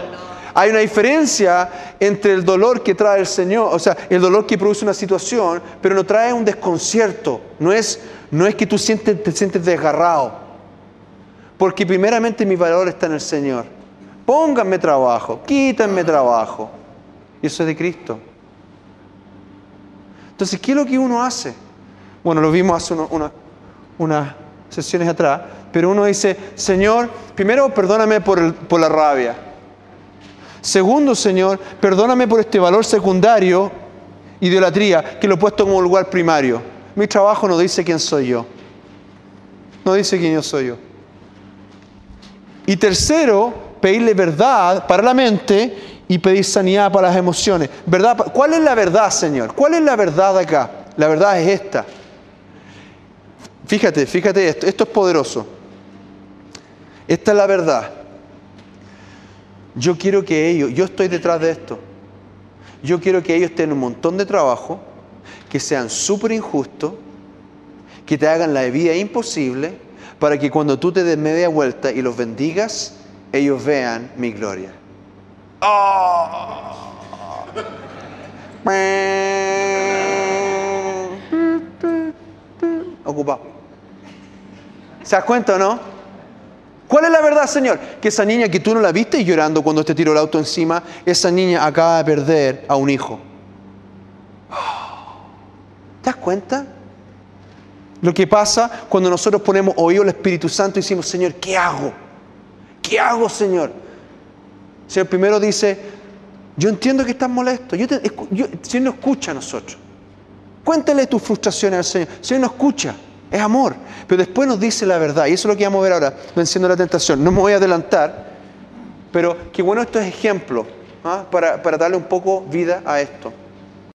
Hay 0.54 0.70
una 0.70 0.78
diferencia 0.80 1.68
entre 1.98 2.32
el 2.32 2.44
dolor 2.44 2.82
que 2.82 2.94
trae 2.94 3.20
el 3.20 3.26
Señor, 3.26 3.70
o 3.72 3.78
sea, 3.78 3.96
el 4.08 4.20
dolor 4.20 4.46
que 4.46 4.56
produce 4.56 4.84
una 4.84 4.94
situación, 4.94 5.60
pero 5.80 5.94
no 5.94 6.04
trae 6.04 6.32
un 6.32 6.44
desconcierto. 6.44 7.40
No 7.58 7.72
es, 7.72 8.00
no 8.30 8.46
es 8.46 8.54
que 8.54 8.66
tú 8.66 8.78
sientes, 8.78 9.22
te 9.22 9.32
sientes 9.32 9.64
desgarrado. 9.64 10.32
Porque 11.58 11.84
primeramente 11.86 12.44
mi 12.46 12.56
valor 12.56 12.88
está 12.88 13.06
en 13.06 13.12
el 13.14 13.20
Señor. 13.20 13.64
Pónganme 14.26 14.78
trabajo, 14.78 15.42
quítanme 15.46 16.02
trabajo. 16.04 16.70
Y 17.42 17.46
eso 17.46 17.62
es 17.62 17.66
de 17.68 17.76
Cristo. 17.76 18.18
Entonces, 20.30 20.58
¿qué 20.60 20.72
es 20.72 20.76
lo 20.76 20.84
que 20.84 20.98
uno 20.98 21.22
hace? 21.22 21.54
Bueno, 22.22 22.40
lo 22.40 22.50
vimos 22.50 22.82
hace 22.82 22.94
uno- 22.94 23.08
una- 23.10 23.32
unas 23.98 24.34
sesiones 24.68 25.08
atrás, 25.08 25.40
pero 25.72 25.90
uno 25.90 26.04
dice, 26.04 26.36
Señor, 26.54 27.08
primero 27.34 27.72
perdóname 27.72 28.20
por, 28.20 28.38
el- 28.38 28.54
por 28.54 28.80
la 28.80 28.88
rabia. 28.88 29.34
Segundo, 30.60 31.14
Señor, 31.14 31.58
perdóname 31.80 32.26
por 32.26 32.40
este 32.40 32.58
valor 32.58 32.84
secundario, 32.84 33.70
idolatría, 34.40 35.18
que 35.20 35.28
lo 35.28 35.34
he 35.34 35.38
puesto 35.38 35.64
como 35.64 35.80
lugar 35.80 36.08
primario. 36.08 36.60
Mi 36.94 37.06
trabajo 37.06 37.46
no 37.48 37.58
dice 37.58 37.84
quién 37.84 37.98
soy 37.98 38.28
yo. 38.28 38.46
No 39.84 39.92
dice 39.94 40.18
quién 40.18 40.32
yo 40.34 40.42
soy 40.42 40.68
yo. 40.68 40.76
Y 42.66 42.76
tercero, 42.76 43.52
pedirle 43.80 44.14
verdad 44.14 44.86
para 44.86 45.02
la 45.02 45.12
mente 45.12 45.76
y 46.08 46.18
pedir 46.18 46.44
sanidad 46.44 46.90
para 46.90 47.08
las 47.08 47.16
emociones. 47.16 47.68
¿Verdad? 47.84 48.16
¿Cuál 48.32 48.54
es 48.54 48.60
la 48.60 48.74
verdad, 48.74 49.10
Señor? 49.10 49.54
¿Cuál 49.54 49.74
es 49.74 49.82
la 49.82 49.96
verdad 49.96 50.38
acá? 50.38 50.70
La 50.96 51.08
verdad 51.08 51.38
es 51.40 51.60
esta. 51.60 51.84
Fíjate, 53.66 54.06
fíjate 54.06 54.48
esto. 54.48 54.66
Esto 54.66 54.84
es 54.84 54.90
poderoso. 54.90 55.46
Esta 57.08 57.32
es 57.32 57.36
la 57.36 57.46
verdad. 57.46 57.90
Yo 59.74 59.96
quiero 59.98 60.24
que 60.24 60.50
ellos, 60.50 60.72
yo 60.72 60.84
estoy 60.84 61.08
detrás 61.08 61.40
de 61.40 61.50
esto. 61.50 61.78
Yo 62.82 63.00
quiero 63.00 63.22
que 63.22 63.34
ellos 63.34 63.54
tengan 63.54 63.72
un 63.72 63.80
montón 63.80 64.16
de 64.16 64.26
trabajo, 64.26 64.80
que 65.48 65.58
sean 65.58 65.90
súper 65.90 66.32
injustos, 66.32 66.92
que 68.06 68.18
te 68.18 68.28
hagan 68.28 68.54
la 68.54 68.62
vida 68.64 68.94
imposible, 68.94 69.78
para 70.18 70.38
que 70.38 70.50
cuando 70.50 70.78
tú 70.78 70.92
te 70.92 71.02
des 71.02 71.18
media 71.18 71.48
vuelta 71.48 71.90
y 71.90 72.02
los 72.02 72.16
bendigas, 72.16 72.94
ellos 73.32 73.64
vean 73.64 74.12
mi 74.16 74.32
gloria. 74.32 74.72
¡Oh! 75.60 76.92
Ocupado. 83.04 83.53
¿Se 85.04 85.14
das 85.14 85.24
cuenta 85.24 85.54
o 85.54 85.58
no? 85.58 85.78
¿Cuál 86.88 87.04
es 87.06 87.10
la 87.12 87.20
verdad, 87.20 87.46
Señor? 87.46 87.78
Que 88.00 88.08
esa 88.08 88.24
niña 88.24 88.48
que 88.48 88.60
tú 88.60 88.74
no 88.74 88.80
la 88.80 88.90
viste 88.92 89.24
llorando 89.24 89.62
cuando 89.62 89.84
te 89.84 89.94
tiró 89.94 90.12
el 90.12 90.18
auto 90.18 90.38
encima, 90.38 90.82
esa 91.06 91.30
niña 91.30 91.64
acaba 91.64 91.98
de 91.98 92.04
perder 92.04 92.64
a 92.68 92.76
un 92.76 92.90
hijo. 92.90 93.18
¿Te 96.02 96.10
das 96.10 96.16
cuenta? 96.16 96.66
Lo 98.02 98.12
que 98.12 98.26
pasa 98.26 98.70
cuando 98.88 99.08
nosotros 99.08 99.40
ponemos 99.40 99.74
oído 99.78 100.02
al 100.02 100.08
Espíritu 100.08 100.48
Santo 100.48 100.78
y 100.78 100.82
decimos, 100.82 101.06
Señor, 101.06 101.34
¿qué 101.34 101.56
hago? 101.56 101.92
¿Qué 102.82 103.00
hago, 103.00 103.28
Señor? 103.30 103.72
El 104.86 104.90
Señor 104.92 105.06
primero 105.08 105.40
dice, 105.40 105.80
yo 106.56 106.68
entiendo 106.68 107.02
que 107.04 107.12
estás 107.12 107.30
molesto. 107.30 107.74
Yo 107.76 107.88
te- 107.88 107.94
el 107.96 108.58
Señor 108.60 108.82
no 108.84 108.90
escucha 108.90 109.30
a 109.30 109.34
nosotros. 109.34 109.78
Cuéntale 110.62 111.06
tus 111.06 111.22
frustraciones 111.22 111.78
al 111.78 111.84
Señor. 111.84 112.08
El 112.18 112.24
Señor 112.24 112.40
no 112.42 112.46
escucha, 112.48 112.94
es 113.34 113.40
amor. 113.40 113.74
Pero 114.06 114.18
después 114.18 114.46
nos 114.46 114.60
dice 114.60 114.86
la 114.86 114.96
verdad. 114.96 115.26
Y 115.26 115.32
eso 115.32 115.48
es 115.48 115.54
lo 115.54 115.58
que 115.58 115.64
vamos 115.64 115.80
a 115.80 115.82
ver 115.82 115.92
ahora, 115.92 116.14
venciendo 116.36 116.68
la 116.68 116.76
tentación. 116.76 117.22
No 117.22 117.32
me 117.32 117.40
voy 117.40 117.52
a 117.52 117.56
adelantar, 117.56 118.30
pero 119.12 119.36
qué 119.52 119.60
bueno 119.60 119.82
estos 119.82 120.02
ejemplos 120.02 120.66
¿ah? 121.02 121.24
para, 121.30 121.60
para 121.60 121.76
darle 121.76 121.96
un 121.96 122.04
poco 122.04 122.42
vida 122.42 122.82
a 122.86 123.00
esto. 123.00 123.32